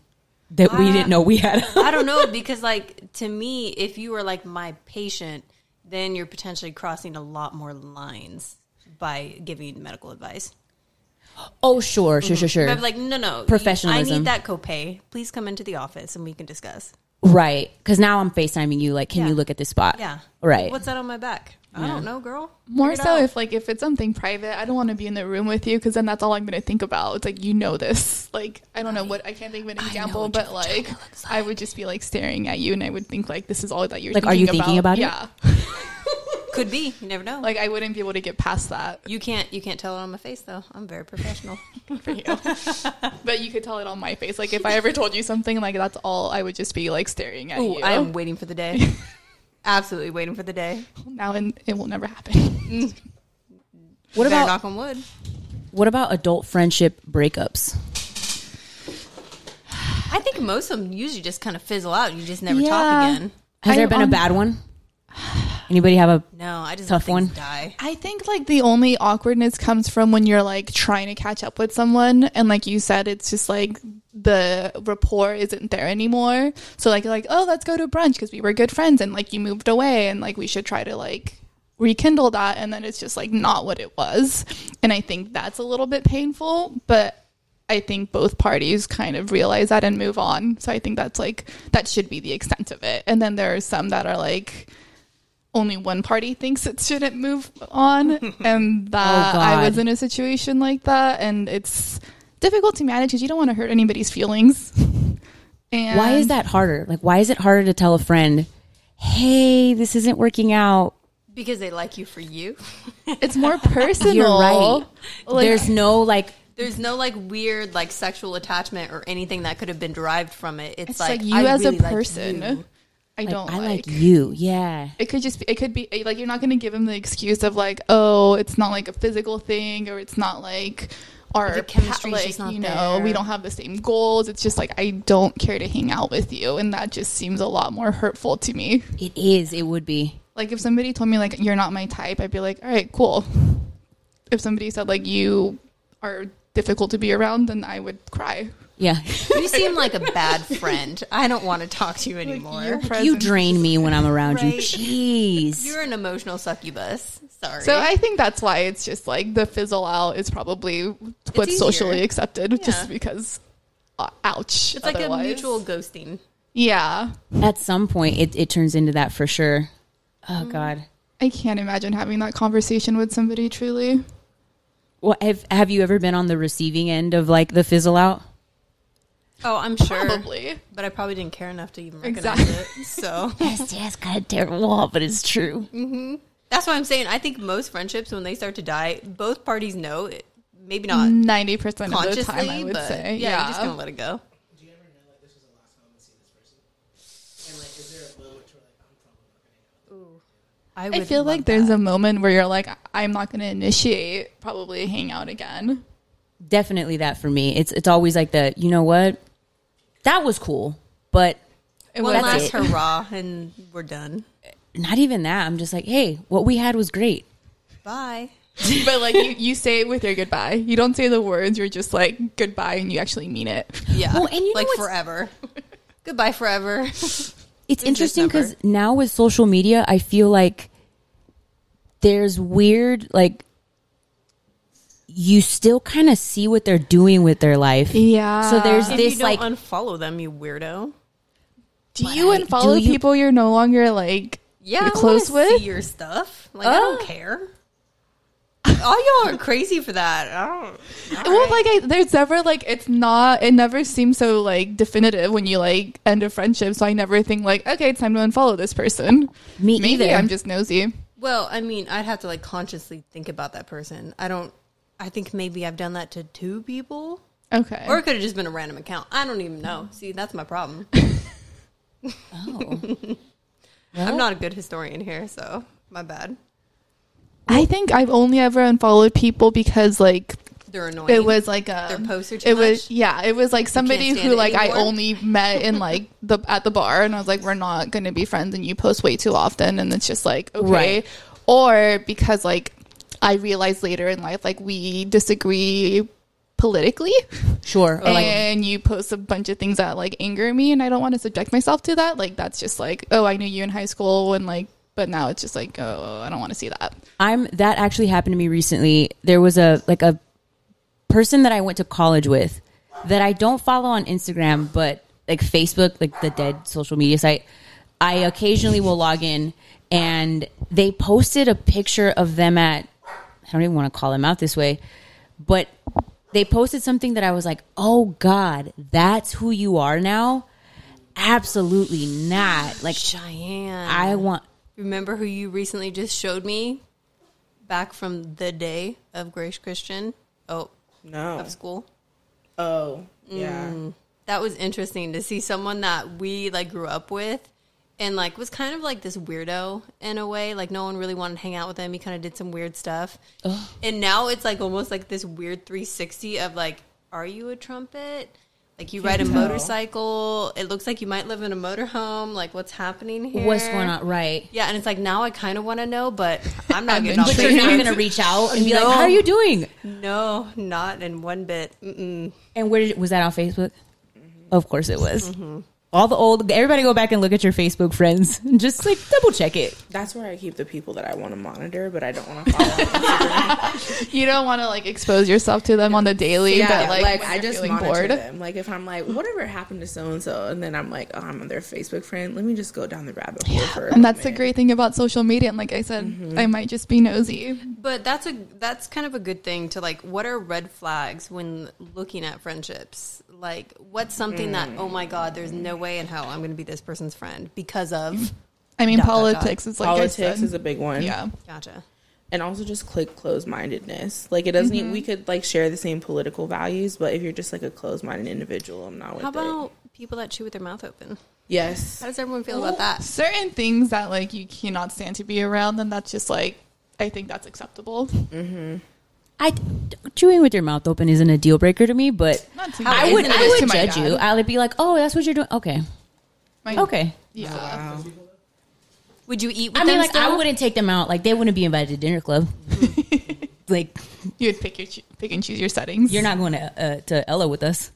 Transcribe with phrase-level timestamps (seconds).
[0.52, 1.64] that we didn't uh, know we had.
[1.76, 5.44] I don't know because like to me, if you were like my patient,
[5.84, 8.58] then you're potentially crossing a lot more lines
[8.98, 10.54] by giving medical advice.
[11.62, 12.48] oh, sure, sure, sure, mm-hmm.
[12.48, 12.70] But sure.
[12.70, 14.14] I'm like, no, no, you- Professionalism.
[14.14, 15.02] I need that copay.
[15.12, 16.94] Please come into the office and we can discuss.
[17.26, 17.72] Right.
[17.80, 18.94] Because now I'm FaceTiming you.
[18.94, 19.30] Like, can Yeah.
[19.30, 19.98] you look at this spot?
[20.00, 20.20] Yeah.
[20.42, 20.72] Right.
[20.72, 21.56] What's that on my back?
[21.78, 22.52] I don't know, girl.
[22.70, 23.22] More Figure so out.
[23.24, 25.68] if like if it's something private, I don't want to be in the room with
[25.68, 27.18] you because then that's all I'm going to think about.
[27.18, 28.30] It's like you know this.
[28.34, 30.90] Like I don't know what I can't think of an example, but like
[31.30, 33.74] I would just be like staring at you, and I would think like this is
[33.74, 35.02] all that you're Like, are thinking you thinking about it?
[35.02, 35.28] Yeah,
[36.56, 36.94] could be.
[37.02, 37.40] You never know.
[37.42, 39.02] like I wouldn't be able to get past that.
[39.06, 40.64] you can't you can't tell it on my face though.
[40.72, 41.58] I'm very professional.
[42.02, 42.24] for you.
[43.26, 44.40] but you could tell it on my face.
[44.40, 47.08] Like if I ever told you something, like that's all I would just be like
[47.08, 47.82] staring at Ooh, you.
[47.84, 48.94] I am waiting for the day.
[49.66, 50.86] Absolutely waiting for the day.
[51.08, 52.34] now and it will never happen.
[52.34, 52.94] Mm.
[54.16, 54.98] What about knock on wood?
[55.72, 57.76] what about adult friendship breakups?
[60.12, 62.14] I think most of them usually just kind of fizzle out.
[62.14, 62.70] You just never Yeah.
[62.70, 63.32] talk again.
[63.64, 64.58] Has I there been a um, bad one?
[65.70, 67.32] Anybody have a No, I just Tough one.
[67.36, 67.76] die.
[67.80, 71.58] I think like the only awkwardness comes from when you're like trying to catch up
[71.60, 73.80] with someone and like you said it's just like
[74.14, 76.54] the rapport isn't there anymore.
[76.78, 79.34] So like like oh let's go to brunch because we were good friends and like
[79.34, 81.40] you moved away and like we should try to like
[81.78, 84.46] rekindle that and then it's just like not what it was.
[84.82, 87.26] And I think that's a little bit painful, but
[87.68, 90.60] I think both parties kind of realize that and move on.
[90.60, 93.04] So I think that's like that should be the extent of it.
[93.08, 94.70] And then there are some that are like
[95.56, 98.12] only one party thinks it shouldn't move on
[98.44, 102.00] and oh, that Oh, I was in a situation like that and it's
[102.42, 104.72] difficult to manage because you don't want to hurt anybody's feelings.
[105.72, 106.86] And why is that harder?
[106.88, 108.46] Like why is it harder to tell a friend,
[108.98, 110.94] "Hey, this isn't working out."
[111.34, 112.56] Because they like you for you.
[113.08, 114.14] It's more personal.
[114.16, 114.84] You're right.
[115.28, 119.70] Like, There's no like There's no like weird like sexual attachment or anything that could
[119.70, 120.76] have been derived from it.
[120.78, 122.66] It's, it's like, like, you I as really a like person.
[123.18, 123.68] I like, don't I like.
[123.68, 124.32] like you.
[124.36, 124.90] Yeah.
[125.00, 126.86] it could just be it could be eh, like you're not going to give him
[126.86, 130.90] the excuse of like oh it's not like a physical thing or it's not like
[131.34, 134.72] our The chemistry's like you know we don't have the same goals it's just like
[134.80, 137.92] i don't care to hang out with you and that just seems a lot more
[137.92, 139.52] hurtful to me It is.
[139.54, 140.20] It would be.
[140.36, 142.90] like if somebody told me like you're not my type i'd be like all right
[142.92, 143.24] cool
[144.32, 145.58] if somebody said like you
[146.04, 148.98] are difficult to be around then i would cry Yeah.
[149.36, 151.02] You seem like a bad friend.
[151.12, 152.64] I don't want to talk to you anymore.
[152.64, 154.54] your you presence- drain me when I'm around you.
[154.54, 155.64] Jeez.
[155.66, 157.20] You're an emotional succubus.
[157.44, 157.62] Sorry.
[157.64, 160.86] so i think that's why it's just like the fizzle out is probably
[161.36, 163.40] what's socially accepted just because
[164.00, 166.18] uh, ouch it's like a mutual ghosting.
[166.54, 167.12] yeah
[167.44, 169.70] At some point, it, it turns into that for sure.
[170.28, 170.86] Oh God.
[171.22, 174.04] I can't imagine having that conversation with somebody truly.
[175.02, 178.22] Well, have have you ever been on the receiving end of like the fizzle out?
[179.44, 180.06] Oh, I'm sure.
[180.06, 180.56] Probably.
[180.74, 182.82] But I probably didn't care enough to even recognize Exactly.
[182.82, 182.86] it.
[182.88, 185.68] So Yes, yes, kind of terrible, but it's true.
[185.74, 186.16] Mm-hmm.
[186.50, 189.76] that's why I'm saying I think most friendships, when they start to die, both parties
[189.76, 190.26] know it.
[190.68, 193.18] Maybe not Ninety percent of the time, I would but say.
[193.18, 194.20] yeah, Yeah, you're just gonna let it go.
[194.58, 196.58] Do you ever know like this was the last time I'm gonna see this person?
[197.52, 201.02] And like, is there a moment where like I'm probably not gonna hang out?
[201.02, 203.46] I, I feel love like there's a moment where you're like, I'm not going to
[203.46, 205.86] initiate probably hang out again.
[206.48, 207.56] Definitely that for me.
[207.56, 209.20] It's it's always like the you know what,
[210.04, 210.78] that was cool,
[211.12, 211.38] but
[211.94, 212.70] It one was that's last it.
[212.70, 214.24] hurrah and we're done.
[214.76, 215.48] not even that.
[215.48, 217.26] I'm just like, hey, what we had was great.
[217.84, 218.30] Bye.
[218.86, 220.54] but like you, you say it with your goodbye.
[220.54, 221.58] You don't say the words.
[221.58, 223.70] You're just like goodbye, and you actually mean it.
[223.90, 224.14] Yeah.
[224.14, 225.30] Well, and you like what's- forever.
[226.04, 226.84] Goodbye forever.
[227.68, 230.70] It's interesting because now with social media, I feel like
[232.02, 233.45] there's weird like
[235.18, 237.96] you still kind of see what they're doing with their life.
[237.96, 238.50] Yeah.
[238.50, 240.92] So there's if this you don't like unfollow them, you weirdo.
[241.94, 245.32] Do you Like, unfollow do you- people you're no longer like Yeah, you're I close
[245.32, 245.48] with?
[245.60, 246.50] see your stuff.
[246.54, 247.06] Like I don't Oh.
[247.06, 247.42] care.
[248.84, 250.28] All y'all are crazy for that.
[250.32, 250.48] I
[251.24, 251.26] don't.
[251.26, 253.42] Well, like I, there's never like it's not.
[253.42, 256.74] It never seems so like definitive when you like end a friendship.
[256.76, 259.30] So I never think like, okay, it's time to unfollow this person.
[259.60, 260.16] me Maybe either.
[260.16, 260.92] I'm just nosy.
[261.18, 264.14] Well, I mean, I'd have to like consciously think about that person.
[264.20, 264.52] I don't.
[265.00, 267.86] I think maybe I've done that to two people, Okay.
[267.88, 269.08] or it could have just been a random account.
[269.12, 269.90] I don't even know.
[269.92, 270.88] See, that's my problem.
[272.34, 273.18] oh.
[273.96, 276.36] I'm not a good historian here, so my bad.
[277.48, 280.34] I think I've only ever unfollowed people because like
[280.72, 281.10] They're annoying.
[281.14, 284.10] it was like a Their posts are too it was yeah it was like somebody
[284.20, 287.42] who like I only met in like the at the bar and I was like
[287.42, 290.26] we're not going to be friends and you post way too often and it's just
[290.26, 290.68] like okay
[290.98, 291.06] Right.
[291.46, 292.74] or because like
[293.26, 296.08] I realized later in life like we disagree
[296.58, 297.14] politically
[297.64, 298.00] Sure.
[298.02, 300.90] Or like and you post a bunch of things that like anger me and I
[300.90, 303.64] don't want to subject myself to that like that's just like oh I knew you
[303.64, 306.56] in high school and like but now it's just like oh I don't want to
[306.58, 309.12] see that I'm that actually happened to me recently.
[309.24, 310.20] There was a like a
[311.08, 312.62] person that I went to college with
[313.06, 317.46] that I don't follow on Instagram, but like Facebook, like the dead social media site,
[318.00, 319.54] I occasionally will log in
[319.92, 322.88] and they posted a picture of them at
[323.48, 324.80] I don't even want to call them out this way,
[325.40, 325.68] but
[326.34, 330.48] they posted something that I was like, "Oh god, that's who you are now?"
[331.16, 332.84] Absolutely not.
[332.84, 333.88] Like Cheyenne.
[333.90, 334.44] I want
[334.76, 336.82] remember who you recently just showed me
[337.68, 340.14] back from the day of Grace Christian.
[340.50, 340.70] Oh,
[341.04, 341.40] No.
[341.40, 341.86] of school.
[342.58, 343.70] Oh, yeah.
[343.72, 343.94] Mm.
[344.26, 347.48] That was interesting to see someone that we like grew up with
[348.00, 350.54] and like was kind of like this weirdo in a way.
[350.54, 351.94] Like no one really wanted to hang out with him.
[351.94, 353.18] He kind of did some weird stuff.
[353.84, 356.82] And now it's like almost like this weird 360 of like,
[357.12, 358.36] are you a trumpet?
[358.78, 359.34] Like you ride a tell.
[359.34, 360.52] motorcycle.
[360.58, 362.34] It looks like you might live in a motorhome.
[362.34, 363.46] Like what's happening here?
[363.46, 364.50] what's going on, right?
[364.52, 366.42] Yeah, and it's like now I kind of want to know, but
[366.74, 368.84] I'm not getting off But you're not going to reach out and be No.
[368.84, 371.74] like, "How are you doing?" No, not in one bit.
[371.82, 372.34] Mm-mm.
[372.54, 373.72] And where did was that on Facebook?
[374.18, 374.50] Mm-hmm.
[374.52, 375.32] Of course it was.
[375.32, 375.62] Mm-hmm.
[375.96, 378.98] All the old everybody go back and look at your Facebook friends and just like
[379.10, 379.76] double check it.
[379.92, 382.46] That's where I keep the people that I want to monitor, but I don't want
[382.48, 382.70] to follow.
[382.70, 384.14] on Instagram.
[384.14, 387.02] You don't want to like expose yourself to them on the daily, yeah, but like,
[387.22, 388.10] like, I just feeling monitor bored.
[388.12, 388.40] them.
[388.40, 391.20] Like if I'm like, whatever happened to so and so, and then I'm like, oh,
[391.22, 392.36] I'm their Facebook friend.
[392.36, 393.88] Let me just go down the rabbit hole for.
[393.88, 395.50] a And that's the great thing about social media.
[395.50, 396.38] And like I said, Mm-hmm.
[396.38, 397.54] I might just be nosy.
[397.54, 400.02] But that's a that's kind of a good thing to like.
[400.02, 403.22] What are red flags when looking at friendships?
[403.30, 406.56] Like, what's something that oh my god, there's no way in hell I'm going to
[406.56, 408.32] be this person's friend because of.
[408.80, 411.02] I mean, Dot, dot, politics is like Politics is a big one.
[411.02, 411.30] yeah.
[411.48, 411.84] Gotcha.
[412.32, 414.28] and also just click closed mindedness.
[414.32, 414.70] Like it doesn't.
[414.76, 414.80] Mm-hmm.
[414.80, 417.70] even we could like share the same political values, but if you're just like a
[417.70, 419.36] closed minded individual, I'm not with How it.
[419.36, 421.18] about people that chew with their mouth open?
[421.48, 422.02] Yes.
[422.02, 423.02] How does everyone feel about that?
[423.04, 426.58] Certain things that like you cannot stand to be around, then that's just like
[427.00, 428.10] I think that's acceptable.
[429.40, 429.54] I
[430.16, 433.12] chewing with your mouth open isn't a deal breaker to me, but Not too I
[433.12, 434.16] would isn't I would to my judge you.
[434.16, 435.82] I would be like, "Oh, that's what you're doing." Okay.
[436.64, 437.14] My- Okay.
[437.34, 437.54] Yeah.
[437.54, 438.04] Wow.
[439.28, 440.22] Would you eat with I mean, like still?
[440.22, 441.10] I wouldn't take them out.
[441.10, 442.48] Like they wouldn't be invited to dinner club.
[443.70, 443.98] like
[444.38, 446.14] You would pick your pick and choose your settings.
[446.14, 447.92] you're not going to uh, to Ella with us.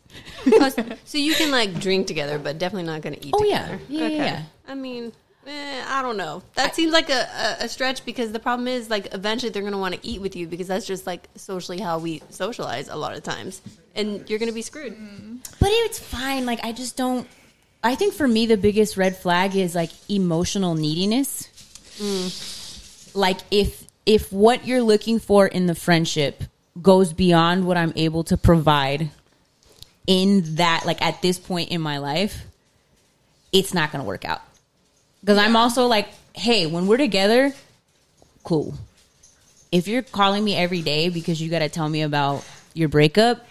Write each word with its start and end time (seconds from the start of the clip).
so 1.05 1.17
you 1.17 1.35
can 1.35 1.51
like 1.51 1.79
drink 1.79 2.07
together, 2.07 2.39
but 2.39 2.57
definitely 2.57 2.87
not 2.91 3.01
going 3.01 3.15
to 3.15 3.25
eat. 3.25 3.33
Oh, 3.37 3.43
yeah. 3.43 3.63
together. 3.63 3.81
Yeah, 3.89 4.07
yeah, 4.07 4.23
yeah. 4.25 4.43
I 4.67 4.75
mean, 4.75 5.13
eh, 5.47 5.83
I 5.87 6.01
don't 6.01 6.17
know. 6.17 6.43
That 6.55 6.75
seems 6.75 6.93
like 6.93 7.09
a, 7.09 7.27
a, 7.61 7.65
a 7.65 7.69
stretch 7.69 8.05
because 8.05 8.31
the 8.31 8.39
problem 8.39 8.67
is 8.67 8.89
like 8.89 9.13
eventually 9.13 9.51
they're 9.51 9.61
going 9.61 9.73
to 9.73 9.79
want 9.79 9.95
to 9.95 10.07
eat 10.07 10.21
with 10.21 10.35
you 10.35 10.47
because 10.47 10.67
that's 10.67 10.85
just 10.85 11.05
like 11.07 11.27
socially 11.35 11.79
how 11.79 11.99
we 11.99 12.21
socialize 12.29 12.87
a 12.89 12.95
lot 12.95 13.15
of 13.15 13.23
times, 13.23 13.61
and 13.95 14.29
you're 14.29 14.39
going 14.39 14.49
to 14.49 14.55
be 14.55 14.61
screwed. 14.61 14.95
But 15.59 15.69
it's 15.71 15.99
fine. 15.99 16.45
Like 16.45 16.59
I 16.63 16.71
just 16.71 16.97
don't. 16.97 17.27
I 17.83 17.95
think 17.95 18.13
for 18.13 18.27
me 18.27 18.45
the 18.45 18.57
biggest 18.57 18.97
red 18.97 19.15
flag 19.15 19.55
is 19.55 19.75
like 19.75 19.91
emotional 20.09 20.75
neediness. 20.75 21.47
Like 23.15 23.39
if 23.51 23.85
if 24.05 24.31
what 24.31 24.65
you're 24.65 24.81
looking 24.81 25.19
for 25.19 25.47
in 25.47 25.65
the 25.67 25.75
friendship 25.75 26.43
goes 26.81 27.13
beyond 27.13 27.65
what 27.65 27.77
I'm 27.77 27.93
able 27.95 28.23
to 28.25 28.37
provide 28.37 29.09
in 30.07 30.55
that 30.55 30.83
like 30.85 31.01
at 31.01 31.21
this 31.21 31.37
point 31.37 31.69
in 31.69 31.81
my 31.81 31.99
life, 31.99 32.45
it's 33.51 33.73
not 33.73 33.91
going 33.91 34.01
to 34.03 34.07
work 34.07 34.25
out. 34.25 34.41
Cuz 35.25 35.37
I'm 35.37 35.55
also 35.55 35.87
like, 35.87 36.07
hey, 36.33 36.65
when 36.65 36.87
we're 36.87 36.97
together, 36.97 37.53
cool. 38.43 38.73
If 39.71 39.87
you're 39.87 40.01
calling 40.01 40.43
me 40.43 40.55
every 40.55 40.81
day 40.81 41.09
because 41.09 41.41
you 41.41 41.49
got 41.49 41.59
to 41.59 41.69
tell 41.69 41.87
me 41.87 42.01
about 42.01 42.43
your 42.73 42.89
breakup, 42.89 43.45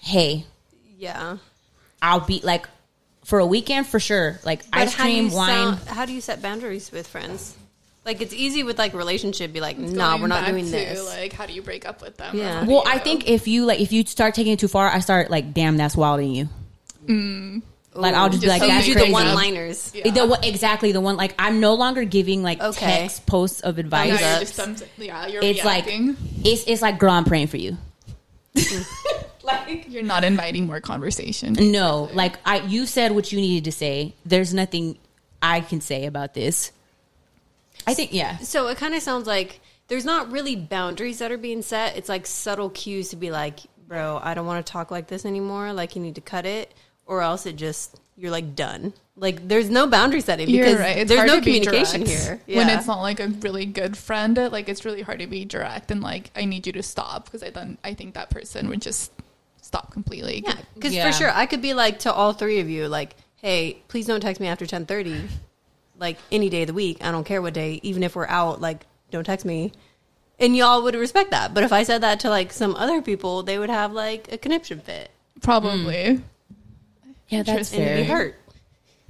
hey, 0.00 0.44
Yeah. 0.98 1.36
I'll 2.02 2.20
be 2.20 2.40
like 2.42 2.66
for 3.24 3.38
a 3.40 3.46
weekend 3.46 3.86
for 3.86 4.00
sure. 4.00 4.40
Like 4.44 4.68
But 4.70 4.80
ice 4.80 4.94
how 4.94 5.04
cream, 5.04 5.28
you 5.28 5.36
wine. 5.36 5.48
sound- 5.76 5.88
how 5.88 6.04
do 6.06 6.12
you 6.12 6.20
set 6.20 6.40
boundaries 6.42 6.90
with 6.92 7.06
friends? 7.06 7.54
Like 8.04 8.20
it's 8.22 8.32
easy 8.32 8.62
with 8.62 8.78
like 8.78 8.94
relationship, 8.94 9.52
be 9.52 9.60
like, 9.60 9.78
nah, 9.78 10.16
we're 10.16 10.28
not 10.28 10.42
back 10.42 10.50
doing 10.52 10.64
to, 10.64 10.70
this. 10.70 11.06
Like, 11.06 11.32
how 11.34 11.44
do 11.44 11.52
you 11.52 11.60
break 11.60 11.86
up 11.86 12.00
with 12.00 12.16
them? 12.16 12.36
Yeah. 12.38 12.64
well, 12.64 12.82
I 12.86 12.98
think 12.98 13.28
if 13.28 13.46
you 13.46 13.66
like 13.66 13.80
if 13.80 13.92
you 13.92 14.04
start 14.06 14.34
taking 14.34 14.54
it 14.54 14.58
too 14.58 14.68
far, 14.68 14.88
I 14.88 15.00
start 15.00 15.30
like, 15.30 15.52
damn, 15.52 15.76
that's 15.76 15.94
wild 15.94 16.20
in 16.20 16.30
you. 16.32 16.48
Mm. 17.06 17.62
Like 18.00 18.14
I'll 18.14 18.28
just, 18.28 18.42
be 18.42 18.48
like, 18.48 18.60
so 18.62 18.68
that's 18.68 18.86
you 18.86 18.94
do 18.94 19.00
crazy. 19.00 19.10
the 19.10 19.12
one-liners. 19.14 19.92
Yeah. 19.94 20.10
The 20.10 20.26
one- 20.26 20.44
exactly 20.44 20.92
the 20.92 21.00
one 21.00 21.16
like 21.16 21.34
I'm 21.38 21.60
no 21.60 21.74
longer 21.74 22.04
giving 22.04 22.42
like 22.42 22.60
Okay. 22.62 22.86
text 22.86 23.26
posts 23.26 23.60
of 23.60 23.76
Now 23.76 23.80
advice. 23.80 24.08
you're 24.20 24.40
just 24.40 24.54
some, 24.54 24.76
yeah, 24.96 25.26
you're 25.26 25.42
It's 25.42 25.64
like 25.64 25.86
reacting. 25.86 26.16
it's 26.44 26.64
it's 26.66 26.82
like 26.82 26.98
girl, 26.98 27.10
I'm 27.12 27.24
praying 27.24 27.48
for 27.48 27.56
you. 27.56 27.76
like 29.42 29.88
you're 29.88 30.02
not 30.02 30.24
inviting 30.24 30.66
more 30.66 30.80
conversation. 30.80 31.54
no, 31.54 32.08
like 32.12 32.36
I 32.44 32.60
you 32.60 32.86
said 32.86 33.12
what 33.12 33.32
you 33.32 33.40
needed 33.40 33.64
to 33.64 33.72
say. 33.72 34.14
There's 34.24 34.52
nothing 34.54 34.98
I 35.42 35.60
can 35.60 35.80
say 35.80 36.06
about 36.06 36.34
this. 36.34 36.72
I 37.86 37.94
think 37.94 38.12
yeah. 38.12 38.38
So 38.38 38.68
it 38.68 38.76
kind 38.78 38.94
of 38.94 39.02
sounds 39.02 39.26
like 39.26 39.60
there's 39.88 40.04
not 40.04 40.30
really 40.30 40.56
boundaries 40.56 41.18
that 41.20 41.32
are 41.32 41.38
being 41.38 41.62
set. 41.62 41.96
It's 41.96 42.08
like 42.08 42.26
subtle 42.26 42.70
cues 42.70 43.10
to 43.10 43.16
be 43.16 43.30
like, 43.30 43.60
bro, 43.86 44.20
I 44.22 44.34
don't 44.34 44.46
want 44.46 44.64
to 44.64 44.70
talk 44.72 44.90
like 44.90 45.06
this 45.06 45.24
anymore. 45.24 45.72
Like 45.72 45.96
you 45.96 46.02
need 46.02 46.16
to 46.16 46.20
cut 46.20 46.44
it, 46.44 46.74
or 47.08 47.22
else 47.22 47.44
it 47.46 47.56
just 47.56 47.98
you're 48.16 48.30
like 48.30 48.54
done. 48.54 48.92
Like 49.16 49.48
there's 49.48 49.68
no 49.68 49.88
boundary 49.88 50.20
setting 50.20 50.46
because 50.46 50.72
You're 50.74 50.78
right. 50.78 50.98
It's 50.98 51.08
there's 51.08 51.18
hard 51.18 51.28
no 51.28 51.40
to 51.40 51.44
be 51.44 51.58
communication 51.60 52.02
direct 52.04 52.46
here. 52.46 52.56
when 52.56 52.68
it's 52.68 52.86
not 52.86 53.00
like 53.00 53.18
a 53.18 53.26
really 53.28 53.66
good 53.66 53.96
friend. 53.96 54.36
Like 54.36 54.68
it's 54.68 54.84
really 54.84 55.02
hard 55.02 55.18
to 55.18 55.26
be 55.26 55.44
direct 55.44 55.90
and 55.90 56.00
like 56.00 56.30
I 56.36 56.44
need 56.44 56.66
you 56.66 56.72
to 56.74 56.82
stop 56.84 57.24
because 57.24 57.42
I 57.42 57.50
then 57.50 57.78
I 57.82 57.94
think 57.94 58.14
that 58.14 58.30
person 58.30 58.68
would 58.68 58.82
just 58.82 59.10
stop 59.60 59.92
completely. 59.92 60.42
Yeah, 60.46 60.54
because 60.74 60.94
Yeah. 60.94 61.10
for 61.10 61.16
sure 61.16 61.30
I 61.32 61.46
could 61.46 61.62
be 61.62 61.74
like 61.74 61.98
to 62.00 62.12
all 62.12 62.32
three 62.32 62.60
of 62.60 62.68
you, 62.68 62.86
like, 62.86 63.16
hey, 63.36 63.82
please 63.88 64.06
don't 64.06 64.20
text 64.20 64.40
me 64.40 64.46
after 64.46 64.66
ten 64.66 64.86
thirty, 64.86 65.20
like 65.98 66.18
any 66.30 66.48
day 66.48 66.62
of 66.62 66.68
the 66.68 66.74
week. 66.74 66.98
I 67.04 67.10
don't 67.10 67.24
care 67.24 67.42
what 67.42 67.54
day, 67.54 67.80
even 67.82 68.02
if 68.02 68.14
we're 68.14 68.26
out, 68.26 68.60
like, 68.60 68.86
don't 69.10 69.24
text 69.24 69.44
me, 69.44 69.72
and 70.38 70.56
y'all 70.56 70.82
would 70.84 70.94
respect 70.94 71.30
that. 71.32 71.54
But 71.54 71.64
if 71.64 71.72
I 71.72 71.82
said 71.82 72.02
that 72.02 72.20
to 72.20 72.30
like 72.30 72.52
some 72.52 72.74
other 72.76 73.02
people, 73.02 73.42
they 73.42 73.58
would 73.58 73.70
have 73.70 73.92
like 73.92 74.32
a 74.32 74.38
conniption 74.38 74.80
fit 74.80 75.10
Probably. 75.42 76.16
Hmm. 76.16 76.22
Yeah, 77.28 77.42
that's 77.42 77.72
and 77.72 77.96
be 77.96 78.04
hurt. 78.04 78.34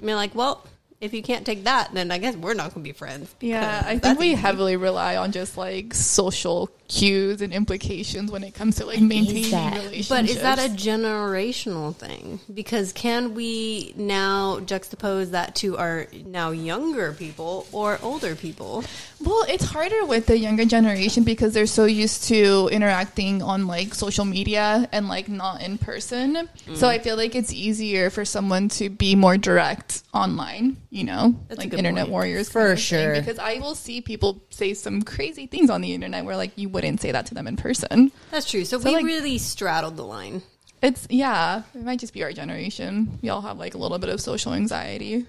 I 0.00 0.04
mean, 0.04 0.16
like, 0.16 0.34
well, 0.34 0.64
if 1.00 1.12
you 1.14 1.22
can't 1.22 1.46
take 1.46 1.64
that, 1.64 1.90
then 1.92 2.10
I 2.10 2.18
guess 2.18 2.36
we're 2.36 2.54
not 2.54 2.74
gonna 2.74 2.84
be 2.84 2.92
friends. 2.92 3.34
Yeah, 3.40 3.82
I 3.86 3.98
think 3.98 4.18
we 4.18 4.28
easy. 4.28 4.34
heavily 4.36 4.76
rely 4.76 5.16
on 5.16 5.32
just 5.32 5.56
like 5.56 5.94
social 5.94 6.70
cues 6.88 7.42
and 7.42 7.52
implications 7.52 8.32
when 8.32 8.42
it 8.42 8.54
comes 8.54 8.76
to 8.76 8.86
like 8.86 9.00
maintaining 9.00 9.50
that? 9.50 9.74
relationships. 9.74 10.08
But 10.08 10.24
is 10.28 10.40
that 10.40 10.58
a 10.58 10.68
generational 11.08 11.94
thing? 11.94 12.40
Because 12.52 12.92
can 12.92 13.34
we 13.34 13.92
now 13.96 14.58
juxtapose 14.60 15.30
that 15.32 15.54
to 15.56 15.76
our 15.76 16.06
now 16.24 16.50
younger 16.50 17.12
people 17.12 17.66
or 17.72 17.98
older 18.02 18.34
people? 18.34 18.84
Well, 19.20 19.44
it's 19.48 19.64
harder 19.64 20.04
with 20.06 20.26
the 20.26 20.38
younger 20.38 20.64
generation 20.64 21.24
because 21.24 21.52
they're 21.52 21.66
so 21.66 21.84
used 21.84 22.24
to 22.24 22.68
interacting 22.72 23.42
on 23.42 23.66
like 23.66 23.94
social 23.94 24.24
media 24.24 24.88
and 24.92 25.08
like 25.08 25.28
not 25.28 25.62
in 25.62 25.78
person. 25.78 26.48
So 26.74 26.86
Mm. 26.86 26.88
I 26.88 26.98
feel 27.00 27.16
like 27.16 27.34
it's 27.34 27.52
easier 27.52 28.08
for 28.10 28.24
someone 28.24 28.68
to 28.70 28.88
be 28.88 29.14
more 29.14 29.36
direct 29.36 30.02
online, 30.14 30.76
you 30.90 31.04
know, 31.04 31.34
That's 31.48 31.58
like 31.58 31.72
internet 31.74 32.04
point. 32.04 32.12
warriors 32.12 32.48
For 32.48 32.60
kind 32.60 32.72
of 32.72 32.78
thing. 32.78 32.84
sure. 32.84 33.14
Because 33.14 33.38
I 33.38 33.58
will 33.58 33.74
see 33.74 34.00
people 34.00 34.42
say 34.50 34.72
some 34.74 35.02
crazy 35.02 35.46
things 35.46 35.68
on 35.70 35.80
the 35.82 35.92
internet 35.92 36.24
where 36.24 36.36
like 36.36 36.52
you 36.56 36.68
wouldn't 36.68 37.00
say 37.00 37.12
that 37.12 37.26
to 37.26 37.34
them 37.34 37.46
in 37.46 37.56
person. 37.56 38.10
That's 38.30 38.50
true. 38.50 38.64
So, 38.64 38.78
So, 38.80 38.88
we 38.88 38.94
like- 38.96 39.04
really 39.04 39.36
straddled 39.38 39.96
the 39.96 40.04
line. 40.04 40.42
It's 40.80 41.06
yeah, 41.10 41.62
it 41.74 41.82
might 41.84 41.98
just 41.98 42.12
be 42.14 42.22
our 42.22 42.32
generation. 42.32 43.18
We 43.20 43.28
all 43.30 43.40
have 43.42 43.58
like 43.58 43.74
a 43.74 43.78
little 43.78 43.98
bit 43.98 44.10
of 44.10 44.20
social 44.20 44.52
anxiety 44.54 45.26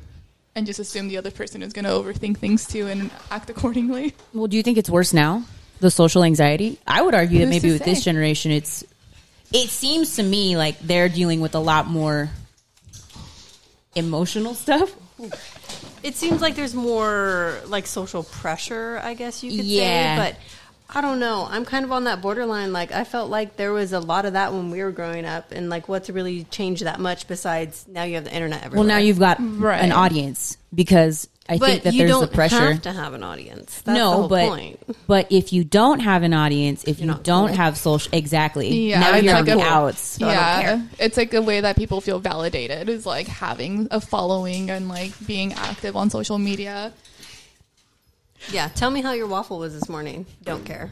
and 0.56 0.66
just 0.68 0.80
assume 0.80 1.08
the 1.08 1.18
other 1.18 1.32
person 1.32 1.64
is 1.64 1.74
going 1.74 1.86
to 1.86 1.92
overthink 1.92 2.38
things 2.38 2.68
too 2.68 2.86
and 2.88 3.10
act 3.32 3.50
accordingly. 3.50 4.14
Well, 4.34 4.48
do 4.48 4.56
you 4.58 4.64
think 4.64 4.78
it's 4.78 4.90
worse 4.90 5.12
now? 5.14 5.44
The 5.80 5.90
social 5.90 6.24
anxiety? 6.24 6.78
I 6.86 7.02
would 7.02 7.16
argue 7.16 7.40
that 7.40 7.48
maybe 7.48 7.70
to 7.70 7.74
with 7.74 7.84
this 7.86 8.04
generation, 8.04 8.52
it's. 8.52 8.84
It 9.52 9.70
seems 9.70 10.18
to 10.18 10.24
me 10.24 10.56
like 10.56 10.78
they're 10.80 11.10
dealing 11.10 11.42
with 11.42 11.56
a 11.56 11.60
lot 11.60 11.88
more 11.88 12.30
emotional 13.96 14.54
stuff. 14.54 14.94
It 16.04 16.16
seems 16.16 16.42
like 16.42 16.56
there's 16.56 16.74
more 16.76 17.60
like 17.68 17.86
social 17.86 18.24
pressure, 18.24 19.02
I 19.04 19.14
guess 19.14 19.44
you 19.44 19.52
could 19.56 19.66
Yeah. 19.66 20.16
say. 20.16 20.32
But 20.32 20.40
I 20.98 21.02
don't 21.02 21.20
know. 21.20 21.48
I'm 21.50 21.66
kind 21.66 21.86
of 21.86 21.92
on 21.92 22.06
that 22.06 22.22
borderline. 22.22 22.74
Like 22.74 22.92
I 22.92 23.04
felt 23.04 23.30
like 23.30 23.58
there 23.58 23.72
was 23.74 23.94
a 23.94 24.00
lot 24.00 24.26
of 24.26 24.34
that 24.34 24.54
when 24.54 24.72
we 24.72 24.82
were 24.82 24.92
growing 24.92 25.26
up, 25.26 25.52
and 25.52 25.70
like 25.70 25.88
what's 25.88 26.10
really 26.10 26.46
changed 26.46 26.84
that 26.86 27.00
much 27.00 27.28
besides 27.28 27.86
now 27.88 28.04
you 28.04 28.16
have 28.16 28.24
the 28.24 28.34
internet 28.34 28.64
everywhere. 28.64 28.80
Well, 28.80 28.88
now 28.88 28.98
you've 28.98 29.20
got 29.20 29.38
Right. 29.40 29.82
an 29.84 29.92
audience 29.92 30.58
because 30.74 31.28
I 31.50 31.58
but 31.58 31.66
think 31.66 31.84
that 31.84 31.94
you 31.94 32.00
there's 32.00 32.12
don't 32.12 32.22
the 32.22 32.28
pressure. 32.28 32.74
have 32.74 32.84
to 32.84 32.92
have 32.94 33.16
an 33.16 33.24
audience. 33.24 33.82
That's 33.82 33.84
the 33.86 33.94
no, 33.96 34.12
whole 34.12 34.28
but 34.28 34.48
point. 34.48 34.80
but 35.08 35.32
if 35.32 35.52
you 35.52 35.64
don't 35.64 36.00
have 36.00 36.22
an 36.22 36.32
audience, 36.32 36.84
if 36.84 37.00
you 37.00 37.08
not 37.08 37.24
don't 37.24 37.48
cool. 37.48 37.58
have 37.58 37.76
social, 37.76 38.10
exactly. 38.16 38.70
Yeah, 38.90 39.00
now 39.00 39.16
you're 39.16 39.34
like 39.34 39.50
on 39.50 39.58
the 39.58 39.64
a- 39.64 39.68
outs. 39.68 40.00
So 40.00 40.28
yeah, 40.28 40.84
it's 41.00 41.18
like 41.18 41.34
a 41.34 41.42
way 41.42 41.62
that 41.62 41.76
people 41.76 42.02
feel 42.02 42.20
validated 42.20 42.88
is 42.88 43.04
like 43.06 43.26
having 43.28 43.88
a 43.90 44.00
following 44.00 44.70
and 44.70 44.88
like 44.88 45.12
being 45.26 45.54
active 45.54 45.96
on 45.96 46.12
social 46.12 46.38
media. 46.38 46.94
Yeah, 48.52 48.68
tell 48.70 48.92
me 48.92 49.02
how 49.02 49.14
your 49.14 49.28
waffle 49.28 49.58
was 49.58 49.74
this 49.74 49.90
morning. 49.90 50.28
Don't 50.44 50.64
care. 50.66 50.92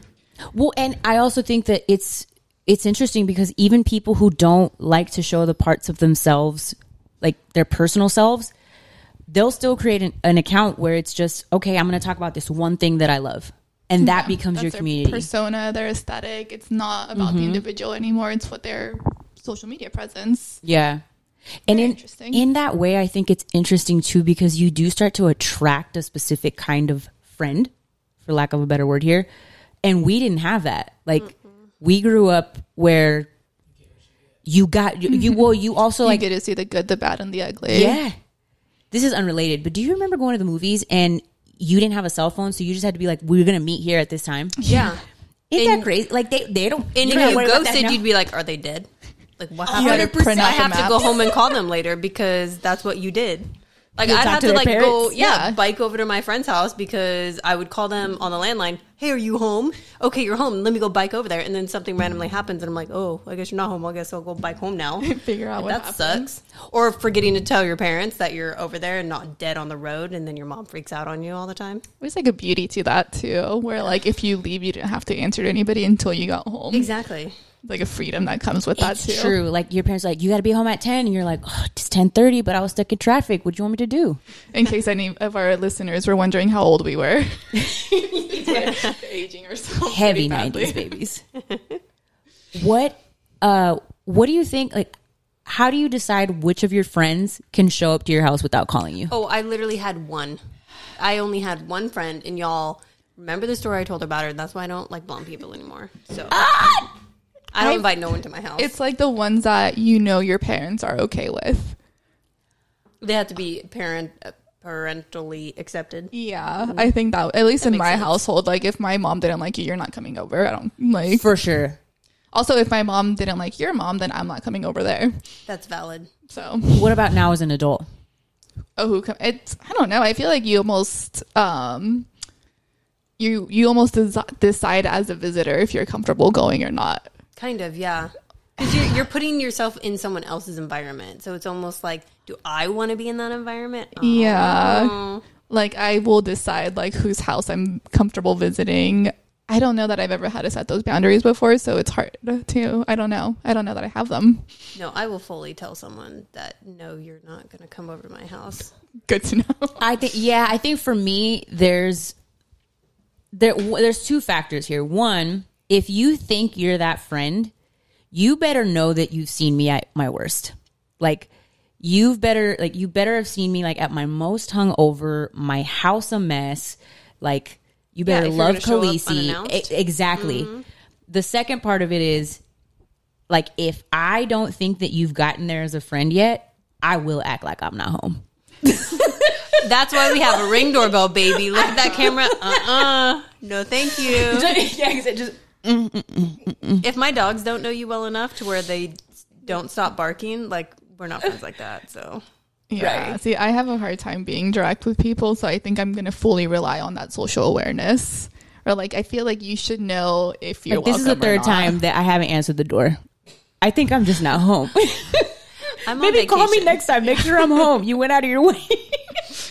Well, 0.54 0.72
and 0.76 0.98
I 1.04 1.18
also 1.18 1.40
think 1.40 1.66
that 1.66 1.84
it's 1.86 2.26
it's 2.66 2.84
interesting 2.84 3.26
because 3.26 3.52
even 3.56 3.84
people 3.84 4.16
who 4.16 4.28
don't 4.30 4.78
like 4.80 5.12
to 5.12 5.22
show 5.22 5.46
the 5.46 5.54
parts 5.54 5.88
of 5.88 5.98
themselves, 5.98 6.74
like 7.22 7.36
their 7.52 7.64
personal 7.64 8.08
selves, 8.08 8.52
they'll 9.30 9.50
still 9.50 9.76
create 9.76 10.02
an, 10.02 10.12
an 10.24 10.38
account 10.38 10.78
where 10.78 10.94
it's 10.94 11.12
just 11.14 11.44
okay. 11.52 11.76
I'm 11.76 11.88
going 11.88 12.00
to 12.00 12.04
talk 12.04 12.16
about 12.16 12.34
this 12.34 12.50
one 12.50 12.76
thing 12.76 12.98
that 12.98 13.10
I 13.10 13.18
love, 13.18 13.52
and 13.90 14.08
that 14.08 14.22
Yeah, 14.24 14.36
becomes 14.36 14.62
your 14.62 14.70
their 14.70 14.78
community. 14.78 15.10
persona, 15.12 15.70
their 15.72 15.88
aesthetic. 15.88 16.52
It's 16.52 16.70
not 16.70 17.10
about 17.12 17.28
Mm-hmm. 17.28 17.36
the 17.38 17.44
individual 17.44 17.92
anymore. 17.92 18.32
It's 18.32 18.50
what 18.50 18.62
their 18.62 18.94
social 19.34 19.68
media 19.68 19.90
presence. 19.90 20.58
Yeah. 20.62 21.00
And 21.66 21.78
Very 21.78 21.84
in, 21.84 21.90
interesting. 21.92 22.34
in 22.34 22.52
that 22.54 22.76
way, 22.76 22.98
I 22.98 23.06
think 23.06 23.30
it's 23.30 23.44
interesting 23.54 24.00
too 24.00 24.22
because 24.22 24.60
you 24.60 24.70
do 24.70 24.90
start 24.90 25.14
to 25.14 25.28
attract 25.28 25.96
a 25.96 26.02
specific 26.02 26.56
kind 26.56 26.90
of 26.90 27.08
friend, 27.22 27.70
for 28.26 28.32
lack 28.32 28.52
of 28.52 28.60
a 28.60 28.66
better 28.66 28.86
word 28.86 29.02
here. 29.02 29.26
And 29.84 30.04
we 30.04 30.18
didn't 30.18 30.38
have 30.38 30.64
that. 30.64 30.92
Like, 31.06 31.36
we 31.80 32.00
grew 32.02 32.28
up 32.28 32.58
where 32.74 33.28
you 34.44 34.66
got, 34.66 35.02
you, 35.02 35.10
you 35.10 35.32
well, 35.32 35.54
you 35.54 35.74
also 35.76 36.02
you 36.02 36.08
like, 36.08 36.20
get 36.20 36.30
to 36.30 36.40
see 36.40 36.54
the 36.54 36.64
good, 36.64 36.88
the 36.88 36.96
bad, 36.96 37.20
and 37.20 37.32
the 37.32 37.42
ugly. 37.42 37.80
yeah. 37.82 38.10
This 38.90 39.04
is 39.04 39.12
unrelated, 39.12 39.62
but 39.62 39.72
do 39.72 39.82
you 39.82 39.92
remember 39.92 40.16
going 40.16 40.32
to 40.34 40.38
the 40.38 40.44
movies 40.44 40.84
and 40.90 41.20
you 41.58 41.78
didn't 41.80 41.94
have 41.94 42.04
a 42.04 42.10
cell 42.10 42.30
phone, 42.30 42.52
so 42.52 42.64
you 42.64 42.72
just 42.72 42.84
had 42.84 42.94
to 42.94 42.98
be 42.98 43.06
like, 43.06 43.20
we're 43.22 43.44
going 43.44 43.58
to 43.58 43.64
meet 43.64 43.82
here 43.82 43.98
at 43.98 44.08
this 44.10 44.22
time? 44.22 44.48
Yeah. 44.58 44.96
Isn't 45.50 45.72
And- 45.72 45.80
that 45.80 45.84
crazy? 45.84 46.08
Like, 46.10 46.30
they, 46.30 46.44
they 46.44 46.68
don't, 46.68 46.84
And 46.96 47.10
they're 47.10 47.20
if 47.20 47.30
you 47.30 47.36
worried 47.36 47.48
that 47.50 47.64
ghosted, 47.64 47.90
you'd 47.90 48.02
be 48.02 48.12
like, 48.12 48.34
"Are 48.34 48.42
they 48.42 48.56
dead?" 48.58 48.86
Like 49.38 49.48
what 49.50 49.68
You 49.70 49.88
happened? 49.88 50.12
gotta 50.12 50.30
I 50.30 50.32
out 50.32 50.34
the 50.34 50.62
have 50.62 50.72
to 50.82 50.88
go 50.88 50.98
home 50.98 51.20
and 51.22 51.32
call 51.32 51.48
them 51.50 51.68
later 51.70 51.96
because 51.96 52.58
that's 52.58 52.84
what 52.84 52.98
you 52.98 53.10
did. 53.10 53.46
Like 53.96 54.08
You'll 54.10 54.18
I'd 54.18 54.26
have 54.26 54.40
to 54.40 54.48
to 54.48 54.52
their 54.52 54.56
like 54.56 54.66
go, 54.80 55.10
yeah, 55.10 55.46
Yeah. 55.46 55.50
bike 55.52 55.80
over 55.80 55.96
to 55.96 56.04
my 56.04 56.20
friend's 56.20 56.46
house 56.46 56.74
because 56.74 57.40
I 57.44 57.56
would 57.56 57.70
call 57.70 57.88
them 57.88 58.18
on 58.20 58.30
the 58.30 58.36
landline. 58.36 58.78
Hey, 59.00 59.12
are 59.12 59.16
you 59.16 59.38
home? 59.38 59.70
Okay, 60.02 60.24
you're 60.24 60.34
home. 60.34 60.64
Let 60.64 60.72
me 60.72 60.80
go 60.80 60.88
bike 60.88 61.14
over 61.14 61.28
there, 61.28 61.38
and 61.38 61.54
then 61.54 61.68
something 61.68 61.96
randomly 61.96 62.26
happens, 62.26 62.64
and 62.64 62.68
I'm 62.68 62.74
like, 62.74 62.90
oh, 62.90 63.20
I 63.28 63.36
guess 63.36 63.52
you're 63.52 63.56
not 63.56 63.68
home. 63.68 63.86
I 63.86 63.92
guess 63.92 64.12
I'll 64.12 64.22
go 64.22 64.34
bike 64.34 64.58
home 64.58 64.76
now. 64.76 65.00
Figure 65.24 65.48
out 65.48 65.62
Like, 65.62 65.72
what 65.72 65.84
that 65.84 65.94
happened. 65.94 66.28
sucks. 66.28 66.42
Or 66.72 66.90
forgetting 66.90 67.34
to 67.34 67.40
tell 67.40 67.64
your 67.64 67.76
parents 67.76 68.16
that 68.16 68.34
you're 68.34 68.58
over 68.60 68.76
there 68.76 68.98
and 68.98 69.08
not 69.08 69.38
dead 69.38 69.56
on 69.56 69.68
the 69.68 69.76
road, 69.76 70.12
and 70.14 70.26
then 70.26 70.36
your 70.36 70.46
mom 70.46 70.66
freaks 70.66 70.92
out 70.92 71.06
on 71.06 71.22
you 71.22 71.32
all 71.32 71.46
the 71.46 71.54
time. 71.54 71.80
There's 72.00 72.16
like 72.16 72.26
a 72.26 72.32
beauty 72.32 72.66
to 72.66 72.82
that 72.82 73.12
too, 73.12 73.58
where 73.58 73.84
like 73.84 74.04
if 74.04 74.24
you 74.24 74.36
leave, 74.36 74.64
you 74.64 74.72
didn't 74.72 74.88
have 74.88 75.04
to 75.04 75.16
answer 75.16 75.44
to 75.44 75.48
anybody 75.48 75.84
until 75.84 76.12
you 76.12 76.26
got 76.26 76.48
home. 76.48 76.74
Exactly. 76.74 77.32
Like 77.66 77.80
a 77.80 77.86
freedom 77.86 78.26
that 78.26 78.40
comes 78.40 78.66
with 78.66 78.78
that 78.78 78.96
too. 78.96 79.12
true. 79.20 79.48
Like 79.50 79.72
your 79.72 79.82
parents 79.82 80.04
are 80.04 80.08
like, 80.08 80.22
you 80.22 80.30
got 80.30 80.36
to 80.36 80.42
be 80.42 80.52
home 80.52 80.66
at 80.68 80.80
ten, 80.80 81.06
and 81.06 81.14
you're 81.14 81.24
like, 81.24 81.40
oh, 81.44 81.62
it's 81.66 81.88
ten 81.88 82.08
thirty, 82.10 82.40
but 82.40 82.54
I 82.54 82.60
was 82.60 82.72
stuck 82.72 82.92
in 82.92 82.98
traffic. 82.98 83.44
What 83.44 83.54
do 83.54 83.60
you 83.60 83.64
want 83.64 83.72
me 83.72 83.76
to 83.78 83.86
do? 83.86 84.18
In 84.54 84.64
case 84.64 84.86
any 84.86 85.16
of 85.18 85.34
our 85.36 85.56
listeners 85.56 86.06
were 86.06 86.16
wondering 86.16 86.48
how 86.48 86.62
old 86.62 86.84
we 86.84 86.96
were, 86.96 87.24
aging 89.10 89.46
ourselves 89.46 89.94
Heavy 89.94 90.28
nineties 90.28 90.72
babies. 90.72 91.24
what? 92.62 92.98
Uh, 93.42 93.76
what 94.04 94.26
do 94.26 94.32
you 94.32 94.44
think? 94.44 94.74
Like, 94.74 94.96
how 95.44 95.70
do 95.70 95.76
you 95.76 95.88
decide 95.88 96.42
which 96.42 96.62
of 96.62 96.72
your 96.72 96.84
friends 96.84 97.40
can 97.52 97.68
show 97.68 97.92
up 97.92 98.04
to 98.04 98.12
your 98.12 98.22
house 98.22 98.42
without 98.42 98.68
calling 98.68 98.96
you? 98.96 99.08
Oh, 99.10 99.24
I 99.24 99.42
literally 99.42 99.76
had 99.76 100.08
one. 100.08 100.38
I 101.00 101.18
only 101.18 101.40
had 101.40 101.68
one 101.68 101.88
friend, 101.90 102.22
and 102.24 102.38
y'all 102.38 102.82
remember 103.16 103.46
the 103.46 103.56
story 103.56 103.80
I 103.80 103.84
told 103.84 104.02
about 104.02 104.24
her. 104.24 104.32
That's 104.32 104.54
why 104.54 104.64
I 104.64 104.66
don't 104.66 104.90
like 104.90 105.06
blonde 105.06 105.26
people 105.26 105.54
anymore. 105.54 105.90
So 106.10 106.28
I 107.58 107.62
don't 107.64 107.68
I've- 107.70 107.76
invite 107.76 107.98
no 107.98 108.10
one 108.10 108.22
to 108.22 108.28
my 108.28 108.40
house. 108.40 108.60
It's 108.62 108.78
like 108.80 108.98
the 108.98 109.08
ones 109.08 109.44
that 109.44 109.78
you 109.78 109.98
know 109.98 110.20
your 110.20 110.38
parents 110.38 110.82
are 110.84 110.98
okay 111.00 111.28
with. 111.30 111.76
they 113.00 113.12
have 113.14 113.26
to 113.28 113.34
be 113.34 113.62
parent 113.70 114.10
uh, 114.24 114.32
parentally 114.62 115.54
accepted. 115.56 116.08
Yeah, 116.12 116.72
I 116.76 116.90
think 116.90 117.12
that 117.14 117.34
at 117.34 117.46
least 117.46 117.66
in 117.66 117.76
my 117.76 117.92
sense. 117.92 118.02
household, 118.02 118.46
like 118.46 118.64
if 118.64 118.78
my 118.80 118.96
mom 118.96 119.20
didn't 119.20 119.40
like 119.40 119.56
you, 119.58 119.64
you're 119.64 119.76
not 119.76 119.92
coming 119.92 120.18
over. 120.18 120.46
I 120.46 120.50
don't 120.50 120.72
like. 120.78 121.20
For 121.20 121.36
sure. 121.36 121.78
Also, 122.32 122.56
if 122.56 122.70
my 122.70 122.82
mom 122.82 123.14
didn't 123.14 123.38
like 123.38 123.58
your 123.58 123.72
mom, 123.72 123.98
then 123.98 124.12
I'm 124.12 124.26
not 124.26 124.42
coming 124.42 124.64
over 124.66 124.82
there. 124.82 125.12
That's 125.46 125.66
valid. 125.66 126.08
So, 126.28 126.58
What 126.60 126.92
about 126.92 127.12
now 127.14 127.32
as 127.32 127.40
an 127.40 127.50
adult? 127.50 127.84
oh, 128.76 128.86
who? 128.88 129.00
Com- 129.02 129.16
it's 129.20 129.56
I 129.66 129.72
don't 129.72 129.88
know. 129.88 130.02
I 130.02 130.12
feel 130.12 130.28
like 130.28 130.44
you 130.44 130.58
almost 130.58 131.22
um, 131.36 132.04
you 133.18 133.46
you 133.50 133.66
almost 133.68 133.94
desi- 133.94 134.40
decide 134.40 134.84
as 134.86 135.08
a 135.10 135.14
visitor 135.14 135.56
if 135.56 135.72
you're 135.72 135.86
comfortable 135.86 136.30
going 136.30 136.62
or 136.64 136.70
not. 136.70 137.08
Kind 137.38 137.60
of, 137.60 137.76
yeah. 137.76 138.10
Because 138.56 138.74
you're, 138.74 138.96
you're 138.96 139.04
putting 139.04 139.40
yourself 139.40 139.76
in 139.76 139.96
someone 139.96 140.24
else's 140.24 140.58
environment, 140.58 141.22
so 141.22 141.34
it's 141.34 141.46
almost 141.46 141.84
like, 141.84 142.02
do 142.26 142.34
I 142.44 142.66
want 142.66 142.90
to 142.90 142.96
be 142.96 143.08
in 143.08 143.18
that 143.18 143.30
environment? 143.30 143.90
Yeah. 144.02 144.88
Oh. 144.90 145.22
Like 145.48 145.76
I 145.76 146.00
will 146.00 146.20
decide 146.20 146.76
like 146.76 146.94
whose 146.94 147.20
house 147.20 147.48
I'm 147.48 147.80
comfortable 147.92 148.34
visiting. 148.34 149.12
I 149.48 149.60
don't 149.60 149.76
know 149.76 149.86
that 149.86 150.00
I've 150.00 150.10
ever 150.10 150.28
had 150.28 150.42
to 150.42 150.50
set 150.50 150.66
those 150.66 150.82
boundaries 150.82 151.22
before, 151.22 151.56
so 151.58 151.76
it's 151.76 151.90
hard 151.90 152.18
to. 152.48 152.84
I 152.88 152.96
don't 152.96 153.08
know. 153.08 153.36
I 153.44 153.54
don't 153.54 153.64
know 153.64 153.74
that 153.74 153.84
I 153.84 153.88
have 153.88 154.08
them. 154.08 154.42
No, 154.76 154.90
I 154.92 155.06
will 155.06 155.20
fully 155.20 155.54
tell 155.54 155.76
someone 155.76 156.26
that 156.32 156.56
no, 156.66 156.96
you're 156.96 157.20
not 157.24 157.48
going 157.50 157.62
to 157.62 157.68
come 157.68 157.88
over 157.88 158.02
to 158.02 158.12
my 158.12 158.26
house. 158.26 158.72
Good 159.06 159.22
to 159.24 159.36
know. 159.36 159.68
I 159.80 159.94
think 159.94 160.14
yeah, 160.16 160.46
I 160.50 160.58
think 160.58 160.80
for 160.80 160.94
me 160.94 161.44
there's 161.48 162.16
there 163.32 163.54
there's 163.54 164.04
two 164.04 164.20
factors 164.20 164.66
here. 164.66 164.82
One, 164.84 165.44
if 165.68 165.90
you 165.90 166.16
think 166.16 166.56
you're 166.56 166.78
that 166.78 167.00
friend, 167.00 167.52
you 168.10 168.36
better 168.36 168.64
know 168.64 168.92
that 168.92 169.12
you've 169.12 169.28
seen 169.28 169.56
me 169.56 169.68
at 169.68 169.88
my 169.94 170.08
worst. 170.10 170.54
Like 170.98 171.28
you've 171.78 172.20
better 172.20 172.56
like 172.58 172.74
you 172.74 172.88
better 172.88 173.16
have 173.16 173.28
seen 173.28 173.52
me 173.52 173.62
like 173.62 173.80
at 173.80 173.90
my 173.90 174.06
most 174.06 174.50
hungover, 174.50 175.32
my 175.32 175.62
house 175.62 176.12
a 176.12 176.18
mess, 176.18 176.76
like 177.20 177.60
you 177.92 178.04
better 178.04 178.26
you're 178.26 178.34
love 178.34 178.48
gonna 178.48 178.60
show 178.60 178.78
up 178.82 178.94
Khaleesi. 178.94 179.70
Exactly. 179.70 180.64
The 181.08 181.22
second 181.22 181.62
part 181.62 181.82
of 181.82 181.92
it 181.92 182.02
is 182.02 182.40
like 183.28 183.48
if 183.56 183.82
I 183.92 184.24
don't 184.24 184.54
think 184.54 184.80
that 184.80 184.90
you've 184.90 185.14
gotten 185.14 185.46
there 185.46 185.62
as 185.62 185.74
a 185.74 185.80
friend 185.80 186.12
yet, 186.12 186.54
I 186.82 186.96
will 186.96 187.22
act 187.22 187.44
like 187.44 187.62
I'm 187.62 187.76
not 187.76 188.00
home. 188.00 188.22
That's 188.62 189.92
why 189.92 190.12
we 190.12 190.20
have 190.20 190.40
a 190.40 190.50
ring 190.50 190.72
doorbell, 190.72 191.08
baby. 191.08 191.50
Look 191.50 191.64
at 191.64 191.76
that 191.76 191.92
camera. 191.94 192.26
Uh 192.40 192.70
uh 192.70 193.22
No, 193.42 193.64
thank 193.64 193.98
you. 193.98 194.14
yeah, 194.76 195.28
'cause 195.68 195.90
it 195.94 196.56
just 196.62 196.86
If 196.86 196.96
my 196.96 197.10
dogs 197.10 197.42
don't 197.42 197.62
know 197.62 197.70
you 197.70 197.86
well 197.88 198.04
enough 198.06 198.36
to 198.38 198.44
where 198.44 198.62
they 198.62 198.94
don't 199.44 199.70
stop 199.70 199.96
barking, 199.96 200.48
like, 200.48 200.74
we're 200.98 201.06
not 201.06 201.20
friends 201.20 201.42
like 201.42 201.58
that. 201.58 201.90
So, 201.90 202.22
Yeah. 202.70 203.16
See, 203.16 203.34
I 203.36 203.48
have 203.48 203.68
a 203.68 203.78
hard 203.78 203.98
time 203.98 204.24
being 204.24 204.50
direct 204.50 204.84
with 204.86 204.98
people, 204.98 205.34
so 205.34 205.48
I 205.48 205.58
think 205.58 205.78
I'm 205.78 205.92
going 205.92 206.04
to 206.04 206.12
fully 206.12 206.46
rely 206.46 206.80
on 206.80 206.94
that 206.94 207.12
social 207.12 207.44
awareness. 207.44 208.28
Or 208.66 208.74
like, 208.74 208.92
I 208.94 209.02
feel 209.02 209.24
like 209.24 209.42
you 209.42 209.56
should 209.56 209.80
know 209.80 210.34
if 210.40 210.66
you're. 210.66 210.76
Like, 210.76 210.84
this 210.86 210.98
is 210.98 211.04
the 211.04 211.16
third 211.16 211.42
time 211.42 211.78
that 211.78 211.94
I 211.96 212.02
haven't 212.02 212.28
answered 212.28 212.56
the 212.58 212.64
door. 212.64 212.98
I 213.62 213.70
think 213.70 213.90
I'm 213.92 214.04
just 214.04 214.22
not 214.22 214.40
home. 214.40 214.70
I'm 215.86 215.98
Maybe 216.00 216.26
call 216.26 216.46
me 216.48 216.60
next 216.64 216.86
time. 216.86 217.04
Make 217.06 217.18
sure 217.18 217.38
I'm 217.38 217.50
home. 217.50 217.82
You 217.84 217.96
went 217.96 218.12
out 218.12 218.24
of 218.24 218.30
your 218.30 218.42
way. 218.42 218.62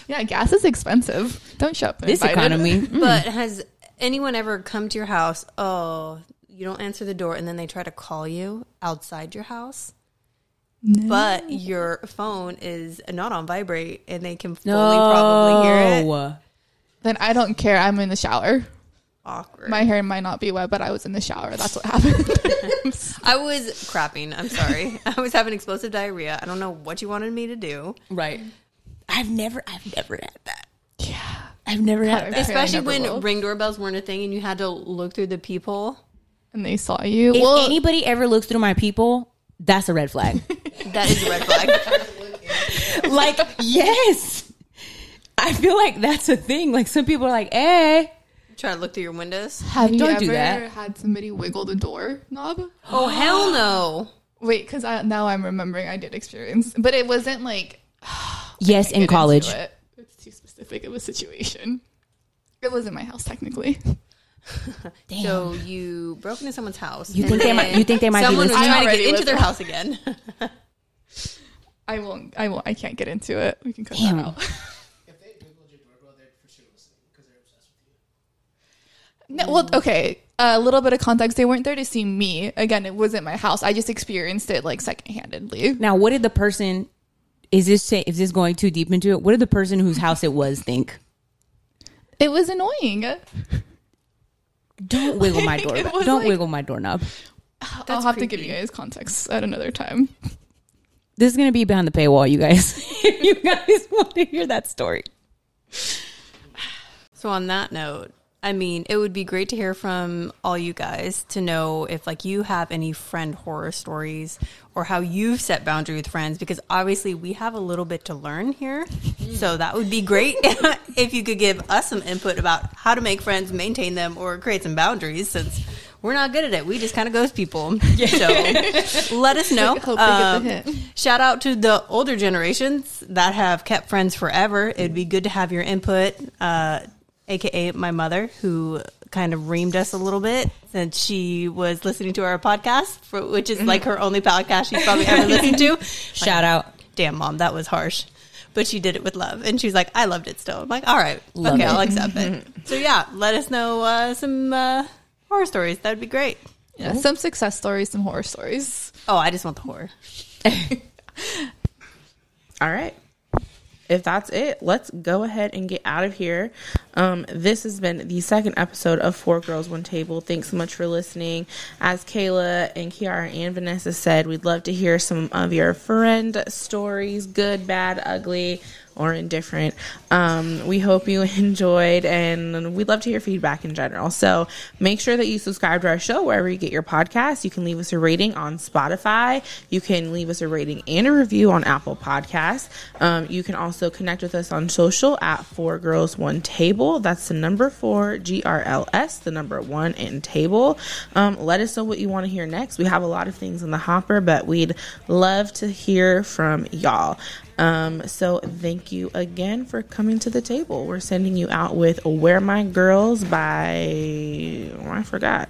Yeah, 0.09 0.23
gas 0.23 0.53
is 0.53 0.63
expensive. 0.63 1.53
Don't 1.57 1.75
show 1.75 1.87
up. 1.87 1.99
this 1.99 2.21
uninvited. 2.21 2.61
economy. 2.61 2.87
But 3.01 3.25
has 3.25 3.65
anyone 3.99 4.35
ever 4.35 4.59
come 4.59 4.89
to 4.89 4.97
your 4.97 5.07
house? 5.07 5.45
Oh, 5.57 6.19
you 6.47 6.65
don't 6.65 6.81
answer 6.81 7.05
the 7.05 7.13
door, 7.13 7.35
and 7.35 7.47
then 7.47 7.55
they 7.55 7.67
try 7.67 7.83
to 7.83 7.91
call 7.91 8.27
you 8.27 8.65
outside 8.81 9.35
your 9.35 9.43
house. 9.45 9.93
But 10.83 11.51
your 11.51 11.99
phone 12.05 12.55
is 12.61 13.01
not 13.11 13.31
on 13.31 13.45
vibrate, 13.45 14.03
and 14.07 14.23
they 14.23 14.35
can 14.35 14.55
fully 14.55 14.95
probably 14.95 15.67
hear 15.67 15.75
it. 15.99 16.05
No. 16.05 16.37
Then 17.03 17.17
I 17.19 17.33
don't 17.33 17.55
care. 17.55 17.77
I'm 17.77 17.99
in 17.99 18.09
the 18.09 18.15
shower. 18.15 18.65
awkward. 19.25 19.69
My 19.69 19.83
hair 19.83 20.01
might 20.03 20.21
not 20.21 20.39
be 20.39 20.51
wet, 20.51 20.69
but 20.69 20.81
I 20.81 20.91
was 20.91 21.05
in 21.05 21.11
the 21.11 21.19
shower. 21.21 21.55
That's 21.57 21.75
what 21.75 21.85
happened. 21.85 22.15
I 23.23 23.35
was 23.37 23.65
crapping. 23.91 24.37
I'm 24.37 24.49
sorry. 24.49 24.99
I 25.05 25.19
was 25.19 25.33
having 25.33 25.53
explosive 25.53 25.91
diarrhea. 25.91 26.39
I 26.41 26.45
don't 26.45 26.59
know 26.59 26.71
what 26.71 27.01
you 27.01 27.09
wanted 27.09 27.33
me 27.33 27.47
to 27.47 27.55
do. 27.55 27.95
Right. 28.09 28.39
I've 29.09 29.29
never, 29.29 29.63
I've 29.67 29.95
never 29.95 30.15
had 30.15 30.39
that. 30.45 30.67
Yeah. 30.99 31.36
I've 31.67 31.81
never 31.81 32.05
had 32.05 32.33
that. 32.33 32.39
Especially 32.39 32.79
when 32.79 33.03
will. 33.03 33.21
ring 33.21 33.41
doorbells 33.41 33.77
weren't 33.77 33.97
a 33.97 34.01
thing 34.01 34.23
and 34.23 34.33
you 34.33 34.39
had 34.41 34.57
to 34.59 34.69
look 34.69 35.13
through 35.13 35.27
the 35.27 35.37
people. 35.37 35.99
and 36.53 36.65
they 36.65 36.77
saw 36.77 37.03
you. 37.03 37.35
If 37.35 37.41
well, 37.41 37.65
anybody 37.65 38.05
ever 38.05 38.25
looks 38.27 38.47
through 38.47 38.59
my 38.59 38.73
people, 38.73 39.33
that's 39.59 39.89
a 39.89 39.93
red 39.93 40.09
flag. 40.09 40.41
That 40.93 41.09
is 41.09 41.21
a 41.23 41.29
red 41.29 41.43
flag. 41.43 43.11
like, 43.11 43.39
yes. 43.59 44.51
I 45.37 45.51
feel 45.53 45.75
like 45.75 45.99
that's 45.99 46.29
a 46.29 46.37
thing. 46.37 46.71
Like 46.71 46.87
some 46.87 47.03
people 47.05 47.27
are 47.27 47.31
like, 47.31 47.51
hey. 47.51 48.11
Try 48.55 48.73
to 48.73 48.79
look 48.79 48.93
through 48.93 49.03
your 49.03 49.11
windows. 49.11 49.59
have 49.61 49.91
you 49.91 49.99
don't 49.99 50.11
ever 50.11 50.19
do 50.19 50.27
that. 50.27 50.71
had 50.71 50.97
somebody 50.97 51.29
wiggle 51.31 51.65
the 51.65 51.75
door 51.75 52.21
knob? 52.29 52.61
Oh 52.89 53.07
hell 53.07 53.51
no! 53.51 54.09
Wait, 54.39 54.65
because 54.65 54.83
now 55.05 55.27
I'm 55.27 55.43
remembering 55.43 55.87
I 55.89 55.97
did 55.97 56.15
experience, 56.15 56.73
but 56.77 56.93
it 56.93 57.05
wasn't 57.07 57.43
like 57.43 57.81
Yes, 58.59 58.91
in 58.91 59.05
college. 59.07 59.49
it. 59.49 59.71
It's 60.67 60.73
too 60.73 60.77
specific 60.77 60.87
of 60.87 60.93
a 60.93 60.99
situation. 60.99 61.81
It 62.61 62.71
was 62.71 62.87
in 62.87 62.93
my 62.93 63.03
house 63.03 63.23
technically. 63.23 63.79
So 65.09 65.51
you 65.65 66.17
broke 66.21 66.39
into 66.39 66.53
someone's 66.53 66.77
house. 66.77 67.13
You 67.13 67.27
think 67.27 67.41
they 67.41 67.51
might- 67.51 67.63
then 67.71 67.79
you 67.79 67.83
think 67.83 67.99
they 67.99 68.09
might 68.09 68.21
be 68.21 68.25
someone 68.27 68.47
was 68.47 68.51
listening? 68.51 68.69
trying 68.71 68.87
to 68.87 68.95
get 68.97 69.09
into 69.09 69.25
their 69.25 69.35
wrong. 69.35 69.43
house 69.43 69.59
again? 69.59 69.99
I 71.87 71.99
won't. 71.99 72.33
I 72.37 72.47
won't. 72.47 72.63
I 72.65 72.73
can't 72.73 72.95
get 72.95 73.09
into 73.09 73.37
it. 73.37 73.57
We 73.65 73.73
can 73.73 73.83
cut 73.83 73.97
Damn. 73.97 74.17
that 74.17 74.25
out. 74.27 74.37
If 75.05 75.19
they 75.19 75.27
googled 75.43 75.69
your 75.69 75.79
doorbell, 75.79 76.15
they're 76.17 76.27
for 76.41 76.47
sure 76.49 76.65
listening 76.73 76.95
because 77.11 77.25
they're 77.25 77.41
obsessed 77.43 77.71
with 79.29 79.29
you. 79.29 79.35
No, 79.35 79.51
well, 79.51 79.69
okay. 79.73 80.19
A 80.39 80.59
little 80.61 80.79
bit 80.81 80.93
of 80.93 80.99
context. 80.99 81.35
They 81.35 81.43
weren't 81.43 81.65
there 81.65 81.75
to 81.75 81.83
see 81.83 82.05
me. 82.05 82.53
Again, 82.55 82.85
it 82.85 82.93
wasn't 82.95 83.25
my 83.25 83.35
house. 83.35 83.63
I 83.63 83.73
just 83.73 83.89
experienced 83.89 84.49
it 84.49 84.63
like 84.63 84.79
secondhandedly. 84.81 85.77
Now, 85.77 85.97
what 85.97 86.11
did 86.11 86.21
the 86.23 86.29
person? 86.29 86.87
Is 87.51 87.65
this 87.65 87.83
say? 87.83 88.03
Is 88.07 88.17
this 88.17 88.31
going 88.31 88.55
too 88.55 88.69
deep 88.71 88.91
into 88.91 89.09
it? 89.09 89.21
What 89.21 89.31
did 89.31 89.39
the 89.39 89.47
person 89.47 89.79
whose 89.79 89.97
house 89.97 90.23
it 90.23 90.33
was 90.33 90.61
think? 90.61 90.99
It 92.19 92.29
was 92.31 92.49
annoying. 92.49 93.05
Don't 94.85 95.17
wiggle 95.19 95.41
my 95.41 95.57
Like, 95.57 95.67
door. 95.67 95.75
it 95.77 95.83
Don't 96.05 96.19
like- 96.19 96.27
wiggle 96.27 96.47
my 96.47 96.61
doorknob. 96.61 97.01
I'll 97.61 98.01
have 98.03 98.17
to 98.17 98.27
give 98.27 98.39
you 98.41 98.51
guys 98.51 98.69
context 98.69 99.29
at 99.31 99.43
another 99.43 99.71
time. 99.71 100.09
This 101.15 101.31
is 101.31 101.37
gonna 101.37 101.51
be 101.51 101.63
behind 101.63 101.87
the 101.87 101.91
paywall, 101.91 102.29
you 102.29 102.37
guys. 102.37 102.77
if 103.03 103.23
you 103.23 103.35
guys 103.35 103.87
want 103.91 104.13
to 104.13 104.25
hear 104.25 104.45
that 104.45 104.67
story. 104.67 105.03
So 107.13 107.29
on 107.29 107.47
that 107.47 107.71
note, 107.71 108.11
I 108.43 108.53
mean, 108.53 108.85
it 108.87 108.97
would 108.97 109.13
be 109.13 109.23
great 109.23 109.49
to 109.49 109.55
hear 109.55 109.73
from 109.73 110.31
all 110.43 110.57
you 110.57 110.71
guys 110.73 111.25
to 111.29 111.41
know 111.41 111.85
if 111.85 112.05
like 112.05 112.23
you 112.23 112.43
have 112.43 112.71
any 112.71 112.93
friend 112.93 113.33
horror 113.33 113.71
stories 113.71 114.37
or 114.75 114.83
how 114.83 114.99
you've 114.99 115.41
set 115.41 115.65
boundary 115.65 115.95
with 115.95 116.07
friends 116.07 116.37
because 116.37 116.59
obviously 116.69 117.15
we 117.15 117.33
have 117.33 117.55
a 117.55 117.59
little 117.59 117.83
bit 117.85 118.05
to 118.05 118.13
learn 118.13 118.51
here. 118.53 118.85
So 119.33 119.57
that 119.57 119.73
would 119.73 119.89
be 119.89 120.01
great 120.01 120.35
if 120.95 121.13
you 121.13 121.23
could 121.23 121.39
give 121.39 121.67
us 121.69 121.89
some 121.89 122.01
input 122.03 122.37
about 122.37 122.73
how 122.75 122.93
to 122.95 123.01
make 123.01 123.21
friends, 123.21 123.51
maintain 123.51 123.95
them 123.95 124.17
or 124.17 124.37
create 124.37 124.63
some 124.63 124.75
boundaries 124.75 125.29
since 125.29 125.65
we're 126.03 126.13
not 126.13 126.31
good 126.31 126.45
at 126.45 126.53
it. 126.53 126.65
We 126.65 126.77
just 126.77 126.93
kind 126.93 127.07
of 127.07 127.13
ghost 127.13 127.35
people. 127.35 127.79
So 128.07 128.27
let 129.17 129.37
us 129.37 129.51
know. 129.51 129.75
Hope 129.81 129.97
they 129.97 130.43
get 130.43 130.63
the 130.65 130.71
Um. 130.71 130.77
Shout 130.95 131.21
out 131.21 131.41
to 131.41 131.55
the 131.55 131.83
older 131.89 132.15
generations 132.15 133.03
that 133.09 133.33
have 133.33 133.65
kept 133.65 133.89
friends 133.89 134.15
forever. 134.15 134.69
It'd 134.69 134.93
be 134.93 135.05
good 135.05 135.23
to 135.23 135.29
have 135.29 135.51
your 135.51 135.63
input, 135.63 136.15
uh, 136.39 136.81
aka 137.27 137.71
my 137.71 137.91
mother, 137.91 138.27
who 138.41 138.81
kind 139.11 139.33
of 139.33 139.41
reamed 139.41 139.75
us 139.75 139.93
a 139.93 139.97
little 139.97 140.19
bit 140.19 140.49
since 140.71 140.97
she 141.03 141.47
was 141.47 141.85
listening 141.85 142.13
to 142.13 142.23
our 142.23 142.37
podcast, 142.39 142.99
for, 143.05 143.25
which 143.25 143.49
is 143.49 143.61
like 143.61 143.83
her 143.85 143.99
only 143.99 144.21
podcast 144.21 144.69
she's 144.69 144.83
probably 144.83 145.05
ever 145.05 145.27
listened 145.27 145.57
to. 145.57 145.81
Shout 146.13 146.43
out. 146.43 146.65
Damn, 146.95 147.15
mom, 147.15 147.37
that 147.37 147.53
was 147.53 147.67
harsh. 147.67 148.05
But 148.53 148.65
she 148.65 148.79
did 148.79 148.95
it 148.95 149.03
with 149.03 149.15
love, 149.15 149.45
and 149.45 149.61
she's 149.61 149.73
like, 149.75 149.89
"I 149.93 150.05
loved 150.05 150.27
it 150.27 150.39
still." 150.39 150.61
I'm 150.61 150.67
like, 150.69 150.87
"All 150.87 150.97
right, 150.97 151.21
Love 151.35 151.55
okay, 151.55 151.63
it. 151.63 151.67
I'll 151.67 151.79
accept 151.79 152.15
it." 152.15 152.47
So 152.65 152.73
yeah, 152.75 153.05
let 153.13 153.35
us 153.35 153.51
know 153.51 153.81
uh, 153.83 154.13
some 154.15 154.51
uh, 154.51 154.87
horror 155.29 155.45
stories. 155.45 155.77
That'd 155.79 155.99
be 155.99 156.07
great. 156.07 156.39
Yeah, 156.75 156.93
some 156.93 157.15
success 157.17 157.55
stories, 157.57 157.89
some 157.89 158.01
horror 158.01 158.23
stories. 158.23 158.91
Oh, 159.07 159.17
I 159.17 159.29
just 159.29 159.45
want 159.45 159.57
the 159.57 159.63
horror. 159.63 159.89
All 162.61 162.71
right. 162.71 162.95
If 163.89 164.03
that's 164.03 164.29
it, 164.29 164.61
let's 164.61 164.89
go 164.91 165.23
ahead 165.23 165.51
and 165.53 165.69
get 165.69 165.81
out 165.85 166.03
of 166.03 166.13
here. 166.13 166.51
Um, 166.95 167.25
this 167.29 167.63
has 167.63 167.79
been 167.79 168.07
the 168.07 168.21
second 168.21 168.55
episode 168.57 168.99
of 168.99 169.15
Four 169.15 169.39
Girls 169.39 169.69
One 169.69 169.83
Table. 169.83 170.21
Thanks 170.21 170.49
so 170.49 170.57
much 170.57 170.75
for 170.75 170.87
listening. 170.87 171.45
As 171.79 172.03
Kayla 172.03 172.71
and 172.75 172.91
Kiara 172.91 173.33
and 173.33 173.55
Vanessa 173.55 173.93
said, 173.93 174.27
we'd 174.27 174.45
love 174.45 174.63
to 174.63 174.73
hear 174.73 174.99
some 174.99 175.29
of 175.31 175.53
your 175.53 175.73
friend 175.73 176.43
stories, 176.47 177.27
good, 177.27 177.67
bad, 177.67 178.01
ugly, 178.05 178.61
or 178.97 179.13
indifferent. 179.13 179.73
Um, 180.11 180.65
we 180.67 180.79
hope 180.79 181.07
you 181.07 181.21
enjoyed, 181.37 182.05
and 182.05 182.75
we'd 182.75 182.87
love 182.87 183.01
to 183.01 183.09
hear 183.09 183.19
feedback 183.19 183.63
in 183.65 183.73
general. 183.73 184.09
So 184.09 184.47
make 184.79 184.99
sure 184.99 185.15
that 185.15 185.27
you 185.27 185.39
subscribe 185.39 185.81
to 185.81 185.87
our 185.87 185.99
show 185.99 186.23
wherever 186.23 186.49
you 186.49 186.57
get 186.57 186.71
your 186.71 186.83
podcasts. 186.83 187.43
You 187.43 187.49
can 187.49 187.63
leave 187.63 187.79
us 187.79 187.93
a 187.93 187.99
rating 187.99 188.33
on 188.35 188.57
Spotify. 188.57 189.43
You 189.69 189.81
can 189.81 190.11
leave 190.11 190.29
us 190.29 190.41
a 190.41 190.47
rating 190.47 190.83
and 190.87 191.07
a 191.07 191.11
review 191.11 191.51
on 191.51 191.63
Apple 191.63 191.95
Podcasts. 191.95 192.69
Um, 192.99 193.27
you 193.29 193.43
can 193.43 193.55
also 193.55 193.89
connect 193.89 194.21
with 194.21 194.35
us 194.35 194.51
on 194.51 194.69
social 194.69 195.17
at 195.21 195.45
Four 195.45 195.77
Girls 195.79 196.17
One 196.17 196.41
Table. 196.41 196.99
That's 196.99 197.27
the 197.27 197.33
number 197.33 197.69
four 197.69 198.17
G 198.17 198.43
R 198.43 198.61
L 198.63 198.87
S, 198.93 199.19
the 199.19 199.31
number 199.31 199.61
one 199.61 199.93
and 199.95 200.23
table. 200.23 200.77
Um, 201.15 201.39
let 201.39 201.61
us 201.61 201.75
know 201.77 201.83
what 201.83 201.99
you 201.99 202.09
want 202.09 202.25
to 202.25 202.31
hear 202.31 202.45
next. 202.45 202.77
We 202.77 202.85
have 202.85 203.03
a 203.03 203.07
lot 203.07 203.27
of 203.27 203.35
things 203.35 203.63
in 203.63 203.71
the 203.71 203.77
hopper, 203.77 204.21
but 204.21 204.47
we'd 204.47 204.75
love 205.07 205.53
to 205.53 205.67
hear 205.67 206.23
from 206.23 206.67
y'all. 206.71 207.19
Um, 207.57 208.07
so 208.07 208.39
thank 208.39 208.91
you 208.91 209.09
again 209.13 209.65
for 209.65 209.81
coming 209.81 210.19
to 210.19 210.29
the 210.29 210.41
table. 210.41 210.85
We're 210.85 210.99
sending 210.99 211.35
you 211.35 211.47
out 211.49 211.75
with 211.75 212.05
Where 212.05 212.39
My 212.39 212.63
Girls 212.63 213.23
by 213.23 214.71
oh, 214.79 214.89
I 214.91 215.03
forgot. 215.03 215.49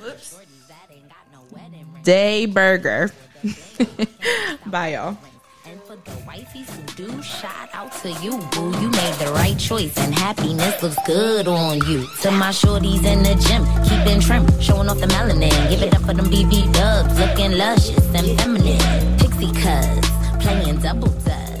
Whoops. 0.00 0.40
Day 2.02 2.46
Burger. 2.46 3.10
Bye 4.66 4.94
y'all. 4.94 5.16
And 5.64 5.80
for 5.82 5.96
the 5.96 6.10
wifeys 6.22 6.70
who 6.70 7.06
do, 7.06 7.22
shout 7.22 7.68
out 7.74 7.92
to 8.00 8.10
you, 8.22 8.38
boo. 8.52 8.70
You 8.80 8.88
made 8.88 9.14
the 9.14 9.30
right 9.34 9.58
choice, 9.58 9.96
and 9.98 10.14
happiness 10.14 10.82
looks 10.82 10.96
good 11.06 11.46
on 11.46 11.76
you. 11.86 12.06
To 12.22 12.30
my 12.30 12.48
shorties 12.48 13.04
in 13.04 13.22
the 13.22 13.34
gym, 13.46 13.64
keeping 13.84 14.20
trim, 14.20 14.60
showing 14.60 14.88
off 14.88 14.98
the 14.98 15.06
melanin. 15.08 15.68
Give 15.68 15.82
it 15.82 15.94
up 15.94 16.00
for 16.02 16.14
them 16.14 16.26
BB 16.26 16.72
dubs, 16.72 17.18
looking 17.20 17.52
luscious 17.52 18.14
and 18.14 18.40
feminine. 18.40 19.18
Pixie 19.18 19.52
i 20.50 20.70
am 20.70 20.80
在 20.80 21.57